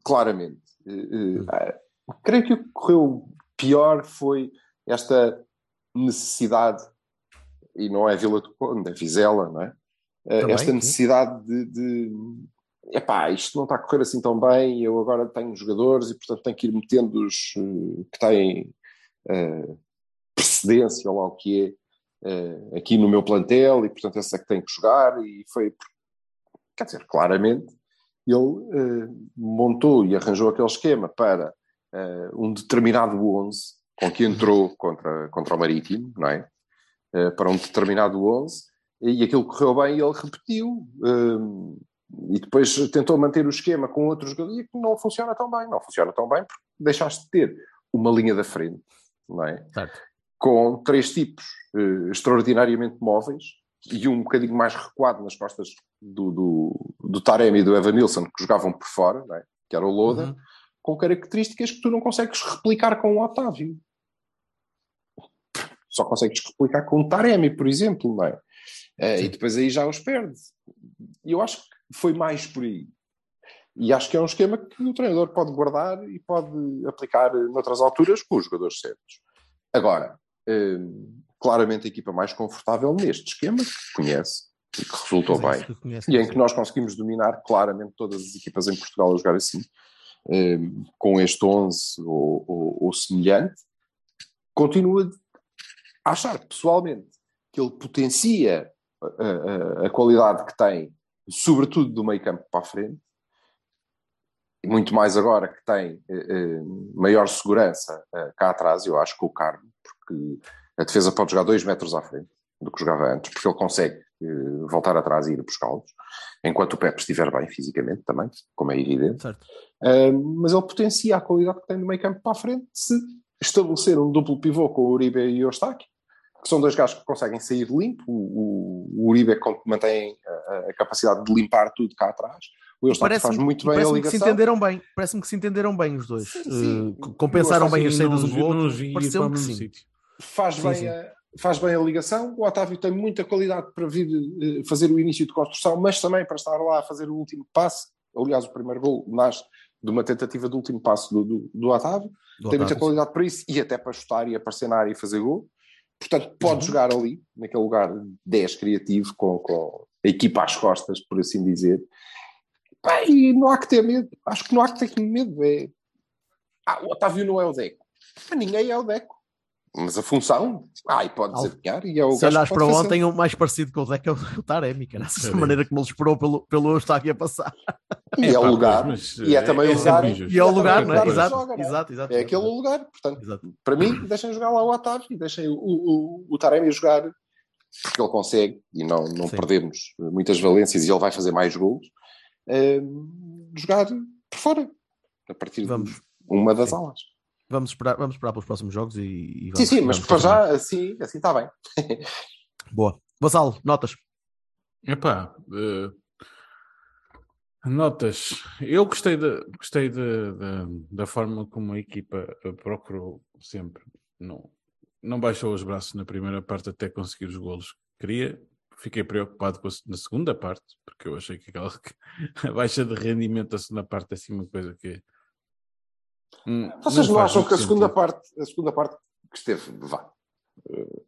claramente. 0.04 0.62
Eh, 0.86 1.80
creio 2.24 2.46
que 2.46 2.54
o 2.54 2.64
que 2.64 2.70
correu 2.74 3.30
pior 3.58 4.04
foi 4.06 4.52
esta 4.88 5.44
necessidade, 5.96 6.84
e 7.76 7.90
não 7.90 8.08
é 8.08 8.16
Vila 8.16 8.42
do 8.42 8.54
Conde, 8.56 8.90
é 8.90 8.94
Vizela, 8.94 9.50
não 9.50 9.62
é? 9.62 9.74
Eh, 10.28 10.42
Também, 10.42 10.56
esta 10.56 10.68
sim. 10.68 10.74
necessidade 10.74 11.46
de, 11.46 11.66
de 11.66 12.12
epá, 12.92 13.30
isto 13.30 13.58
não 13.58 13.64
está 13.64 13.76
a 13.76 13.80
correr 13.80 14.02
assim 14.02 14.22
tão 14.22 14.40
bem, 14.40 14.84
eu 14.84 15.00
agora 15.00 15.28
tenho 15.28 15.56
jogadores 15.56 16.10
e 16.10 16.16
portanto 16.16 16.44
tenho 16.44 16.56
que 16.56 16.68
ir 16.68 16.72
metendo 16.72 17.26
os 17.26 17.54
eh, 17.58 18.04
que 18.12 18.20
têm 18.20 18.74
eh, 19.30 19.76
precedência, 20.36 21.10
ou 21.10 21.20
lá 21.20 21.28
o 21.28 21.36
que 21.36 21.76
é, 22.24 22.30
eh, 22.30 22.78
aqui 22.78 22.98
no 22.98 23.10
meu 23.10 23.24
plantel, 23.24 23.86
e 23.86 23.90
portanto 23.90 24.18
esse 24.18 24.36
é 24.36 24.40
que 24.40 24.48
tem 24.48 24.62
que 24.62 24.72
jogar, 24.72 25.24
e 25.24 25.46
foi, 25.52 25.74
quer 26.76 26.86
dizer, 26.86 27.06
claramente, 27.08 27.78
ele 28.26 28.38
eh, 28.74 29.10
montou 29.36 30.06
e 30.06 30.16
arranjou 30.16 30.50
aquele 30.50 30.68
esquema 30.68 31.10
para 31.10 31.54
eh, 31.94 32.30
um 32.34 32.54
determinado 32.54 33.18
11, 33.18 33.60
com 33.96 34.12
que 34.12 34.24
entrou 34.24 34.76
contra, 34.78 35.28
contra 35.30 35.56
o 35.56 35.60
Marítimo, 35.60 36.14
não 36.18 36.28
é? 36.30 36.48
Eh, 37.14 37.32
para 37.32 37.50
um 37.50 37.56
determinado 37.56 38.24
11, 38.24 38.64
e 39.02 39.24
aquilo 39.24 39.46
correu 39.46 39.76
bem 39.76 39.98
e 39.98 40.02
ele 40.02 40.14
repetiu, 40.14 40.88
eh, 41.06 41.80
e 42.32 42.40
depois 42.40 42.76
tentou 42.92 43.18
manter 43.18 43.46
o 43.46 43.50
esquema 43.50 43.88
com 43.88 44.08
outros 44.08 44.32
jogadores, 44.32 44.66
e 44.74 44.78
não 44.78 44.98
funciona 44.98 45.34
tão 45.36 45.50
bem, 45.50 45.70
não 45.70 45.82
funciona 45.82 46.12
tão 46.12 46.28
bem 46.28 46.44
porque 46.44 46.64
deixaste 46.80 47.26
de 47.26 47.30
ter 47.30 47.56
uma 47.94 48.12
linha 48.12 48.36
da 48.36 48.44
frente, 48.44 48.84
não 49.28 49.44
é? 49.44 49.66
Certo. 49.74 50.00
com 50.38 50.82
três 50.84 51.14
tipos 51.14 51.46
eh, 51.76 52.10
extraordinariamente 52.12 52.98
móveis 53.02 53.44
e 53.92 54.08
um 54.08 54.24
bocadinho 54.24 54.54
mais 54.56 54.76
recuado 54.76 55.24
nas 55.24 55.36
costas 55.36 55.70
do, 56.02 56.32
do, 56.32 56.96
do 57.10 57.22
Taremi 57.22 57.60
e 57.60 57.64
do 57.64 57.76
Evan 57.76 57.94
Nilsson, 57.94 58.26
que 58.26 58.42
jogavam 58.44 58.72
por 58.72 58.88
fora, 58.88 59.24
não 59.28 59.36
é? 59.36 59.44
que 59.70 59.76
era 59.76 59.86
o 59.86 59.92
Loda, 59.92 60.26
Uhum. 60.28 60.36
Com 60.82 60.98
características 60.98 61.72
que 61.72 61.82
tu 61.82 61.90
não 61.90 62.00
consegues 62.00 62.42
replicar 62.42 63.02
com 63.02 63.16
o 63.16 63.24
Otávio. 63.24 63.78
Só 65.90 66.06
consegues 66.06 66.42
replicar 66.46 66.84
com 66.84 67.02
o 67.02 67.10
Taremi, 67.10 67.56
por 67.56 67.68
exemplo, 67.68 68.16
não 68.16 68.26
é? 68.26 68.40
Eh, 68.98 69.24
e 69.24 69.30
depois 69.30 69.58
aí 69.58 69.70
já 69.70 69.88
os 69.88 70.00
perde. 70.00 70.40
Eu 71.26 71.42
acho 71.42 71.58
que 71.58 71.70
foi 71.94 72.14
mais 72.14 72.46
por 72.46 72.64
aí. 72.64 72.88
E 73.76 73.94
acho 73.94 74.10
que 74.10 74.18
é 74.18 74.22
um 74.22 74.26
esquema 74.26 74.58
que 74.58 74.84
o 74.84 74.94
treinador 74.94 75.30
pode 75.30 75.52
guardar 75.52 76.04
e 76.10 76.20
pode 76.20 76.86
aplicar 76.86 77.34
noutras 77.34 77.82
alturas 77.82 78.22
com 78.22 78.36
os 78.36 78.46
jogadores 78.46 78.80
certos. 78.80 79.22
Agora, 79.74 80.20
hum, 80.48 81.22
claramente 81.40 81.86
a 81.86 81.88
equipa 81.88 82.12
mais 82.12 82.34
confortável 82.34 82.94
neste 82.94 83.34
esquema, 83.34 83.58
que 83.58 83.94
conhece 83.96 84.50
e 84.78 84.84
que 84.84 84.92
resultou 84.92 85.38
é 85.38 85.58
bem, 85.58 86.02
que 86.02 86.12
e 86.12 86.18
em 86.18 86.28
que 86.28 86.38
nós 86.38 86.54
conseguimos 86.54 86.96
dominar 86.96 87.42
claramente 87.46 87.94
todas 87.96 88.22
as 88.22 88.36
equipas 88.36 88.68
em 88.68 88.76
Portugal 88.76 89.14
a 89.14 89.18
jogar 89.18 89.36
assim, 89.36 89.62
com 90.98 91.20
este 91.20 91.44
11 91.46 92.02
ou, 92.02 92.44
ou- 92.48 92.84
ou 92.86 92.94
semelhante, 92.94 93.62
continua 94.54 95.10
a 96.06 96.12
achar 96.12 96.40
pessoalmente 96.46 97.10
que 97.52 97.60
ele 97.62 97.72
potencia 97.72 98.72
a, 99.02 99.06
a- 99.08 99.88
a 99.88 99.90
qualidade 99.90 100.46
que 100.46 100.56
tem, 100.58 100.94
sobretudo 101.30 101.90
do 101.92 102.04
meio 102.04 102.22
campo 102.22 102.44
para 102.52 102.60
a 102.60 102.64
frente, 102.64 103.00
e 104.64 104.68
muito 104.68 104.94
mais 104.94 105.16
agora 105.16 105.48
que 105.48 105.64
tem 105.64 106.04
eh, 106.10 106.26
eh, 106.30 106.62
maior 106.94 107.28
segurança 107.30 108.04
eh, 108.14 108.34
cá 108.36 108.50
atrás, 108.50 108.86
eu 108.86 109.00
acho, 109.00 109.16
com 109.18 109.28
o 109.28 109.30
Carmo, 109.34 109.70
porque 109.82 110.38
a 110.78 110.84
defesa 110.84 111.12
pode 111.14 111.32
jogar 111.32 111.44
dois 111.44 111.64
metros 111.64 111.96
à 111.96 112.02
frente 112.02 112.30
do 112.62 112.70
que 112.70 112.80
jogava 112.82 113.14
antes, 113.14 113.32
porque 113.34 113.48
ele 113.48 113.56
consegue 113.58 114.04
voltar 114.70 114.96
atrás 114.98 115.28
e 115.28 115.34
ir 115.34 115.42
buscá-los, 115.42 115.86
enquanto 116.44 116.74
o 116.74 116.78
Pepe 116.78 117.00
estiver 117.00 117.32
bem 117.32 117.48
fisicamente 117.48 118.04
também, 118.04 118.30
como 118.56 118.72
é 118.72 118.80
evidente. 118.80 119.22
Certo. 119.22 119.46
Uh, 119.82 120.42
mas 120.42 120.52
ele 120.52 120.62
potencia 120.62 121.18
a 121.18 121.22
qualidade 121.22 121.62
que 121.62 121.68
tem 121.68 121.78
no 121.78 121.88
meio 121.88 122.02
campo 122.02 122.20
para 122.22 122.32
a 122.34 122.36
frente 122.36 122.68
se 122.74 122.94
estabelecer 123.42 123.98
um 123.98 124.12
duplo 124.12 124.42
pivô 124.42 124.70
com 124.70 124.82
o 124.82 124.92
Uribe 124.92 125.22
e 125.22 125.44
o 125.44 125.48
Eustáquio 125.48 125.88
que 126.42 126.50
são 126.50 126.60
dois 126.62 126.76
gajos 126.76 127.00
que 127.00 127.06
conseguem 127.06 127.40
sair 127.40 127.68
limpo. 127.70 128.04
O, 128.08 128.14
o, 128.14 128.90
o 128.98 129.10
Uribe 129.10 129.38
mantém 129.66 130.16
a, 130.26 130.70
a 130.70 130.74
capacidade 130.74 131.24
de 131.24 131.34
limpar 131.34 131.72
tudo 131.76 131.94
cá 131.96 132.10
atrás. 132.10 132.38
O 132.82 132.88
Eustáquio 132.88 133.20
faz 133.20 133.38
muito 133.38 133.66
bem 133.66 133.74
a 133.74 133.76
parece-me 133.76 134.02
que 134.02 134.08
ligação. 134.08 134.20
se 134.20 134.26
entenderam 134.26 134.60
bem. 134.60 134.82
Parece-me 134.96 135.22
que 135.22 135.28
se 135.28 135.36
entenderam 135.36 135.76
bem 135.76 135.98
os 135.98 136.08
dois. 136.08 136.32
Sim, 136.32 136.44
sim. 136.44 136.98
Eh, 136.98 137.14
compensaram 137.18 137.70
bem 137.70 137.86
as 137.86 137.96
saídas 137.96 138.24
do 138.24 138.40
outro. 138.40 138.94
Pareceu-me 138.94 139.34
que 139.34 139.40
sim. 139.40 139.54
sítio. 139.54 139.84
faz, 140.22 140.56
Sim, 140.56 140.64
bem 140.64 140.76
sim. 140.76 140.88
A, 140.88 141.12
faz 141.38 141.60
bem 141.60 141.76
a 141.76 141.80
ligação. 141.80 142.34
O 142.38 142.46
Otávio 142.46 142.78
tem 142.78 142.92
muita 142.92 143.24
qualidade 143.24 143.72
para 143.74 143.88
vir 143.88 144.08
eh, 144.42 144.64
fazer 144.68 144.92
o 144.92 145.00
início 145.00 145.26
de 145.26 145.34
construção, 145.34 145.80
mas 145.80 146.02
também 146.02 146.26
para 146.26 146.36
estar 146.36 146.58
lá 146.58 146.80
a 146.80 146.84
fazer 146.84 147.10
o 147.10 147.16
último 147.16 147.46
passe. 147.54 147.88
Aliás, 148.16 148.46
o 148.46 148.54
primeiro 148.54 148.82
gol 148.82 149.06
nasce 149.08 149.44
de 149.82 149.92
uma 149.92 150.04
tentativa 150.04 150.50
de 150.50 150.56
último 150.56 150.80
passe 150.80 151.14
do, 151.14 151.24
do, 151.24 151.52
do 151.54 151.70
Otávio. 151.70 152.10
Do 152.40 152.50
tem 152.50 152.58
muita 152.60 152.74
Otávio, 152.74 152.80
qualidade 152.80 153.14
para 153.14 153.26
isso 153.26 153.46
e 153.48 153.60
até 153.60 153.78
para 153.78 153.94
chutar 153.94 154.28
e 154.28 154.36
aparecer 154.36 154.68
na 154.68 154.78
área 154.78 154.92
e 154.92 154.96
fazer 154.96 155.20
gol. 155.20 155.48
Portanto, 156.00 156.36
pode 156.40 156.56
Uhum. 156.56 156.62
jogar 156.62 156.94
ali, 156.94 157.22
naquele 157.36 157.62
lugar 157.62 157.94
10 158.26 158.56
criativo, 158.56 159.14
com, 159.16 159.38
com 159.40 159.86
a 160.06 160.08
equipa 160.08 160.44
às 160.44 160.56
costas, 160.56 161.02
por 161.02 161.20
assim 161.20 161.44
dizer. 161.44 161.82
E 163.08 163.34
não 163.34 163.50
há 163.50 163.58
que 163.58 163.68
ter 163.68 163.82
medo. 163.82 164.10
Acho 164.26 164.46
que 164.46 164.56
não 164.56 164.62
há 164.62 164.72
que 164.72 164.88
ter 164.88 165.02
medo. 165.02 165.44
É... 165.44 165.70
Ah, 166.66 166.82
o 166.86 166.92
Otávio 166.92 167.26
não 167.26 167.42
é 167.42 167.46
o 167.46 167.52
Deco. 167.52 167.86
Mas 168.30 168.40
ninguém 168.40 168.70
é 168.72 168.78
o 168.78 168.84
Deco. 168.84 169.19
Mas 169.76 169.98
a 169.98 170.02
função, 170.02 170.68
ai, 170.90 171.14
pode 171.14 171.36
Al- 171.36 171.44
desempenhar 171.44 171.86
e 171.86 172.00
é 172.00 172.04
o 172.06 172.14
Se 172.14 172.26
olhares 172.26 172.50
que 172.50 172.56
para 172.56 172.66
pode 172.66 172.76
fazer. 172.76 172.88
ontem, 172.88 173.04
o 173.04 173.14
mais 173.14 173.36
parecido 173.36 173.72
com 173.72 173.82
o 173.82 173.86
Deck 173.86 174.08
é 174.10 174.12
o 174.12 174.16
o 174.40 174.44
Taremi, 174.44 174.88
cara. 174.88 175.06
Essa 175.06 175.36
maneira 175.36 175.64
como 175.68 175.80
ele 175.80 175.88
esperou 175.88 176.18
pelo, 176.18 176.42
pelo 176.48 176.72
Eustáquio 176.72 177.12
a 177.12 177.16
passar. 177.16 177.54
E 178.18 178.26
é, 178.26 178.34
pá, 178.34 178.40
o 178.40 178.52
lugar. 178.52 178.88
mas, 178.88 179.18
e 179.20 179.36
é 179.36 179.40
eh, 179.40 179.42
também 179.44 179.68
é 179.72 179.76
o 179.76 179.78
lugar. 179.78 180.06
E 180.32 180.40
é 180.40 180.44
o 180.44 180.50
lugar, 180.50 180.86
não 180.86 180.96
é? 180.96 181.08
Exato, 181.08 181.30
joga, 181.36 181.54
é? 181.54 181.60
exato, 181.62 181.94
exato. 181.94 182.14
É 182.14 182.20
aquele 182.22 182.42
lugar. 182.42 182.80
Portanto, 182.86 183.22
Exato. 183.22 183.54
para 183.64 183.76
mim, 183.76 184.06
deixem 184.08 184.34
jogar 184.34 184.50
lá 184.50 184.64
o 184.64 184.72
Otávio 184.74 185.06
e 185.12 185.16
deixem 185.18 185.48
o, 185.48 185.54
o, 185.54 186.26
o 186.30 186.38
Taremi 186.40 186.72
jogar 186.72 187.04
porque 187.84 188.02
ele 188.02 188.10
consegue 188.10 188.62
e 188.74 188.84
não, 188.84 189.04
não 189.06 189.28
Sim. 189.28 189.36
perdemos 189.36 189.94
muitas 190.00 190.40
valências 190.40 190.84
e 190.86 190.92
ele 190.92 191.00
vai 191.00 191.12
fazer 191.12 191.32
mais 191.32 191.56
gols. 191.56 191.86
ehm, 192.48 193.06
jogar 193.56 193.86
por 193.86 194.40
fora 194.40 194.70
a 195.30 195.34
partir 195.36 195.66
Vamos. 195.66 195.92
de 195.92 196.02
uma 196.28 196.56
das 196.56 196.70
Sim. 196.70 196.76
aulas. 196.76 197.00
Vamos 197.50 197.72
esperar, 197.72 197.98
vamos 197.98 198.16
esperar 198.16 198.32
pelos 198.32 198.46
próximos 198.46 198.74
jogos 198.74 198.96
e, 198.98 199.02
e 199.02 199.46
Sim, 199.46 199.52
vamos- 199.54 199.70
sim, 199.70 199.82
mas 199.82 199.98
vamos 199.98 200.08
para 200.08 200.18
já 200.20 200.44
assim, 200.52 200.98
assim 201.02 201.18
está 201.18 201.34
bem. 201.34 201.50
Boa. 202.72 203.00
Vassalo, 203.20 203.60
notas. 203.64 203.96
Epá, 204.86 205.36
eh, 205.54 205.92
notas. 207.66 208.42
Eu 208.62 208.86
gostei, 208.86 209.18
da 209.18 209.44
gostei 209.58 209.90
de- 209.90 210.32
da- 210.34 210.68
da 210.92 211.06
forma 211.06 211.46
como 211.48 211.74
a 211.74 211.80
equipa 211.80 212.28
procurou 212.64 213.22
sempre. 213.40 213.84
Não, 214.20 214.50
não 215.02 215.20
baixou 215.20 215.54
os 215.54 215.64
braços 215.64 215.94
na 215.94 216.06
primeira 216.06 216.42
parte 216.42 216.70
até 216.70 216.90
conseguir 216.90 217.26
os 217.26 217.36
golos 217.38 217.72
que 217.74 217.80
queria. 218.08 218.42
Fiquei 218.78 219.04
preocupado 219.04 219.60
com 219.60 219.68
a, 219.68 219.72
na 219.88 219.98
segunda 219.98 220.34
parte, 220.34 220.64
porque 220.86 221.10
eu 221.10 221.16
achei 221.18 221.38
que 221.38 221.50
aquela 221.50 221.68
a 222.48 222.52
baixa 222.54 222.86
de 222.86 222.94
rendimento 222.94 223.50
da 223.50 223.58
segunda 223.58 223.84
parte 223.84 224.12
é 224.12 224.14
assim 224.14 224.34
uma 224.34 224.46
coisa 224.46 224.74
que. 224.76 225.02
Hum, 226.48 226.70
Vocês 226.84 227.08
não, 227.08 227.16
faz 227.16 227.32
acham 227.32 227.44
que 227.44 227.54
a 227.54 227.58
segunda 227.58 227.88
sentido. 227.88 227.96
parte, 227.96 228.42
a 228.42 228.46
segunda 228.46 228.72
parte 228.72 228.96
que 229.32 229.38
esteve, 229.38 229.72
vá. 229.80 230.10
eh, 230.72 231.02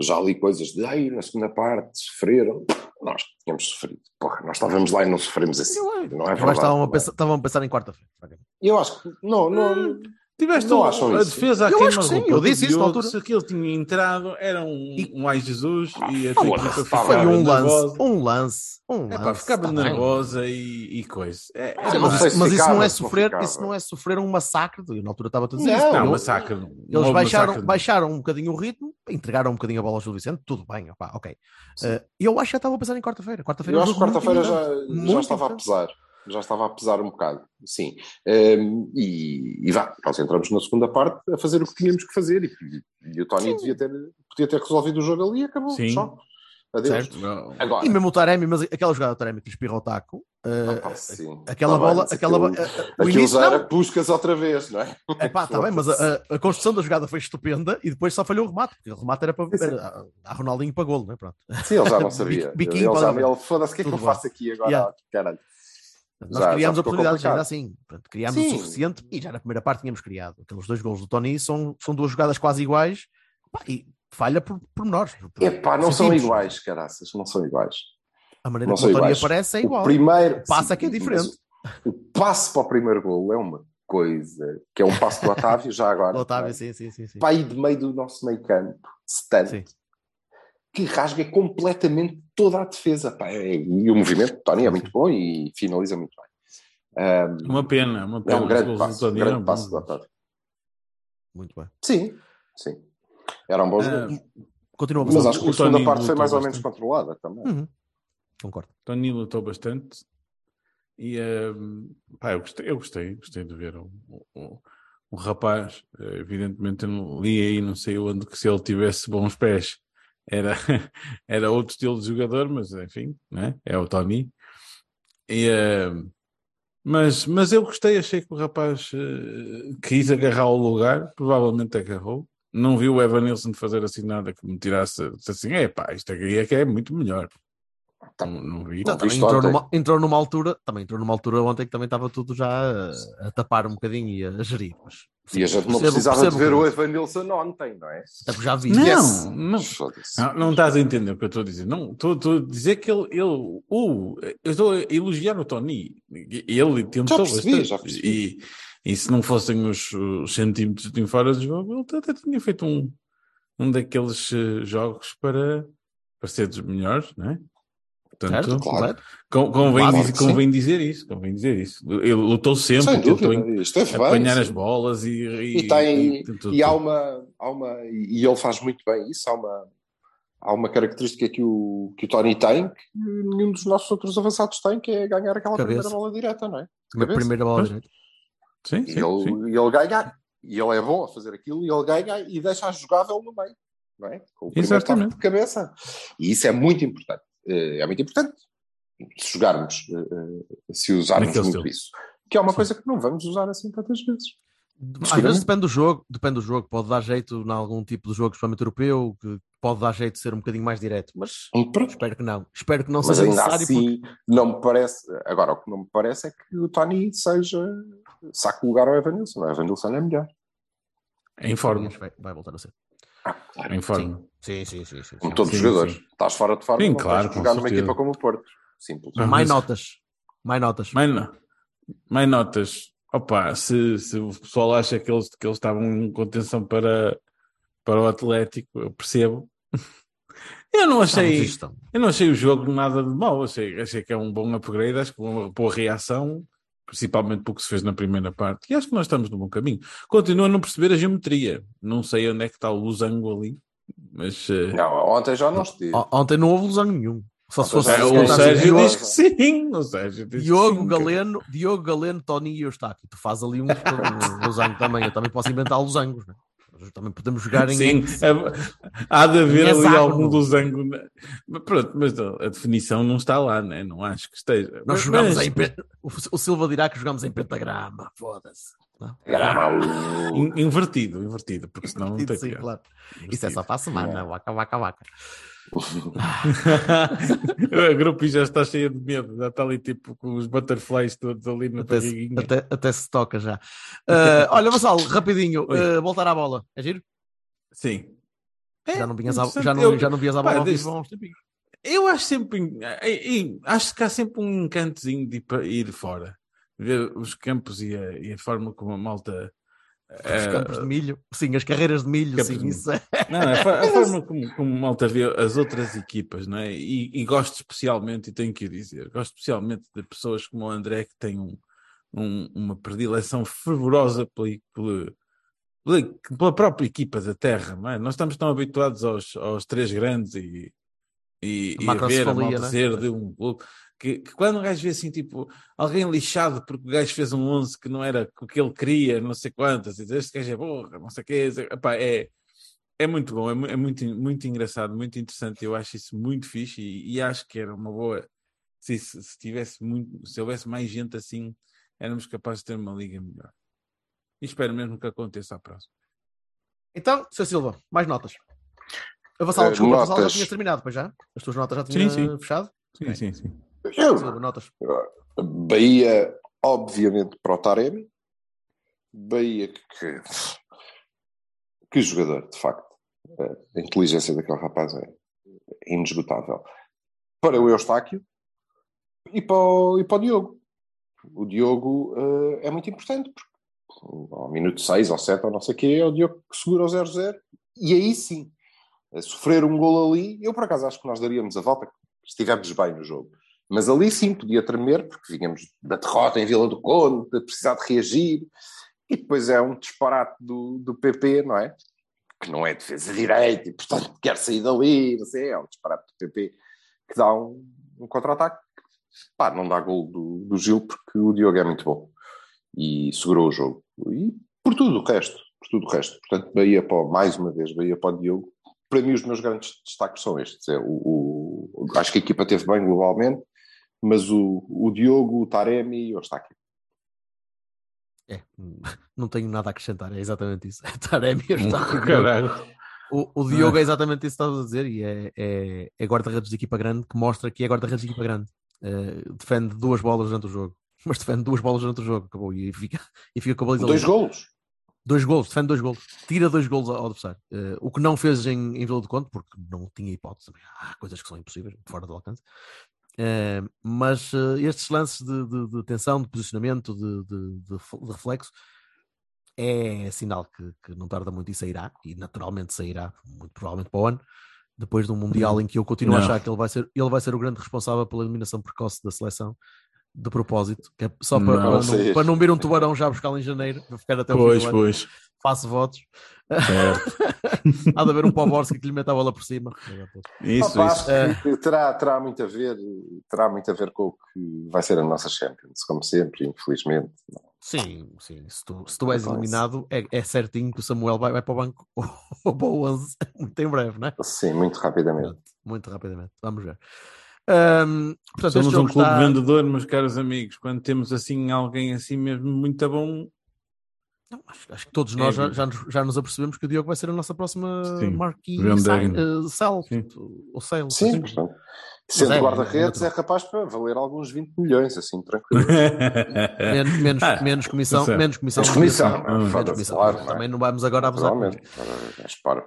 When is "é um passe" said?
84.82-85.24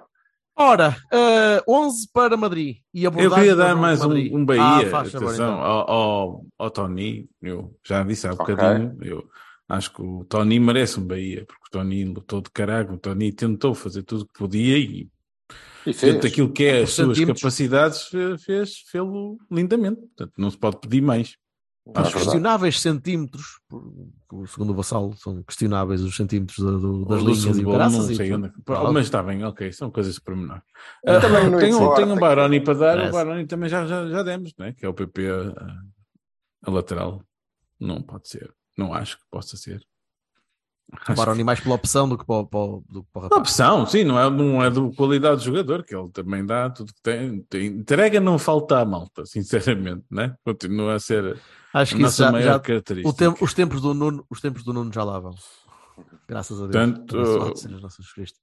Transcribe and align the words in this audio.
Ora, 0.54 0.96
eh, 1.12 1.62
11 1.66 2.08
para 2.12 2.36
Madrid. 2.36 2.76
E 2.94 3.04
Eu 3.04 3.10
queria 3.12 3.56
dar 3.56 3.74
mais 3.74 4.00
um, 4.04 4.08
Madrid. 4.08 4.32
um 4.34 4.44
Bahia, 4.44 4.62
Ah, 4.92 5.00
atenção, 5.00 5.32
então. 5.32 5.60
ao, 5.62 5.90
ao, 5.90 6.46
ao 6.58 6.70
Tony. 6.70 7.28
Eu 7.40 7.74
já 7.84 8.02
disse 8.04 8.28
há 8.28 8.32
Ok. 8.34 8.54
bocadinho. 8.54 8.96
Eu 9.00 9.24
acho 9.76 9.92
que 9.92 10.02
o 10.02 10.24
Tony 10.24 10.58
merece 10.60 11.00
um 11.00 11.06
Bahia, 11.06 11.44
porque 11.46 11.64
o 11.66 11.70
Tony 11.70 12.04
lutou 12.04 12.40
de 12.40 12.50
caralho. 12.50 12.94
O 12.94 12.98
Tony 12.98 13.32
tentou 13.32 13.74
fazer 13.74 14.02
tudo 14.02 14.22
o 14.22 14.26
que 14.26 14.38
podia 14.38 14.78
e, 14.78 15.08
E 15.86 15.92
fez. 15.92 16.00
dentro 16.00 16.28
daquilo 16.28 16.52
que 16.52 16.64
é 16.64 16.82
as 16.82 16.94
Por 16.96 17.14
suas 17.14 17.20
capacidades, 17.24 18.02
fe- 18.04 18.38
fez, 18.38 18.78
fez-lo 18.90 19.38
lindamente. 19.50 20.00
Portanto, 20.00 20.32
não 20.38 20.50
se 20.50 20.58
pode 20.58 20.78
pedir 20.80 21.00
mais. 21.02 21.36
É 21.84 21.90
Os 21.90 21.94
verdade. 21.96 22.14
questionáveis 22.14 22.80
centímetros, 22.80 23.44
segundo 24.46 24.70
o 24.70 24.74
Vassalo, 24.74 25.16
são 25.16 25.42
questionáveis 25.42 26.00
os 26.02 26.14
centímetros 26.14 26.58
da- 26.64 26.78
do- 26.78 27.04
das 27.06 27.22
linhas 27.22 27.58
e 27.58 27.62
gol, 27.64 27.74
graças. 27.74 27.98
não 27.98 28.10
e 28.12 28.14
sei 28.14 28.30
tudo. 28.30 28.44
onde. 28.44 28.88
é. 28.88 28.92
Mas 28.92 29.04
está 29.06 29.20
bem, 29.20 29.42
ok, 29.42 29.72
são 29.72 29.90
coisas 29.90 30.16
para 30.20 30.36
menor. 30.36 30.62
Eu 31.04 31.20
também 31.20 31.50
não 31.50 31.58
tem, 31.58 31.74
um, 31.74 31.94
tem 31.94 32.04
um 32.04 32.14
Baroni 32.16 32.60
para 32.60 32.74
dar, 32.74 32.94
Parece. 32.94 33.08
o 33.08 33.12
Baroni 33.12 33.46
também 33.46 33.68
já, 33.68 33.84
já, 33.84 34.08
já 34.08 34.22
demos, 34.22 34.52
né? 34.56 34.72
que 34.74 34.86
é 34.86 34.88
o 34.88 34.94
PP 34.94 35.28
a, 35.28 35.80
a 36.68 36.70
lateral. 36.70 37.24
Não 37.80 38.00
pode 38.00 38.28
ser. 38.28 38.48
Não 38.76 38.92
acho 38.94 39.16
que 39.18 39.24
possa 39.30 39.56
ser. 39.56 39.82
O 41.08 41.14
Baroni 41.14 41.42
mais 41.42 41.58
pela 41.60 41.74
opção 41.74 42.06
do 42.08 42.18
que 42.18 42.24
para, 42.26 42.34
o- 42.36 42.46
para, 42.46 42.60
do 42.90 43.02
que 43.02 43.08
para 43.12 43.22
rapaz. 43.22 43.40
opção, 43.40 43.86
sim, 43.86 44.04
não 44.04 44.18
é, 44.18 44.28
não 44.28 44.62
é 44.62 44.68
do 44.68 44.90
qualidade 44.92 45.36
do 45.36 45.42
jogador, 45.44 45.82
que 45.84 45.94
ele 45.96 46.10
também 46.10 46.44
dá 46.44 46.68
tudo 46.68 46.92
que 46.92 47.00
tem. 47.00 47.40
tem 47.48 47.66
entrega 47.66 48.20
não 48.20 48.38
falta 48.38 48.78
à 48.78 48.84
malta, 48.84 49.24
sinceramente, 49.26 50.04
né? 50.10 50.34
Continua 50.44 50.94
a 50.94 50.98
ser 51.00 51.40
Acho 51.72 51.94
a 51.94 51.96
que 51.96 52.02
nossa 52.02 52.24
já, 52.24 52.32
maior 52.32 52.44
já- 52.54 52.60
característica. 52.60 53.16
tempo- 53.16 53.42
os, 53.44 53.54
tempos 53.54 53.80
do 53.80 53.94
Nuno, 53.94 54.26
os 54.28 54.40
tempos 54.40 54.62
do 54.64 54.72
Nuno 54.74 54.92
já 54.92 55.02
lá 55.02 55.18
vão. 55.18 55.34
Graças 56.28 56.60
a 56.60 56.66
Deus. 56.66 57.58
Seja 57.60 57.78
Jesus 57.78 58.12
Cristo. 58.12 58.38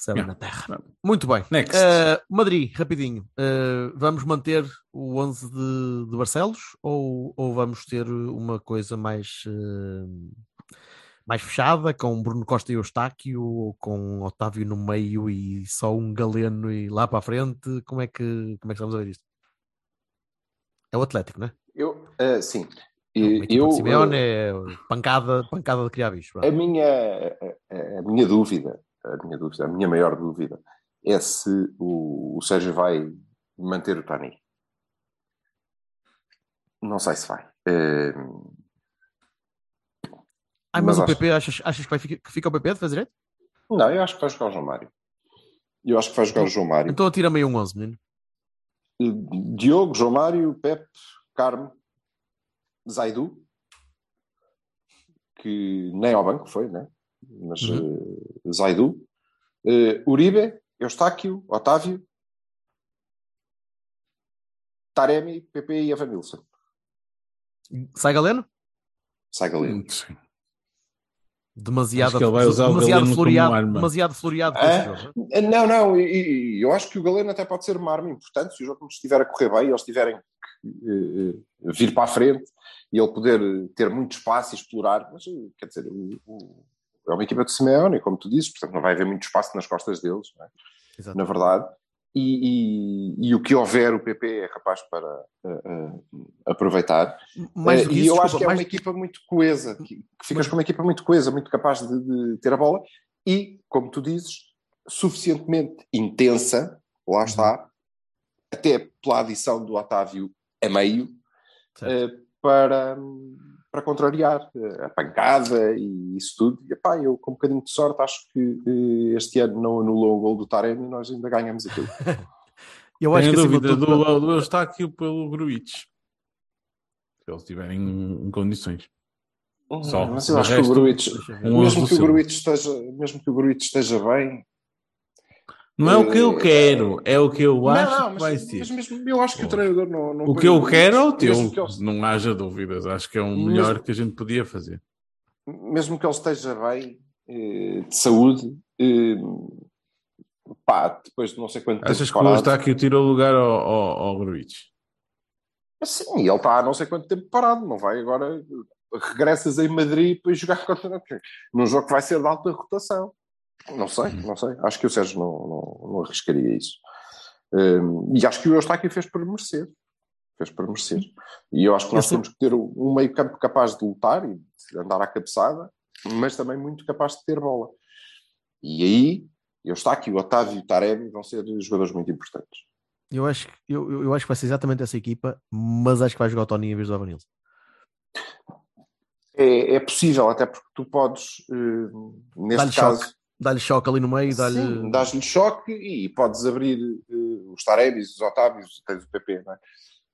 Céu 0.00 0.14
Yeah. 0.16 0.32
na 0.32 0.34
terra. 0.34 0.82
Muito 1.04 1.26
bem. 1.26 1.44
Next. 1.50 1.76
Eh, 1.76 2.22
Madrid, 2.30 2.72
rapidinho. 2.74 3.28
Eh, 3.38 3.92
vamos 3.94 4.24
manter 4.24 4.64
o 4.90 5.20
11 5.20 5.50
de, 5.50 6.10
de 6.10 6.16
Barcelos 6.16 6.74
ou, 6.82 7.34
ou 7.36 7.54
vamos 7.54 7.84
ter 7.84 8.08
uma 8.08 8.58
coisa 8.58 8.96
mais, 8.96 9.42
eh, 9.46 10.74
mais 11.26 11.42
fechada 11.42 11.92
com 11.92 12.22
Bruno 12.22 12.46
Costa 12.46 12.72
e 12.72 12.76
Eustáquio 12.76 13.42
ou 13.42 13.74
com 13.74 14.22
Otávio 14.22 14.64
no 14.64 14.76
meio 14.76 15.28
e 15.28 15.66
só 15.66 15.94
um 15.94 16.14
Galeno 16.14 16.72
e 16.72 16.88
lá 16.88 17.06
para 17.06 17.18
a 17.18 17.22
frente? 17.22 17.82
Como 17.84 18.00
é 18.00 18.06
que, 18.06 18.56
como 18.58 18.72
é 18.72 18.74
que 18.74 18.82
estamos 18.82 18.94
a 18.94 18.98
ver 18.98 19.08
isto? 19.08 19.24
É 20.92 20.96
o 20.96 21.02
Atlético, 21.02 21.40
não 21.40 21.48
é? 21.48 21.52
Eu, 21.74 22.08
eh, 22.18 22.40
sim. 22.40 22.66
É 23.14 23.20
E 23.20 23.56
eu, 23.56 23.68
de 23.68 23.74
Simeone, 23.74 24.16
eh, 24.16 24.50
é 24.50 24.52
pancada, 24.88 25.44
pancada 25.50 25.84
de 25.84 25.90
criar 25.90 26.10
bicho. 26.10 26.38
a, 26.38 26.50
minha, 26.50 26.86
a, 27.70 27.98
a 27.98 28.02
minha 28.02 28.26
dúvida, 28.26 28.80
a 29.04 29.16
minha 29.24 29.38
dúvida, 29.38 29.64
a 29.64 29.68
minha 29.68 29.88
maior 29.88 30.16
dúvida 30.16 30.60
é 31.04 31.18
se 31.20 31.48
o, 31.78 32.38
o 32.38 32.42
Sérgio 32.42 32.72
vai 32.74 33.10
manter 33.58 33.96
o 33.98 34.02
Tony. 34.04 34.38
Não 36.82 36.98
sei 36.98 37.14
se 37.16 37.26
vai. 37.28 37.48
Eh, 37.68 38.12
Ah, 40.72 40.80
mas, 40.80 40.96
mas 40.96 40.98
o 40.98 41.02
acho- 41.02 41.14
PP, 41.18 41.30
achas, 41.32 41.62
achas 41.64 41.84
que, 41.84 41.90
vai, 41.90 41.98
ficar- 41.98 42.16
que 42.18 42.32
fica 42.32 42.48
o 42.48 42.52
PP 42.52 42.74
de 42.74 42.78
fazer 42.80 42.94
direito? 42.96 43.12
não, 43.70 43.90
eu 43.92 44.02
acho 44.02 44.14
que 44.14 44.20
vai 44.20 44.30
jogar 44.30 44.46
o 44.46 44.50
João 44.52 44.64
Mário. 44.64 44.92
Eu 45.84 45.98
acho 45.98 46.10
que 46.10 46.16
vai 46.16 46.26
jogar 46.26 46.42
o 46.44 46.46
João 46.46 46.66
Mário. 46.66 46.90
Então 46.90 47.06
atira 47.06 47.30
meio 47.30 47.48
um 47.48 47.56
11, 47.56 47.76
menino. 47.78 47.98
Diogo, 49.56 49.94
João 49.94 50.10
Mário, 50.12 50.54
Pepe, 50.60 50.86
Carmo, 51.34 51.72
Zaidu, 52.88 53.42
que 55.36 55.90
nem 55.94 56.12
ao 56.14 56.24
banco 56.24 56.46
foi, 56.48 56.68
né? 56.68 56.86
Mas 57.28 57.60
eh, 57.62 58.52
Zaidu, 58.52 59.06
eh, 59.66 60.02
Uribe, 60.06 60.60
Eustáquio, 60.78 61.44
Otávio, 61.48 62.04
Taremi, 64.94 65.40
Pepe 65.42 65.74
e 65.74 65.90
Evanilson. 65.92 66.42
Sai 67.94 68.12
Galeno? 68.12 68.44
Sai 69.32 69.48
Galeno. 69.50 69.88
Sim. 69.90 70.16
Demasiado, 71.54 72.18
demasiado 72.18 73.06
floreado, 73.14 73.72
demasiado 73.72 74.14
floreado 74.14 74.54
para 74.58 74.72
É? 74.72 74.86
não? 74.86 75.26
Eh, 75.30 75.40
Não, 75.42 75.66
não, 75.66 76.00
e, 76.00 76.56
e 76.58 76.62
eu 76.64 76.72
acho 76.72 76.88
que 76.88 76.98
o 76.98 77.02
Galeno 77.02 77.30
até 77.30 77.44
pode 77.44 77.64
ser 77.64 77.76
uma 77.76 77.92
arma 77.92 78.10
importante 78.10 78.56
se 78.56 78.62
o 78.62 78.66
jogo 78.66 78.86
estiver 78.86 79.20
a 79.20 79.24
correr 79.26 79.50
bem 79.50 79.66
e 79.66 79.70
eles 79.70 79.82
tiverem 79.82 80.16
que 80.16 80.22
eh, 80.64 81.72
vir 81.72 81.92
para 81.92 82.04
a 82.04 82.06
frente 82.06 82.50
e 82.92 82.98
ele 82.98 83.12
poder 83.12 83.68
ter 83.74 83.90
muito 83.90 84.12
espaço 84.16 84.54
e 84.54 84.58
explorar. 84.58 85.10
Mas, 85.12 85.24
quer 85.58 85.66
dizer, 85.66 85.86
o- 85.86 86.20
o- 86.26 86.64
é 87.08 87.12
uma 87.12 87.24
equipa 87.24 87.44
de 87.44 87.52
Simeone, 87.52 88.00
como 88.00 88.16
tu 88.16 88.28
dizes, 88.28 88.50
portanto 88.52 88.74
não 88.74 88.82
vai 88.82 88.92
haver 88.92 89.06
muito 89.06 89.22
espaço 89.24 89.54
nas 89.54 89.66
costas 89.66 90.00
deles, 90.00 90.28
é? 90.40 91.14
Na 91.14 91.24
verdade. 91.24 91.66
E, 92.12 93.14
e- 93.22 93.28
e 93.28 93.34
o 93.36 93.40
que 93.40 93.54
houver, 93.54 93.94
o 93.94 94.00
PP 94.00 94.40
é 94.40 94.48
capaz 94.48 94.82
para 94.90 95.06
eh, 95.46 95.60
eh, 95.64 95.92
aproveitar. 96.44 97.16
Mais 97.54 97.82
Eh, 97.82 97.88
que 97.88 97.94
e 97.94 98.00
isso, 98.00 98.08
eu 98.08 98.14
acho 98.16 98.22
desculpa, 98.22 98.38
que 98.38 98.50
é 98.50 98.54
uma 98.54 98.62
equipa 98.62 98.92
muito 98.92 99.20
coesa, 99.28 99.76
que, 99.76 99.84
que 99.96 100.02
ficas 100.24 100.38
Mas- 100.38 100.48
com 100.48 100.56
uma 100.56 100.62
equipa 100.62 100.82
muito 100.82 101.04
coesa, 101.04 101.30
muito 101.30 101.48
capaz 101.50 101.86
de, 101.86 102.00
de 102.32 102.36
ter 102.38 102.52
a 102.52 102.56
bola 102.56 102.80
e, 103.24 103.60
como 103.68 103.90
tu 103.92 104.02
dizes, 104.02 104.50
suficientemente 104.88 105.86
intensa, 105.92 106.80
Uhum. 107.06 107.14
lá 107.16 107.24
está, 107.24 107.68
até 108.52 108.90
pela 109.02 109.20
adição 109.20 109.64
do 109.64 109.74
Otávio 109.74 110.30
a 110.62 110.68
meio, 110.68 111.08
eh, 111.82 112.08
para, 112.42 112.96
para 113.70 113.82
contrariar 113.82 114.50
eh, 114.54 114.84
a 114.84 114.88
pancada 114.88 115.76
e 115.76 116.16
isso 116.16 116.34
tudo. 116.36 116.62
E 116.68 116.72
epá, 116.72 116.98
eu, 116.98 117.16
com 117.16 117.30
um 117.30 117.34
bocadinho 117.34 117.62
de 117.62 117.70
sorte, 117.70 118.02
acho 118.02 118.28
que 118.32 118.60
eh, 118.66 119.16
este 119.16 119.38
ano 119.40 119.60
não 119.60 119.80
anulou 119.80 120.18
o 120.18 120.20
gol 120.20 120.36
do 120.36 120.46
Taremi 120.46 120.84
e 120.84 120.88
nós 120.88 121.10
ainda 121.10 121.28
ganhamos 121.28 121.66
aquilo. 121.66 121.88
Eu 123.00 123.16
acho 123.16 123.30
Tenho 123.30 123.42
que 123.42 123.48
dúvida 123.48 123.68
tudo, 123.70 123.86
do, 123.86 124.20
do 124.20 124.32
Eustáquio 124.32 124.90
pelo 124.90 125.30
Gruitch. 125.30 125.84
Se 127.24 127.30
eles 127.30 127.40
estiverem 127.40 127.80
em, 127.80 128.30
condições. 128.30 128.90
Só. 129.82 130.04
Mas 130.06 130.28
eu 130.28 130.36
acho 130.36 130.50
que 130.50 130.54
o 130.54 130.58
resto, 130.58 130.74
Gruitch. 130.74 131.08
Um 131.42 131.60
mesmo 131.60 131.88
que 131.88 131.94
o 131.94 131.98
Gruitch 131.98 132.32
esteja, 132.32 132.70
mesmo 132.92 133.22
que 133.22 133.30
o 133.30 133.34
Gruitch 133.34 133.62
esteja 133.62 133.98
bem, 134.00 134.44
Não 135.80 135.90
é 135.92 135.96
o 135.96 136.10
que 136.10 136.18
eu 136.18 136.32
Eh, 136.32 136.40
quero, 136.40 137.00
é 137.04 137.18
o 137.18 137.30
que 137.30 137.42
eu 137.42 137.68
acho 137.68 137.90
não, 137.90 137.98
não, 138.00 138.06
que 138.08 138.12
mas, 138.14 138.22
vai 138.22 138.38
ser. 138.38 138.58
mas 138.58 138.70
mesmo 138.70 139.08
eu 139.08 139.20
acho 139.20 139.36
que 139.36 139.44
o 139.44 139.48
treinador 139.48 139.88
não, 139.88 140.14
não 140.14 140.24
O 140.26 140.34
que 140.34 140.46
eu 140.46 140.62
quero 140.64 140.96
é 140.96 141.02
o 141.04 141.12
teu, 141.12 141.34
mesmo 141.34 141.66
não 141.80 142.04
haja 142.04 142.34
dúvidas. 142.34 142.86
Acho 142.86 143.10
que 143.10 143.18
é 143.18 143.22
o 143.22 143.26
Mesmo- 143.28 143.46
melhor 143.46 143.80
que 143.80 143.90
a 143.90 143.94
gente 143.94 144.14
podia 144.14 144.44
fazer. 144.44 144.80
mesmo 145.46 145.98
que 145.98 146.06
ele 146.06 146.12
esteja 146.12 146.54
bem 146.54 147.00
eh, 147.28 147.80
de 147.88 147.96
saúde, 147.96 148.56
eh, 148.80 149.16
pá, 150.66 151.00
depois 151.04 151.30
de 151.30 151.38
não 151.38 151.48
sei 151.48 151.60
quanto 151.62 151.80
tempo 151.80 151.90
Achas 151.90 152.10
que 152.10 152.16
o 152.16 152.20
parado, 152.20 152.36
Eustáquio 152.36 152.74
tirou 152.74 153.04
o 153.04 153.08
lugar 153.08 153.34
ao, 153.34 153.50
ao, 153.50 153.98
ao 154.02 154.18
Gruitch? 154.18 154.68
sim, 155.82 156.20
ele 156.28 156.30
está 156.36 156.58
há 156.58 156.62
não 156.62 156.74
sei 156.74 156.86
quanto 156.86 157.08
tempo 157.08 157.26
parado, 157.30 157.66
não 157.66 157.78
vai 157.78 157.98
agora 158.00 158.44
regressas 159.12 159.58
em 159.58 159.68
Madrid 159.68 160.20
para 160.22 160.34
jogar 160.34 160.66
contra 160.66 161.00
num 161.54 161.64
jogo 161.66 161.86
que 161.86 161.92
vai 161.92 162.02
ser 162.02 162.20
de 162.20 162.26
alta 162.26 162.50
rotação. 162.50 163.12
Não 163.76 163.86
sei, 163.88 164.10
não 164.24 164.36
sei. 164.36 164.50
Acho 164.64 164.78
que 164.80 164.86
o 164.86 164.90
Sérgio 164.90 165.18
não, 165.20 165.30
não, 165.48 165.92
não 165.92 166.04
arriscaria 166.04 166.56
isso. 166.56 166.74
Um, 167.52 168.12
e 168.16 168.24
acho 168.26 168.40
que 168.42 168.48
o 168.48 168.54
Eustáquio 168.54 168.90
fez 168.90 169.06
por 169.10 169.24
merecer. 169.24 169.68
Fez 170.38 170.50
por 170.50 170.66
merecer. 170.66 171.00
E 171.52 171.64
eu 171.64 171.74
acho 171.74 171.88
que 171.88 171.94
nós 171.94 172.06
temos 172.08 172.28
que 172.28 172.38
ter 172.38 172.54
um 172.54 172.94
meio 172.94 173.12
campo 173.12 173.36
capaz 173.38 173.76
de 173.76 173.84
lutar 173.84 174.28
e 174.28 174.36
de 174.36 174.78
andar 174.78 175.00
à 175.02 175.06
cabeçada, 175.06 175.70
mas 176.04 176.36
também 176.36 176.56
muito 176.56 176.84
capaz 176.86 177.16
de 177.16 177.24
ter 177.24 177.38
bola. 177.38 177.68
E 178.62 178.82
aí, 178.82 179.26
Eustáquio, 179.64 180.16
Otávio 180.16 180.58
e 180.58 180.66
Taremi 180.66 181.10
vão 181.10 181.22
ser 181.22 181.44
jogadores 181.60 181.92
muito 181.92 182.10
importantes. 182.10 182.60
eu 183.12 183.26
acho, 183.26 183.48
que- 183.48 183.54
eu, 183.68 184.04
eu- 184.04 184.14
acho 184.14 184.24
que 184.24 184.28
vai 184.28 184.36
ser 184.36 184.46
exatamente 184.46 184.82
essa 184.84 184.96
equipa, 184.96 185.40
mas 185.50 186.00
acho 186.00 186.14
que 186.14 186.18
vai 186.20 186.28
jogar 186.30 186.42
o 186.42 186.46
Tony 186.46 186.70
em 186.70 186.76
vez 186.76 186.86
do 186.88 186.94
Avanilson. 186.94 187.26
É, 189.34 189.74
é 189.74 189.80
possível, 189.80 190.28
até 190.28 190.44
porque 190.46 190.68
tu 190.74 190.84
podes, 190.84 191.42
eh, 191.50 191.90
neste 192.36 192.74
caso, 192.80 193.02
choque. 193.02 193.14
Dá-lhe 193.40 193.60
choque 193.60 193.88
ali 193.88 194.00
no 194.00 194.08
meio, 194.08 194.36
dá-lhe. 194.36 194.60
Sim, 194.60 194.90
dás-lhe 194.90 195.22
choque 195.22 195.72
e 195.72 196.08
podes 196.10 196.44
abrir 196.44 196.78
eh, 196.78 197.52
os 197.52 197.64
Tarebis, 197.64 198.10
os 198.10 198.20
Otávios, 198.20 198.82
tens 198.86 199.02
o 199.02 199.08
PP, 199.08 199.42
não 199.46 199.54
é? 199.54 199.58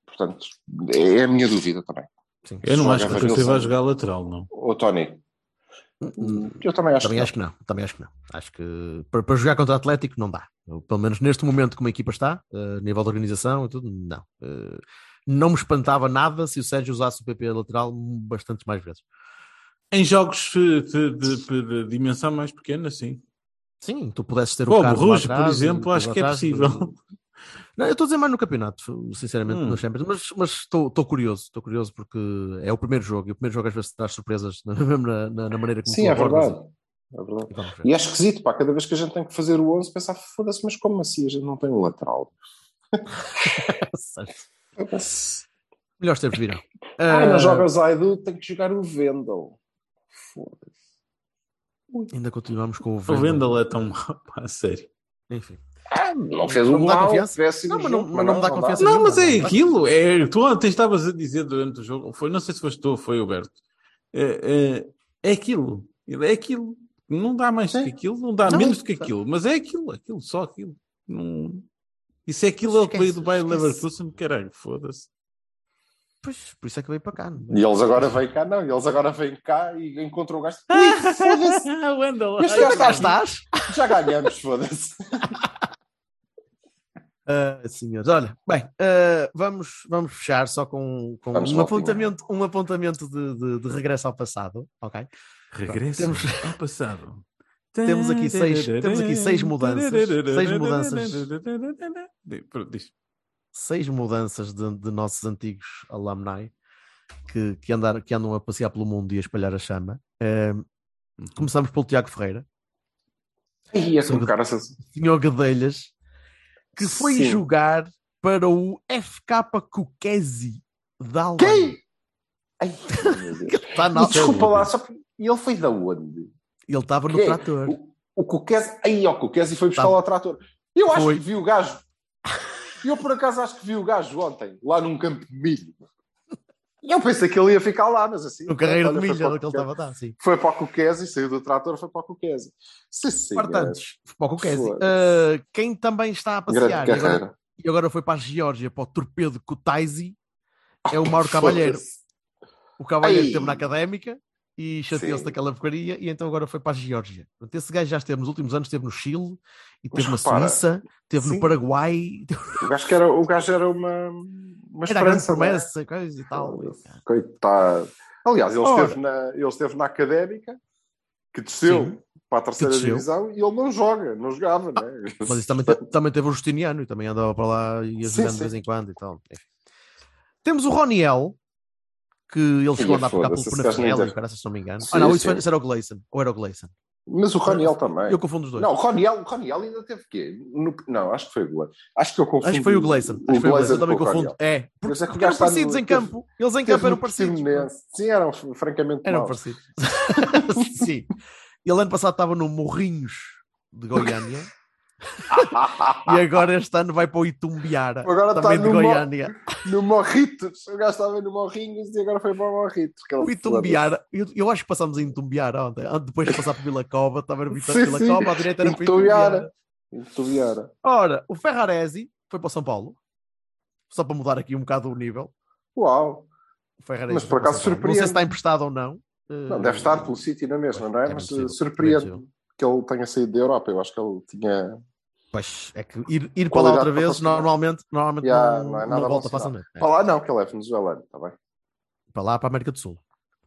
Portanto, 0.07 0.47
é 0.95 1.25
a 1.25 1.29
minha 1.29 1.49
dúvida 1.49 1.83
também. 1.83 2.05
Sim. 2.45 2.61
Eu 2.63 2.77
não 2.77 2.93
acho 2.93 3.09
que 3.09 3.15
o. 3.15 3.21
PC 3.21 3.43
vai 3.43 3.59
jogar 3.59 3.81
lateral, 3.81 4.29
não. 4.29 4.47
O 4.51 4.75
Tony, 4.77 5.21
Eu 6.63 6.73
também 6.73 6.95
acho 6.95 7.09
também 7.09 7.19
que 7.19 7.23
acho 7.23 7.33
que 7.33 7.39
não. 7.39 7.53
Também 7.67 7.85
acho 7.85 7.97
que 7.97 8.03
não. 8.03 8.09
Acho 8.33 8.53
que 8.53 9.05
para, 9.11 9.23
para 9.23 9.37
jogar 9.37 9.57
contra 9.57 9.75
o 9.75 9.77
Atlético 9.77 10.15
não 10.19 10.31
dá. 10.31 10.47
Eu, 10.67 10.81
pelo 10.81 11.01
menos 11.01 11.21
neste 11.21 11.45
momento, 11.45 11.77
como 11.77 11.89
a 11.89 11.91
equipa 11.91 12.11
está, 12.11 12.41
a 12.53 12.81
nível 12.81 13.03
de 13.03 13.09
organização 13.09 13.65
e 13.65 13.69
tudo, 13.69 13.91
não. 13.91 14.23
Eh, 14.43 14.79
não 15.27 15.49
me 15.49 15.57
espantava 15.57 16.09
nada 16.09 16.47
se 16.47 16.61
o 16.61 16.65
Sérgio 16.65 16.93
usasse 16.93 17.23
o 17.23 17.25
PP 17.25 17.51
lateral 17.51 17.93
bastantes 17.93 18.65
mais 18.65 18.85
vezes. 18.85 19.03
Em 19.93 20.05
jogos 20.05 20.51
de, 20.53 20.83
de- 20.83 21.11
de- 21.17 21.63
de 21.63 21.89
dimensão 21.89 22.31
mais 22.31 22.51
pequena, 22.53 22.91
sim. 22.91 23.23
Sim, 23.81 24.11
tu 24.11 24.25
pudesses 24.25 24.57
ter 24.57 24.69
o 24.69 24.81
carro 24.83 24.97
Ruge, 24.99 25.29
lá 25.29 25.37
por 25.37 25.47
exemplo, 25.49 25.93
acho 25.93 26.13
que 26.13 26.21
é 26.21 26.27
possível. 26.29 26.69
Não, 27.77 27.87
eu 27.87 27.93
estou 27.93 28.05
a 28.05 28.09
dizer 28.09 28.17
mais 28.17 28.33
no 28.33 28.39
campeonato, 28.39 28.83
sinceramente, 29.15 29.61
Hum. 29.61 29.67
no 29.69 29.77
Champions, 29.77 30.05
mas 30.09 30.29
mas 30.37 30.51
estou 30.51 30.89
estou 30.89 31.05
curioso, 31.05 31.43
estou 31.45 31.63
curioso 31.63 31.93
porque 31.95 32.19
é 32.63 32.73
o 32.73 32.79
primeiro 32.79 33.05
jogo 33.05 33.29
e 33.29 33.33
o 33.33 33.35
primeiro 33.35 33.55
jogo 33.55 33.69
às 33.69 33.75
vezes 33.75 33.93
traz 33.93 34.13
surpresas 34.13 34.63
na, 34.65 34.75
mesmo 34.75 35.07
na, 35.07 35.31
na, 35.31 35.49
na 35.51 35.59
maneira 35.59 35.83
como 35.83 35.95
Sim, 35.95 36.05
tu 36.05 36.09
é 36.09 36.11
abordas 36.11 36.45
verdade. 36.47 36.69
É 37.15 37.23
verdade. 37.23 37.75
e. 37.85 37.89
E 37.91 37.93
é 37.93 37.97
esquisito, 37.97 38.43
pá, 38.43 38.55
cada 38.55 38.73
vez 38.73 38.87
que 38.87 38.95
a 38.95 38.97
gente 38.97 39.13
tem 39.15 39.25
que 39.25 39.35
fazer 39.35 39.61
o 39.61 39.77
11, 39.79 39.93
pensar, 39.93 40.15
foda-se, 40.15 40.65
mas 40.65 40.75
como 40.77 41.01
assim 41.01 41.27
a 41.27 41.29
gente 41.29 41.45
não 41.45 41.57
tem 41.57 41.71
um 41.71 41.81
lateral? 41.81 42.33
Certo. 43.97 44.35
Melhores 46.01 46.21
tempos 46.21 46.39
virão. 46.39 46.61
Ah, 46.99 47.27
não 47.27 47.39
joga 47.39 47.65
o 47.65 47.69
Zaidu, 47.69 48.17
tem 48.17 48.37
que 48.37 48.47
jogar 48.47 48.73
o 48.73 48.83
Vendel. 48.83 49.59
Foda-se. 50.33 52.15
Ainda 52.15 52.31
continuamos 52.31 52.79
com 52.79 52.95
o 52.95 52.97
O 52.97 53.01
Vendel. 53.01 53.21
Vendel 53.23 53.59
é 53.59 53.65
tão 53.65 53.85
mau, 53.89 54.21
pá, 54.27 54.43
a 54.43 54.49
sério. 54.49 54.89
Enfim. 55.31 55.57
Ah, 55.91 56.15
não 56.15 56.49
fez 56.49 56.67
um 56.69 56.73
Não 56.73 56.81
mau, 56.87 57.07
confiança? 57.07 57.69
Não, 57.69 57.79
mas 57.79 57.91
não- 57.93 58.01
jogo, 58.01 58.15
mas 58.17 58.27
não 58.27 58.35
me 58.35 58.41
dá 58.41 58.51
confiança 58.51 58.85
Não, 58.85 59.03
mas 59.03 59.19
é 59.19 59.41
aquilo. 59.41 59.87
É, 59.87 60.27
tu 60.27 60.41
ontem 60.45 60.69
estavas 60.69 61.07
a 61.07 61.13
dizer 61.13 61.45
durante 61.45 61.81
o 61.81 61.85
jogo, 61.85 62.13
foi, 62.13 62.29
não 62.29 62.41
sei 62.41 62.55
se 62.55 62.61
foste 62.61 62.81
tu 62.81 62.91
ou 62.91 62.97
foi 62.97 63.21
o 63.21 63.27
Berto. 63.27 63.51
É, 64.13 64.85
é, 65.23 65.31
é 65.31 65.33
aquilo. 65.33 65.87
É 66.09 66.33
aquilo. 66.33 66.77
Não 67.09 67.37
dá 67.37 67.53
mais 67.53 67.73
do 67.73 67.85
que 67.85 67.91
aquilo, 67.91 68.19
não 68.19 68.35
dá 68.35 68.51
Não, 68.51 68.59
menos 68.59 68.79
do 68.79 68.85
que 68.85 68.97
tá. 68.97 69.05
aquilo, 69.05 69.25
mas 69.27 69.47
é 69.47 69.55
aquilo, 69.55 69.93
aquilo, 69.93 70.21
só 70.21 70.43
aquilo. 70.43 70.75
Não... 71.07 71.63
Isso 72.27 72.45
é 72.45 72.49
aquilo 72.49 72.77
ao 72.79 72.89
que 72.89 72.99
veio 72.99 73.13
do 73.15 73.23
Bayern. 73.23 73.49
Leverkusen, 73.49 74.11
caralho, 74.11 74.51
foda-se. 74.53 75.09
Pois, 76.27 76.55
por 76.61 76.67
isso 76.67 76.81
é 76.81 76.83
que 76.83 76.89
veio 76.89 77.01
para 77.01 77.13
cá. 77.13 77.31
não 77.31 77.55
é? 77.57 77.61
E 77.61 77.65
eles 77.65 77.81
agora 77.81 78.09
vêm 78.09 78.29
cá, 78.33 78.45
não, 78.45 78.61
eles 78.61 78.87
agora 78.87 79.13
vêm 79.13 79.37
cá 79.37 79.73
e 79.79 80.03
encontram 80.05 80.41
o 80.41 80.43
gajo. 80.43 80.57
Foda-se, 81.17 81.69
este 82.45 82.61
gajo 82.61 82.77
Cá 82.79 82.85
aqui. 82.87 82.95
estás? 82.95 83.41
Já 83.75 83.87
ganhamos, 83.87 84.41
foda-se. 84.41 84.95
Ah, 87.29 87.61
senhores, 87.69 88.07
olha, 88.09 88.37
bem, 88.49 88.69
ah, 88.81 89.29
vamos, 89.35 89.81
vamos 89.89 90.13
fechar 90.13 90.47
só 90.47 90.65
com, 90.65 91.19
com 91.21 91.33
Vamos 91.33 91.53
um, 91.53 91.61
apontamento, 91.61 92.25
um 92.31 92.45
apontamento 92.45 93.09
de, 93.11 93.35
de- 93.35 93.59
de 93.61 93.69
regresso 93.69 94.07
ao 94.07 94.15
passado, 94.15 94.69
ok? 94.81 95.09
Regresso 95.51 96.03
Temos- 96.03 96.23
ao 96.45 96.53
passado. 96.53 97.19
Temos 97.75 98.09
aqui 98.11 98.31
seis- 98.31 98.65
temos 98.65 99.01
aqui 99.01 99.17
seis 99.17 99.43
mudanças, 99.43 99.91
seis 99.91 100.51
mudanças. 100.59 101.11
Pronto, 102.49 102.71
diz. 102.71 102.91
Seis 103.59 103.89
mudanças 103.89 104.53
de, 104.53 104.77
de 104.77 104.91
nossos 104.91 105.25
antigos 105.25 105.65
alumni 105.89 106.53
que, 107.33 107.57
que, 107.57 107.73
andar, 107.73 108.03
que 108.03 108.13
andam 108.13 108.35
a 108.35 108.39
passear 108.41 108.69
pelo 108.69 108.85
mundo 108.85 109.15
e 109.15 109.17
a 109.17 109.21
espalhar 109.21 109.55
a 109.55 109.59
chama. 109.59 109.99
Ah, 110.23 110.53
começamos 111.35 111.71
pelo 111.71 111.87
Tiago 111.87 112.11
Ferreira, 112.11 112.47
Ia 113.75 114.03
Sou 114.03 114.19
com 114.19 114.27
cara 114.27 114.43
essa- 114.43 114.61
senhor 114.93 115.19
Gadelhas, 115.19 115.93
que 116.77 116.87
foi 116.87 117.15
Sim. 117.15 117.25
jogar 117.31 117.91
para 118.21 118.47
o 118.47 118.79
FK 118.91 119.43
Kukesi 119.71 120.63
da. 121.01 121.35
Quem? 121.39 121.79
Ai. 122.61 122.69
Está 123.71 123.89
na 123.89 124.05
Desculpa 124.07 124.47
lá, 124.47 124.65
só 124.67 124.87
e 125.19 125.27
ele 125.27 125.37
foi 125.39 125.57
da 125.57 125.71
onde? 125.71 126.31
Ele 126.69 126.79
estava 126.79 127.09
no 127.09 127.17
trator. 127.25 127.71
O, 127.71 127.95
o 128.17 128.25
Cuquese, 128.25 128.79
aí 128.85 129.07
ó, 129.07 129.13
o 129.13 129.19
Cuquese 129.19 129.57
foi 129.57 129.69
buscar 129.69 129.85
Tá. 129.85 129.89
lá 129.89 129.99
o 129.99 130.03
trator. 130.03 130.39
Eu 130.75 130.93
acho 130.93 131.03
Foi. 131.05 131.15
que 131.15 131.21
vi 131.21 131.35
o 131.35 131.43
gajo. 131.43 131.86
Eu 132.87 132.97
por 132.97 133.13
acaso 133.13 133.41
acho 133.41 133.59
que 133.59 133.67
vi 133.67 133.77
o 133.77 133.85
gajo 133.85 134.19
ontem, 134.21 134.59
lá 134.63 134.81
num 134.81 134.99
campo 134.99 135.25
de 135.25 135.37
milho. 135.37 135.75
E 136.83 136.93
eu 136.93 137.01
pensei 137.01 137.29
que 137.29 137.37
ele 137.37 137.53
ia 137.53 137.61
ficar 137.61 137.89
lá, 137.89 138.07
mas 138.07 138.25
assim. 138.25 138.47
No 138.47 138.57
carreiro 138.57 138.93
de 138.93 138.99
foi 139.01 139.09
milho, 139.09 139.27
era 139.27 139.39
que 139.39 139.45
ele 139.45 139.51
estava 139.51 139.75
dar, 139.75 139.93
sim. 139.93 140.15
Foi 140.23 140.37
para 140.37 140.51
o 140.51 140.53
Cuquese, 140.53 141.07
saiu 141.09 141.29
do 141.29 141.41
trator, 141.41 141.77
foi 141.77 141.89
para 141.89 142.01
o. 142.01 142.19
Sim, 142.89 143.11
sim. 143.11 143.35
Portanto, 143.35 143.81
para 144.17 144.33
o. 144.33 144.37
Uh, 144.37 145.45
quem 145.53 145.75
também 145.75 146.13
está 146.13 146.37
a 146.37 146.43
passear 146.43 146.87
e 146.87 146.93
agora, 146.93 147.35
e 147.65 147.69
agora 147.69 147.91
foi 147.91 148.03
para 148.03 148.15
a 148.15 148.17
Geórgia, 148.17 148.71
para 148.71 148.85
o 148.85 148.87
torpedo 148.87 149.43
Kutaisi, 149.45 150.17
é 150.93 151.01
o 151.01 151.11
Mauro 151.11 151.27
Cavalheiro. 151.29 151.77
O 152.79 152.85
Cavalheiro 152.85 153.27
esteve 153.27 153.45
na 153.45 153.53
académica 153.53 154.17
e 154.59 154.83
chateou-se 154.83 155.23
daquela 155.25 155.53
porcaria 155.53 155.99
e 156.01 156.09
então 156.09 156.27
agora 156.27 156.47
foi 156.47 156.59
para 156.61 156.73
a 156.73 156.75
Geórgia. 156.75 157.27
Portanto, 157.39 157.55
esse 157.57 157.73
gajo 157.73 157.91
já 157.91 157.99
esteve 157.99 158.19
nos 158.21 158.29
últimos 158.29 158.55
anos, 158.55 158.67
esteve 158.69 158.85
no 158.85 158.91
Chile, 158.91 159.39
e 159.85 159.89
esteve 159.89 160.11
na 160.11 160.17
Suíça, 160.17 160.83
esteve 161.03 161.35
no. 161.35 161.41
Paraguai, 161.41 162.25
O 162.63 162.69
gajo, 162.69 162.87
que 162.87 162.95
era, 162.95 163.07
o 163.13 163.27
gajo 163.27 163.53
era 163.53 163.69
uma, 163.69 164.09
uma 164.09 164.85
era 164.85 165.01
esperança. 165.01 165.25
é? 165.33 165.37
promessa, 165.37 165.85
coisa 165.85 166.21
e 166.21 166.25
tal. 166.25 166.61
Coitado. 167.05 167.89
Aliás, 168.27 168.53
ele 168.55 168.65
Ora. 168.65 168.83
esteve, 168.85 169.01
na, 169.01 169.31
ele 169.35 169.47
esteve 169.49 169.77
na 169.77 169.85
académica, 169.85 170.57
que 171.35 171.41
desceu 171.43 171.85
Sim. 171.85 171.99
para 172.29 172.39
a 172.39 172.43
terceira 172.43 172.73
divisão 172.77 173.31
e 173.31 173.35
ele 173.35 173.53
não 173.53 173.71
joga, 173.71 174.15
não 174.17 174.31
jogava, 174.33 174.73
né? 174.73 175.05
Mas 175.21 175.31
isso 175.39 175.47
também, 175.47 175.65
te- 175.65 175.85
também 175.91 176.11
teve 176.11 176.27
o 176.27 176.33
Justiniano 176.33 176.81
e 176.83 176.87
também 176.87 177.07
andava 177.07 177.35
para 177.35 177.47
lá 177.47 177.85
e 177.85 178.05
ajudando 178.05 178.33
de 178.33 178.39
vez 178.41 178.55
em 178.55 178.63
quando 178.63 178.91
e 178.91 178.95
tal. 178.95 179.21
Temos 180.43 180.65
o 180.65 180.71
Roniel, 180.71 181.37
que 182.33 182.39
ele 182.41 182.77
chegou 182.77 182.95
a 182.95 182.99
andar 182.99 183.11
por 183.11 183.23
deve- 183.23 184.11
e 184.11 184.15
cara, 184.15 184.29
se 184.29 184.45
não 184.45 184.53
me 184.53 184.61
engano. 184.61 184.81
Sim, 184.81 184.89
ah, 184.93 184.99
não, 184.99 185.11
isso, 185.15 185.29
sim. 185.41 185.49
era 185.49 185.57
o 185.57 185.61
Gleison. 185.61 185.99
Ou 186.11 186.21
era 186.21 186.31
o 186.31 186.35
Gleison? 186.35 186.67
Mas 187.09 187.33
o 187.37 187.39
Roniel 187.39 187.77
também. 187.77 188.11
Eu 188.11 188.19
confundo 188.19 188.47
os 188.47 188.51
dois. 188.51 188.61
Não, 188.61 188.73
o 188.73 188.75
Roniel, 188.75 189.21
o 189.21 189.23
Roniel 189.23 189.63
ainda 189.63 189.81
teve 189.85 190.03
quê? 190.11 190.37
No- 190.53 190.75
não, 190.89 191.13
acho 191.13 191.29
que 191.29 191.35
foi 191.35 191.45
o 191.45 191.49
Gleison. 191.53 191.73
Acho 191.97 192.15
que 192.17 192.21
eu 192.21 192.27
confundo. 192.27 192.49
Acho 192.49 192.59
que 192.59 192.65
foi 192.65 192.75
o 192.77 192.81
Gleison. 192.81 193.13
Acho 193.13 193.25
que 193.25 193.41
foi 193.41 193.51
o 193.51 193.53
Gleison. 193.53 193.75
Eu 193.75 193.79
também 193.79 193.97
confundo. 193.97 194.17
Roniel. 194.19 194.37
É, 194.41 194.69
porque, 194.81 195.03
é 195.03 195.07
porque 195.07 195.25
eram 195.25 195.33
está 195.33 195.45
parecidos 195.45 195.75
no- 195.75 195.81
em 195.81 195.85
teve- 195.85 196.01
campo. 196.01 196.27
Eles 196.41 196.53
em 196.53 196.57
Teve 196.57 196.73
campo 196.73 196.87
eram 196.89 196.97
parecidos. 196.97 197.31
Portimonense. 197.41 197.77
Sim, 197.95 198.11
eram 198.11 198.33
francamente 198.33 199.03
Eram 199.05 199.19
maus. 199.21 199.29
parecidos. 199.29 199.63
Sim. 200.85 201.07
Ele 201.65 201.81
ano 201.81 201.91
passado 201.91 202.13
estava 202.13 202.35
no 202.35 202.49
Morrinhos 202.49 203.13
de 203.73 203.87
Goiânia 203.87 204.41
e 206.17 206.21
agora 206.21 206.55
este 206.57 206.75
ano 206.77 206.93
vai 206.95 207.07
para 207.07 207.21
o 207.21 207.27
Itumbiara, 207.27 208.01
Agora 208.01 208.35
também 208.41 208.59
de 208.59 208.65
no 208.69 208.75
Mo- 208.75 208.81
Goiânia. 208.83 209.37
No 209.67 209.83
Morritos. 209.83 210.67
O 210.69 210.77
gajo 210.77 210.91
estava 210.91 211.21
no 211.21 211.31
Morrinhos 211.31 211.95
e 211.95 212.01
agora 212.01 212.19
foi 212.21 212.35
para 212.35 212.47
o 212.49 212.53
Morritos. 212.53 213.03
é 213.13 213.17
O 213.17 213.31
Itumbiara, 213.31 214.05
eu, 214.13 214.27
eu 214.35 214.51
acho 214.51 214.63
que 214.63 214.69
passámos 214.69 214.97
em 214.99 215.09
Itumbiara 215.09 215.65
ontem, 215.65 215.85
antes- 215.87 216.07
depois 216.07 216.29
de 216.29 216.35
passar 216.35 216.55
por 216.55 216.63
Vila 216.63 216.83
Cova, 216.85 217.21
estava 217.21 217.45
Sim, 217.61 217.85
Vila 217.85 217.99
sim. 217.99 218.09
Cova, 218.09 218.33
à 218.33 218.35
direita 218.35 218.63
era 218.63 218.73
para 218.73 218.85
Itumbiara. 218.85 219.53
Itumbiara. 219.93 220.71
Ora, 220.83 221.25
o 221.29 221.35
Ferraresi 221.35 222.11
foi 222.31 222.41
para 222.41 222.47
o 222.47 222.51
São 222.51 222.63
Paulo, 222.63 222.97
só 223.93 224.03
para 224.03 224.17
mudar 224.17 224.39
aqui 224.39 224.57
um 224.57 224.61
bocado 224.61 224.91
o 224.91 224.95
nível. 224.97 225.33
Uau. 225.77 226.27
O 226.81 226.83
Ferraresi 226.83 227.15
Mas 227.15 227.25
por 227.25 227.39
acaso 227.41 227.63
Paulo. 227.63 227.71
Não 227.71 227.71
sei 227.71 227.79
se 227.79 227.81
surpreende. 227.83 228.05
está 228.05 228.23
emprestado 228.23 228.63
ou 228.65 228.71
não. 228.71 228.99
Não, 229.29 229.57
Eh, 229.57 229.61
deve 229.61 229.77
estar 229.77 229.99
pelo 230.03 230.15
City 230.17 230.47
na 230.47 230.57
mesma, 230.57 230.89
não 230.89 231.01
é? 231.01 231.11
é 231.11 231.15
Mas 231.15 231.27
surpreende 231.49 232.11
é. 232.11 232.36
Que 232.57 232.65
ele 232.65 232.83
tenha 232.83 233.07
saído 233.07 233.33
da 233.33 233.39
Europa. 233.39 233.71
Eu 233.71 233.81
acho 233.81 233.93
que 233.95 234.01
ele 234.01 234.21
tinha. 234.29 234.79
Pois, 235.33 235.73
é 235.75 235.83
que 235.85 235.99
ir, 236.09 236.31
ir 236.35 236.49
para 236.51 236.63
lá 236.63 236.73
outra 236.73 236.91
vez, 236.93 237.21
normalmente, 237.21 237.85
normalmente 237.93 238.25
Yeah, 238.27 238.63
não, 238.63 238.71
não 238.71 238.81
é 238.81 238.87
não 238.87 239.09
volta 239.09 239.29
facilmente. 239.29 239.67
É. 239.75 239.79
Para 239.79 239.89
lá 239.89 240.03
não, 240.05 240.21
que 240.21 240.31
ele 240.31 240.41
é 240.41 240.45
venezuelano, 240.47 241.03
está 241.03 241.19
bem? 241.19 241.33
Para 242.13 242.23
lá, 242.23 242.39
para 242.39 242.47
a 242.47 242.51
América 242.51 242.73
do 242.73 242.79
Sul. 242.79 242.99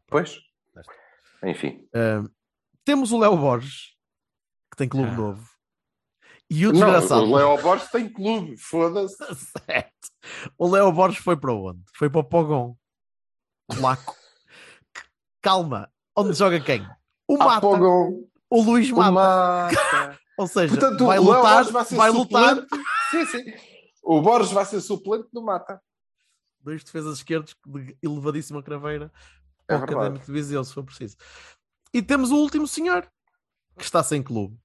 Pois. 0.08 0.38
Enfim. 1.44 1.88
Ah, 1.96 2.24
temos 2.86 3.12
o 3.12 3.18
Léo 3.18 3.36
Borges, 3.38 3.96
que 4.70 4.78
tem 4.78 4.90
clube 4.90 5.10
Ah. 5.12 5.16
novo. 5.16 5.50
E 6.52 6.68
o 6.68 6.74
Não, 6.74 6.80
desgraçado. 6.80 7.24
o 7.24 7.36
Léo 7.36 7.62
Borges 7.62 7.90
tem 7.92 8.12
clube, 8.12 8.58
foda-se. 8.58 9.16
Certo. 9.68 10.10
O 10.58 10.68
Léo 10.70 10.92
Borges 10.92 11.24
foi 11.24 11.38
para 11.38 11.54
onde? 11.54 11.82
Foi 11.96 12.10
para 12.10 12.20
o 12.22 12.24
Pogon. 12.24 12.76
Polaco. 13.68 14.16
Calma. 15.42 15.90
Onde 16.16 16.34
joga 16.34 16.60
quem? 16.60 16.86
O 17.28 17.36
Ah, 17.42 17.46
Mata. 17.46 17.62
Pogão. 17.62 18.28
O 18.50 18.62
Luís 18.62 18.92
O 18.92 18.96
Mata. 18.96 19.12
Mata. 19.12 20.20
Ou 20.38 20.48
seja, 20.48 20.74
Portanto, 20.74 21.06
vai 21.06 21.20
o 21.20 21.24
lutar, 21.24 21.66
vai 21.66 21.86
ser 21.86 21.96
vai 21.96 22.10
lutar. 22.10 22.66
Sim, 23.12 23.26
sim. 23.26 23.44
O 24.02 24.22
Borges 24.22 24.52
vai 24.52 24.66
ser 24.66 24.80
suplente 24.80 25.28
do 25.34 25.42
Mata. 25.42 25.82
Dois 26.62 26.84
defesas 26.84 27.18
esquerdos 27.18 27.56
de 27.68 27.98
elevadíssima 28.02 28.64
craveira. 28.64 29.12
É 29.68 29.78
verdade. 29.78 29.94
Académico 29.94 30.26
de 30.26 30.32
Viseu, 30.32 30.64
se 30.64 30.74
for 30.74 30.84
preciso. 30.84 31.18
E 31.94 32.02
temos 32.02 32.32
o 32.32 32.38
último 32.38 32.68
senhor, 32.68 33.06
que 33.78 33.84
está 33.84 34.02
sem 34.02 34.24
clube. 34.24 34.58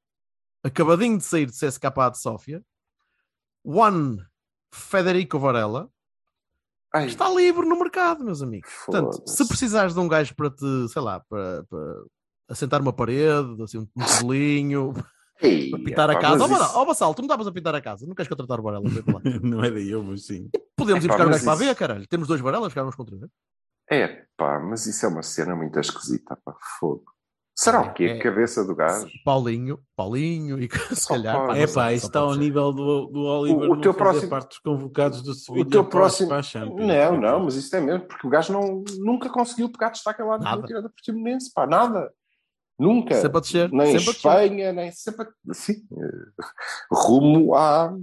Acabadinho 0.62 1.18
de 1.18 1.24
sair 1.24 1.47
de 1.47 1.53
CSKA 1.53 2.11
de 2.11 2.18
Sófia. 2.20 2.64
Juan 3.64 4.18
Federico 4.72 5.39
Varela. 5.39 5.91
Ai, 6.93 7.07
Está 7.07 7.28
livre 7.28 7.66
no 7.66 7.78
mercado, 7.78 8.24
meus 8.24 8.41
amigos. 8.41 8.70
Portanto, 8.87 9.22
se 9.26 9.49
precisares 9.49 9.95
de 9.95 10.01
um 10.01 10.07
gajo 10.07 10.35
para 10.37 10.51
te, 10.51 10.89
sei 10.89 11.03
lá, 11.03 11.18
para, 11.28 11.64
para 11.64 12.05
assentar 12.49 12.80
uma 12.82 12.92
parede, 12.92 13.62
assim, 13.62 13.78
um 13.78 13.86
ei, 15.42 15.70
para 15.70 15.78
pintar 15.84 16.11
a 16.11 16.18
casa. 16.18 16.45
Ó, 16.45 16.47
Varela, 16.49 16.66
isso- 16.66 16.84
Vassal, 16.84 17.14
tu 17.14 17.22
não 17.22 17.26
estavas 17.26 17.47
a 17.47 17.53
pintar 17.53 17.74
a 17.74 17.80
casa, 17.80 18.07
não 18.07 18.14
queres 18.14 18.28
contratar 18.28 18.61
o 18.61 18.62
Varela? 18.62 18.88
Vem 18.88 19.03
para 19.03 19.14
lá. 19.14 19.20
Não 19.42 19.64
é 19.64 19.70
daí 19.70 19.90
eu, 19.90 20.03
mas 20.03 20.26
sim. 20.26 20.49
Podemos 20.76 21.05
ir 21.05 21.09
Epá, 21.09 21.14
buscar 21.16 21.26
o 21.28 21.30
gajo 21.30 21.45
para 21.45 21.55
isso- 21.55 21.64
ver, 21.64 21.74
caralho. 21.74 22.07
Temos 22.09 22.28
dois 22.28 22.40
Varelas, 22.40 22.68
ficámos 22.72 22.95
contra 22.95 23.14
um. 23.16 23.28
É, 23.90 24.24
pá, 24.36 24.59
mas 24.61 24.86
isso 24.86 25.05
é 25.05 25.09
uma 25.09 25.22
cena 25.22 25.55
muito 25.55 25.78
esquisita, 25.78 26.36
pá, 26.45 26.55
fogo. 26.78 27.05
Será 27.57 27.82
o 27.82 27.92
quê? 27.92 28.05
É. 28.05 28.18
Cabeça 28.18 28.64
do 28.64 28.74
gajo? 28.74 29.07
Paulinho, 29.24 29.78
Paulinho 29.95 30.59
e 30.61 30.68
se 30.92 31.07
calhar. 31.07 31.47
pá, 31.47 31.57
É 31.57 31.66
pá, 31.68 31.92
isso 31.92 32.07
está 32.07 32.18
ao 32.18 32.34
nível 32.34 32.72
do, 32.72 33.07
do 33.07 33.20
Oliver 33.20 33.70
O- 33.70 33.74
o 33.74 33.80
teu 33.80 33.95
próximo- 33.95 34.28
parte 34.28 34.49
dos 34.49 34.59
convocados 34.59 35.22
do 35.22 35.34
Sevilha 35.34 35.62
O 35.62 35.68
teu 35.70 35.84
próximo. 35.84 36.32
a. 36.32 36.42
Não, 36.64 37.20
não, 37.20 37.45
mas 37.45 37.55
isso 37.55 37.76
é 37.76 37.80
mesmo, 37.80 38.07
porque 38.09 38.26
o 38.26 38.30
gajo 38.30 38.53
não, 38.53 38.82
nunca 38.99 39.28
conseguiu 39.28 39.68
pegar 39.70 39.90
destaque 39.90 40.20
lá 40.22 40.36
na 40.38 40.62
tirada 40.62 40.88
Portimonense, 40.88 41.53
pá, 41.55 41.64
nada. 41.66 42.11
Nunca. 42.78 43.14
Sempre 43.14 43.38
a 43.38 43.40
descer. 43.40 43.70
nem 43.72 43.94
em 43.94 43.98
sempre. 43.98 44.14
Espanha, 44.16 44.72
nem 44.72 44.90
sempre. 44.92 45.26
Sim, 45.52 45.86
rumo 46.90 47.54
à 47.54 47.94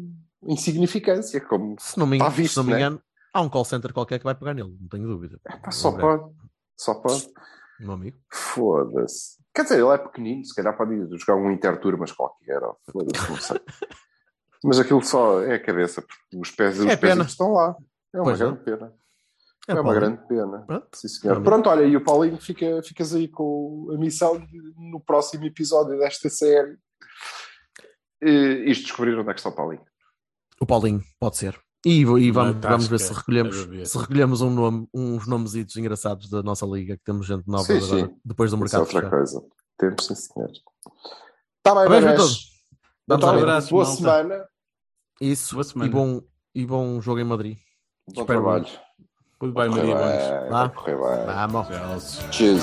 insignificância, 0.44 1.40
como 1.42 1.76
Se 1.80 1.98
não 1.98 2.08
me, 2.08 2.18
Está 2.18 2.30
visto, 2.30 2.54
se 2.54 2.58
não 2.58 2.64
me 2.66 2.72
né? 2.72 2.78
engano, 2.78 3.02
há 3.34 3.42
um 3.42 3.50
call 3.50 3.66
center 3.66 3.94
qualquer 3.94 4.18
que 4.20 4.24
vai 4.26 4.36
pegar 4.36 4.54
nele, 4.54 4.76
não 4.80 4.88
tenho 4.88 5.08
dúvida. 5.08 5.40
Pá, 5.44 5.72
só 5.72 5.92
pode. 5.98 6.24
Só 6.78 6.96
pode. 6.96 7.28
Meu 7.80 7.94
amigo. 7.94 8.18
Foda-se. 8.32 9.40
Quer 9.54 9.64
dizer, 9.64 9.80
ele 9.80 9.90
é 9.94 9.98
pequenino, 9.98 10.46
se 10.46 10.56
calhar 10.56 10.76
pode 10.78 10.94
ir 10.96 11.08
jogar 11.18 11.36
um 11.36 11.52
Intertour, 11.52 11.98
mas 11.98 12.12
qualquer. 12.12 12.62
Foda-se, 12.92 13.30
não 13.30 13.38
sei. 13.38 13.60
mas 14.64 14.80
aquilo 14.80 15.04
só 15.04 15.42
é 15.42 15.56
a 15.56 15.62
cabeça, 15.64 16.02
porque 16.02 16.38
os 16.38 16.52
pés, 16.52 16.80
os 16.80 16.86
É 16.86 16.96
pés 16.96 17.00
pena. 17.14 17.24
estão 17.26 17.52
lá. 17.54 17.76
É 18.14 18.18
uma 18.18 18.24
Pois 18.26 18.40
é. 18.42 18.46
grande 18.46 18.60
pena. 18.64 18.94
É, 19.76 19.78
É, 19.78 19.82
uma 19.82 19.94
grande 19.94 20.28
pena. 20.28 20.60
Pronto. 20.66 20.88
Sim, 20.94 21.08
senhor. 21.08 21.36
Meu 21.36 21.44
Pronto, 21.44 21.70
olha, 21.70 21.84
e 21.86 21.96
o 21.96 22.04
Paulinho 22.04 22.38
fica, 22.40 22.82
ficas 22.84 23.14
aí 23.16 23.28
com 23.28 23.90
a 23.94 23.98
missão 23.98 24.40
de, 24.40 24.74
no 24.78 25.00
próximo 25.00 25.46
episódio 25.46 25.98
desta 26.00 26.30
série. 26.30 26.78
E, 28.22 28.64
isto 28.68 28.84
descobrir 28.84 29.18
onde 29.18 29.30
é 29.30 29.34
que 29.34 29.40
está 29.40 29.50
o 29.50 29.56
Paulinho. 29.56 29.84
O 30.60 30.66
Paulinho, 30.66 31.02
pode 31.20 31.38
ser. 31.38 31.60
E, 31.86 32.02
e 32.02 32.32
vamos, 32.32 32.58
vamos 32.62 32.88
ver 32.88 33.00
se 33.00 33.12
recolhemos, 33.12 33.68
se 33.90 33.98
recolhemos 33.98 34.42
um 34.42 34.52
nome, 34.52 34.88
uns 34.94 35.26
nomesitos 35.26 35.76
engraçados 35.78 36.30
da 36.30 36.44
nossa 36.44 36.64
liga, 36.66 36.96
que 36.96 37.04
temos 37.04 37.26
gente 37.26 37.48
nova 37.48 37.64
Sim, 37.64 37.78
agora, 37.78 38.08
sim. 38.08 38.16
depois 38.24 38.52
do 38.52 38.58
Isso 38.66 38.76
é 38.76 38.80
mercado. 38.80 38.96
outra 38.96 39.10
coisa. 39.10 39.44
Temos, 39.80 40.06
sim, 40.06 40.14
senhor. 40.14 40.52
Está 40.52 41.74
bem, 41.74 41.84
Tá 41.86 41.90
bem. 41.90 42.02
Vamos 42.02 42.52
Então, 43.10 43.18
vida. 43.32 43.42
abraço, 43.42 43.70
boa 43.72 43.84
malta. 43.84 43.98
semana. 44.00 44.46
Isso, 45.20 45.56
Boa 45.56 45.62
e 45.64 45.66
semana. 45.66 45.92
bom, 45.92 46.22
e 46.54 46.66
bom 46.68 47.02
jogo 47.02 47.20
em 47.20 47.24
Madrid. 47.24 47.58
Bom 48.08 48.22
Espero 48.22 48.42
trabalho. 48.42 48.68
Tudo 49.42 49.54
bem, 49.54 49.70
Maria 49.70 49.96
Gomes. 49.96 50.50
Vá. 50.52 50.70
Correr 50.70 50.96
bem. 50.96 51.26
Vamos. 51.26 51.68
Tchau. 51.68 52.60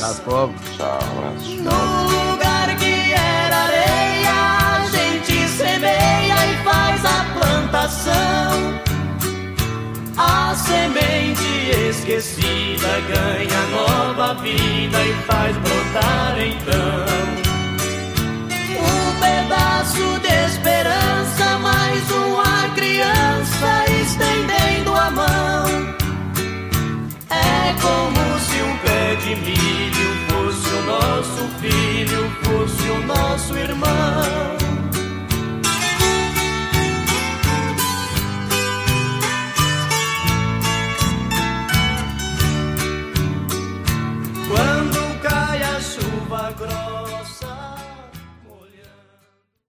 Tchau. 0.76 0.98
Abraços. 1.10 1.48
Tchau. 1.56 1.64
No 1.64 2.30
lugar 2.30 2.76
que 2.76 3.12
era 3.12 3.56
areia, 3.56 4.30
a 4.30 4.86
gente 4.86 5.48
semeia 5.48 6.36
e 6.46 6.56
faz 6.62 7.04
a 7.04 7.26
plantação. 7.34 8.78
A 10.16 10.54
semente 10.54 11.42
esquecida 11.88 13.00
ganha 13.08 13.66
nova 13.72 14.34
vida 14.34 15.02
e 15.02 15.14
faz 15.26 15.56
brotar 15.56 16.38
então 16.38 17.48
um 18.78 19.20
pedaço 19.20 20.20
de 20.20 20.27
nosso 31.08 31.48
filho 31.58 32.30
fosse 32.42 32.90
o 32.90 33.06
nosso 33.06 33.56
irmão. 33.56 34.67